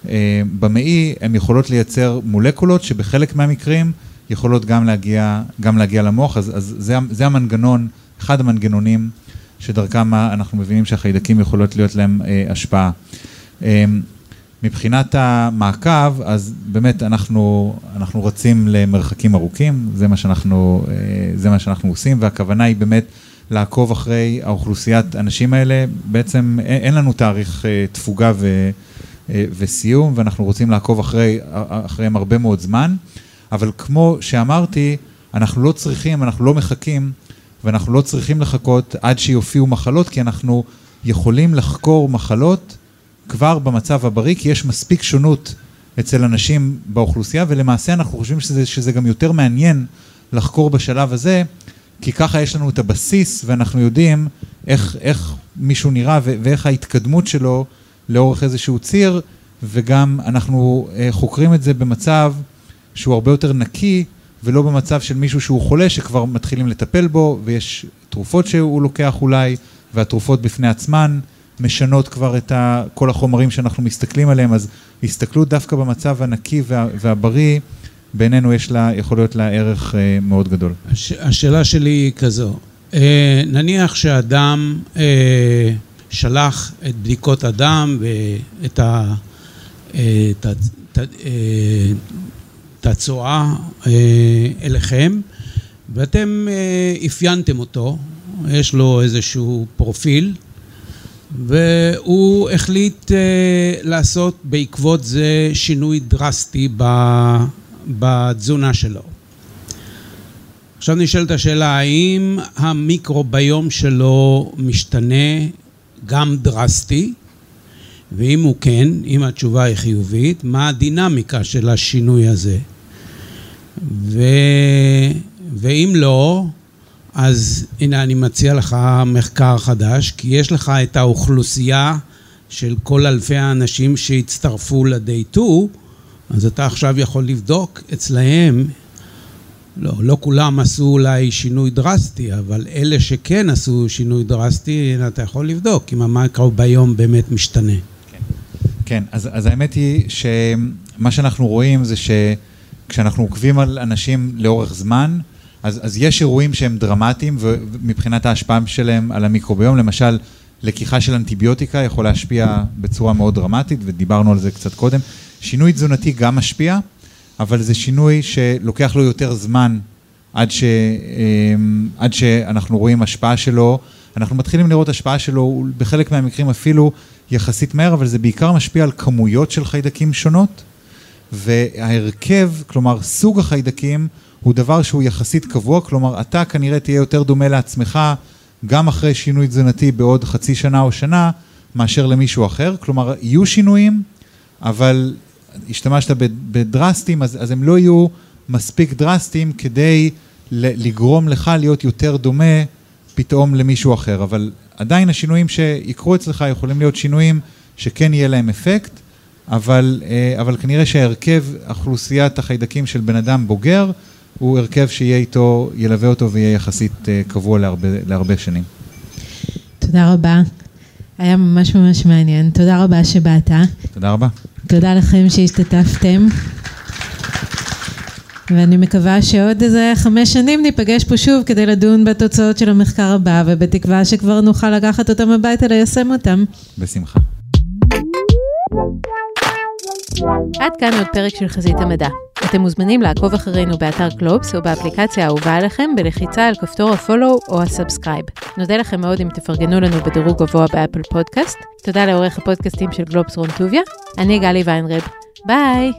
אה, 0.08 0.42
במעי, 0.58 1.14
הם 1.20 1.34
יכולות 1.34 1.70
לייצר 1.70 2.20
מולקולות 2.24 2.82
שבחלק 2.82 3.36
מהמקרים 3.36 3.92
יכולות 4.30 4.64
גם 4.64 4.84
להגיע, 4.84 5.42
גם 5.60 5.78
להגיע 5.78 6.02
למוח, 6.02 6.36
אז, 6.36 6.56
אז 6.56 6.74
זה, 6.78 6.96
זה 7.10 7.26
המנגנון, 7.26 7.88
אחד 8.20 8.40
המנגנונים 8.40 9.10
שדרכם 9.58 10.14
אנחנו 10.14 10.58
מבינים 10.58 10.84
שהחיידקים 10.84 11.40
יכולות 11.40 11.76
להיות 11.76 11.94
להם 11.94 12.22
אה, 12.24 12.44
השפעה. 12.48 12.90
אה, 13.62 13.84
מבחינת 14.62 15.14
המעקב, 15.14 16.22
אז 16.22 16.54
באמת 16.66 17.02
אנחנו, 17.02 17.74
אנחנו 17.96 18.24
רצים 18.24 18.68
למרחקים 18.68 19.34
ארוכים, 19.34 19.88
זה 19.94 20.08
מה, 20.08 20.16
שאנחנו, 20.16 20.84
אה, 20.88 20.94
זה 21.34 21.50
מה 21.50 21.58
שאנחנו 21.58 21.88
עושים, 21.88 22.16
והכוונה 22.20 22.64
היא 22.64 22.76
באמת 22.76 23.04
לעקוב 23.50 23.90
אחרי 23.90 24.40
האוכלוסיית 24.42 25.14
האנשים 25.14 25.54
האלה. 25.54 25.84
בעצם 26.04 26.58
אין 26.64 26.94
לנו 26.94 27.12
תאריך 27.12 27.64
אה, 27.66 27.84
תפוגה 27.92 28.32
ו, 28.36 28.70
אה, 29.30 29.44
וסיום, 29.58 30.12
ואנחנו 30.16 30.44
רוצים 30.44 30.70
לעקוב 30.70 30.98
אחרי, 30.98 31.38
אחריהם 31.68 32.16
הרבה 32.16 32.38
מאוד 32.38 32.60
זמן, 32.60 32.96
אבל 33.52 33.70
כמו 33.78 34.16
שאמרתי, 34.20 34.96
אנחנו 35.34 35.62
לא 35.62 35.72
צריכים, 35.72 36.22
אנחנו 36.22 36.44
לא 36.44 36.54
מחכים, 36.54 37.12
ואנחנו 37.64 37.92
לא 37.92 38.00
צריכים 38.00 38.40
לחכות 38.40 38.96
עד 39.02 39.18
שיופיעו 39.18 39.66
מחלות, 39.66 40.08
כי 40.08 40.20
אנחנו 40.20 40.64
יכולים 41.04 41.54
לחקור 41.54 42.08
מחלות 42.08 42.77
כבר 43.28 43.58
במצב 43.58 44.06
הבריא, 44.06 44.34
כי 44.34 44.48
יש 44.48 44.64
מספיק 44.64 45.02
שונות 45.02 45.54
אצל 46.00 46.24
אנשים 46.24 46.78
באוכלוסייה, 46.86 47.44
ולמעשה 47.48 47.92
אנחנו 47.92 48.18
חושבים 48.18 48.40
שזה, 48.40 48.66
שזה 48.66 48.92
גם 48.92 49.06
יותר 49.06 49.32
מעניין 49.32 49.86
לחקור 50.32 50.70
בשלב 50.70 51.12
הזה, 51.12 51.42
כי 52.00 52.12
ככה 52.12 52.40
יש 52.40 52.56
לנו 52.56 52.70
את 52.70 52.78
הבסיס, 52.78 53.42
ואנחנו 53.46 53.80
יודעים 53.80 54.28
איך, 54.66 54.96
איך 55.00 55.34
מישהו 55.56 55.90
נראה 55.90 56.20
ואיך 56.24 56.66
ההתקדמות 56.66 57.26
שלו 57.26 57.64
לאורך 58.08 58.42
איזשהו 58.42 58.78
ציר, 58.78 59.20
וגם 59.62 60.20
אנחנו 60.26 60.88
אה, 60.96 61.08
חוקרים 61.10 61.54
את 61.54 61.62
זה 61.62 61.74
במצב 61.74 62.34
שהוא 62.94 63.14
הרבה 63.14 63.30
יותר 63.30 63.52
נקי, 63.52 64.04
ולא 64.44 64.62
במצב 64.62 65.00
של 65.00 65.14
מישהו 65.14 65.40
שהוא 65.40 65.60
חולה, 65.60 65.88
שכבר 65.88 66.24
מתחילים 66.24 66.68
לטפל 66.68 67.06
בו, 67.06 67.38
ויש 67.44 67.86
תרופות 68.10 68.46
שהוא 68.46 68.82
לוקח 68.82 69.22
אולי, 69.22 69.56
והתרופות 69.94 70.42
בפני 70.42 70.68
עצמן. 70.68 71.20
משנות 71.60 72.08
כבר 72.08 72.36
את 72.36 72.52
ה, 72.52 72.84
כל 72.94 73.10
החומרים 73.10 73.50
שאנחנו 73.50 73.82
מסתכלים 73.82 74.28
עליהם, 74.28 74.52
אז 74.52 74.68
הסתכלות 75.02 75.48
דווקא 75.48 75.76
במצב 75.76 76.22
הנקי 76.22 76.62
וה, 76.66 76.86
והבריא, 77.00 77.60
בינינו 78.14 78.52
יש 78.52 78.70
לה, 78.70 78.90
יכול 78.94 79.18
להיות 79.18 79.36
לה 79.36 79.48
ערך 79.50 79.94
אה, 79.94 80.18
מאוד 80.22 80.48
גדול. 80.48 80.72
הש, 80.90 81.12
השאלה 81.12 81.64
שלי 81.64 81.90
היא 81.90 82.12
כזו, 82.12 82.56
אה, 82.94 83.42
נניח 83.46 83.94
שאדם 83.94 84.78
אה, 84.96 85.72
שלח 86.10 86.72
את 86.88 86.94
בדיקות 86.94 87.44
הדם 87.44 87.98
ואת 88.00 88.78
ה... 88.78 89.14
אה, 89.94 90.30
את, 90.30 90.46
את, 90.92 90.98
אה, 90.98 91.92
את 92.80 92.86
הצואה 92.86 93.54
אה, 93.86 93.92
אליכם, 94.62 95.20
ואתם 95.94 96.48
אפיינתם 97.06 97.58
אותו, 97.58 97.98
יש 98.48 98.72
לו 98.72 99.02
איזשהו 99.02 99.66
פרופיל, 99.76 100.34
והוא 101.36 102.50
החליט 102.50 103.10
uh, 103.10 103.14
לעשות 103.82 104.36
בעקבות 104.44 105.04
זה 105.04 105.50
שינוי 105.54 106.00
דרסטי 106.00 106.68
בתזונה 107.88 108.74
שלו. 108.74 109.02
עכשיו 110.78 110.96
נשאלת 110.96 111.30
השאלה, 111.30 111.78
האם 111.78 112.38
המיקרוביום 112.56 113.70
שלו 113.70 114.52
משתנה 114.56 115.46
גם 116.06 116.36
דרסטי? 116.36 117.12
ואם 118.12 118.42
הוא 118.42 118.56
כן, 118.60 118.88
אם 119.04 119.22
התשובה 119.22 119.62
היא 119.62 119.76
חיובית, 119.76 120.44
מה 120.44 120.68
הדינמיקה 120.68 121.44
של 121.44 121.68
השינוי 121.68 122.28
הזה? 122.28 122.58
ו... 124.04 124.22
ואם 125.56 125.92
לא, 125.96 126.44
אז 127.18 127.66
הנה 127.80 128.02
אני 128.02 128.14
מציע 128.14 128.54
לך 128.54 128.76
מחקר 129.06 129.58
חדש, 129.58 130.10
כי 130.16 130.28
יש 130.28 130.52
לך 130.52 130.72
את 130.82 130.96
האוכלוסייה 130.96 131.98
של 132.48 132.74
כל 132.82 133.06
אלפי 133.06 133.36
האנשים 133.36 133.96
שהצטרפו 133.96 134.84
ל-day 134.84 135.32
2, 135.32 135.44
אז 136.30 136.46
אתה 136.46 136.66
עכשיו 136.66 137.00
יכול 137.00 137.24
לבדוק 137.24 137.82
אצלהם, 137.92 138.68
לא, 139.76 139.92
לא 140.00 140.16
כולם 140.20 140.60
עשו 140.60 140.84
אולי 140.84 141.30
שינוי 141.30 141.70
דרסטי, 141.70 142.34
אבל 142.34 142.66
אלה 142.74 143.00
שכן 143.00 143.50
עשו 143.50 143.88
שינוי 143.88 144.24
דרסטי, 144.24 144.92
הנה 144.94 145.08
אתה 145.08 145.22
יכול 145.22 145.48
לבדוק 145.48 145.92
אם 145.92 146.02
המיקרוביום 146.02 146.96
באמת 146.96 147.32
משתנה. 147.32 147.72
כן, 148.12 148.18
כן, 148.84 149.04
אז, 149.12 149.28
אז 149.32 149.46
האמת 149.46 149.74
היא 149.74 150.04
שמה 150.08 151.10
שאנחנו 151.10 151.46
רואים 151.46 151.84
זה 151.84 151.94
שכשאנחנו 151.96 153.22
עוקבים 153.22 153.58
על 153.58 153.78
אנשים 153.78 154.32
לאורך 154.36 154.74
זמן, 154.74 155.18
אז, 155.62 155.80
אז 155.82 155.96
יש 155.96 156.20
אירועים 156.20 156.54
שהם 156.54 156.78
דרמטיים 156.78 157.38
מבחינת 157.82 158.26
ההשפעה 158.26 158.60
שלהם 158.66 159.12
על 159.12 159.24
המיקרוביום, 159.24 159.76
למשל, 159.76 160.18
לקיחה 160.62 161.00
של 161.00 161.14
אנטיביוטיקה 161.14 161.78
יכול 161.78 162.04
להשפיע 162.04 162.62
בצורה 162.76 163.12
מאוד 163.12 163.34
דרמטית, 163.34 163.80
ודיברנו 163.84 164.32
על 164.32 164.38
זה 164.38 164.50
קצת 164.50 164.74
קודם. 164.74 165.00
שינוי 165.40 165.72
תזונתי 165.72 166.12
גם 166.12 166.36
משפיע, 166.36 166.78
אבל 167.40 167.62
זה 167.62 167.74
שינוי 167.74 168.22
שלוקח 168.22 168.96
לו 168.96 169.02
יותר 169.02 169.34
זמן 169.34 169.78
עד, 170.32 170.50
ש, 170.50 170.64
אמ, 170.64 171.88
עד 171.98 172.12
שאנחנו 172.12 172.78
רואים 172.78 173.02
השפעה 173.02 173.36
שלו. 173.36 173.78
אנחנו 174.16 174.36
מתחילים 174.36 174.68
לראות 174.68 174.88
השפעה 174.88 175.18
שלו 175.18 175.64
בחלק 175.78 176.12
מהמקרים 176.12 176.48
אפילו 176.48 176.92
יחסית 177.30 177.74
מהר, 177.74 177.94
אבל 177.94 178.06
זה 178.06 178.18
בעיקר 178.18 178.52
משפיע 178.52 178.84
על 178.84 178.92
כמויות 178.96 179.50
של 179.50 179.64
חיידקים 179.64 180.12
שונות, 180.12 180.62
וההרכב, 181.32 182.50
כלומר 182.66 183.02
סוג 183.02 183.38
החיידקים, 183.38 184.08
הוא 184.40 184.54
דבר 184.54 184.82
שהוא 184.82 185.02
יחסית 185.02 185.44
קבוע, 185.44 185.80
כלומר 185.80 186.20
אתה 186.20 186.44
כנראה 186.44 186.80
תהיה 186.80 186.96
יותר 186.96 187.22
דומה 187.22 187.48
לעצמך 187.48 187.98
גם 188.66 188.88
אחרי 188.88 189.14
שינוי 189.14 189.48
תזונתי 189.48 189.92
בעוד 189.92 190.24
חצי 190.24 190.54
שנה 190.54 190.80
או 190.80 190.92
שנה, 190.92 191.30
מאשר 191.74 192.06
למישהו 192.06 192.46
אחר, 192.46 192.74
כלומר 192.80 193.14
יהיו 193.22 193.46
שינויים, 193.46 194.02
אבל 194.62 195.14
השתמשת 195.70 196.16
בדרסטים, 196.50 197.22
אז, 197.22 197.38
אז 197.40 197.50
הם 197.50 197.62
לא 197.62 197.78
יהיו 197.78 198.06
מספיק 198.48 198.92
דרסטיים 198.92 199.52
כדי 199.52 200.10
לגרום 200.52 201.28
לך 201.28 201.50
להיות 201.58 201.84
יותר 201.84 202.16
דומה 202.16 202.64
פתאום 203.14 203.54
למישהו 203.54 203.94
אחר, 203.94 204.22
אבל 204.22 204.50
עדיין 204.76 205.08
השינויים 205.08 205.48
שיקרו 205.48 206.14
אצלך 206.14 206.44
יכולים 206.50 206.78
להיות 206.78 206.96
שינויים 206.96 207.40
שכן 207.76 208.14
יהיה 208.14 208.28
להם 208.28 208.48
אפקט, 208.48 208.90
אבל, 209.48 210.02
אה, 210.06 210.40
אבל 210.40 210.56
כנראה 210.56 210.86
שהרכב 210.86 211.44
אוכלוסיית 211.68 212.38
החיידקים 212.38 212.86
של 212.86 213.00
בן 213.00 213.16
אדם 213.16 213.46
בוגר 213.46 213.90
הוא 214.38 214.58
הרכב 214.58 214.88
שיהיה 214.88 215.16
איתו, 215.16 215.70
ילווה 215.76 216.08
אותו 216.08 216.32
ויהיה 216.32 216.52
יחסית 216.52 217.08
אה, 217.08 217.22
קבוע 217.28 217.58
להרבה, 217.58 217.88
להרבה 218.06 218.36
שנים. 218.36 218.62
תודה 219.78 220.12
רבה. 220.12 220.42
היה 221.18 221.36
ממש 221.36 221.74
ממש 221.74 222.06
מעניין. 222.06 222.50
תודה 222.50 222.84
רבה 222.84 223.04
שבאת. 223.04 223.50
תודה 223.94 224.12
רבה. 224.12 224.28
תודה 224.66 224.94
לכם 224.94 225.28
שהשתתפתם. 225.28 226.26
ואני 228.50 228.76
מקווה 228.76 229.22
שעוד 229.22 229.62
איזה 229.62 229.92
חמש 229.96 230.32
שנים 230.32 230.62
ניפגש 230.62 231.04
פה 231.04 231.16
שוב 231.16 231.42
כדי 231.46 231.66
לדון 231.66 232.04
בתוצאות 232.04 232.58
של 232.58 232.68
המחקר 232.70 233.12
הבא, 233.12 233.42
ובתקווה 233.46 234.04
שכבר 234.04 234.40
נוכל 234.40 234.70
לקחת 234.70 235.10
אותם 235.10 235.30
הביתה 235.30 235.66
ליישם 235.68 236.10
אותם. 236.12 236.44
בשמחה. 236.78 237.20
עד 240.60 240.72
כאן 240.78 240.90
עוד 240.98 241.06
פרק 241.12 241.34
של 241.34 241.48
חזית 241.48 241.80
המדע. 241.80 242.08
אתם 242.50 242.60
מוזמנים 242.60 243.02
לעקוב 243.02 243.34
אחרינו 243.34 243.78
באתר 243.78 244.08
גלובס 244.08 244.54
או 244.54 244.62
באפליקציה 244.62 245.24
האהובה 245.24 245.56
עליכם 245.56 245.90
בלחיצה 245.96 246.48
על 246.48 246.54
כפתור 246.54 246.90
ה 246.90 246.97
follow 246.97 247.38
או 247.48 247.62
ה 247.62 247.68
subscribe. 247.68 248.24
נודה 248.56 248.76
לכם 248.76 249.00
מאוד 249.00 249.20
אם 249.20 249.28
תפרגנו 249.34 249.80
לנו 249.80 249.96
בדירוג 249.96 250.42
גבוה 250.42 250.66
ב 250.72 250.77
Apple 250.77 251.02
Podcast. 251.02 251.58
תודה 251.84 252.04
לעורך 252.04 252.38
הפודקאסטים 252.38 252.92
של 252.92 253.04
גלובס 253.04 253.36
רון 253.36 253.48
טוביה. 253.58 253.82
אני 254.18 254.38
גלי 254.38 254.62
ויינרב. 254.64 255.02
ביי! 255.46 255.92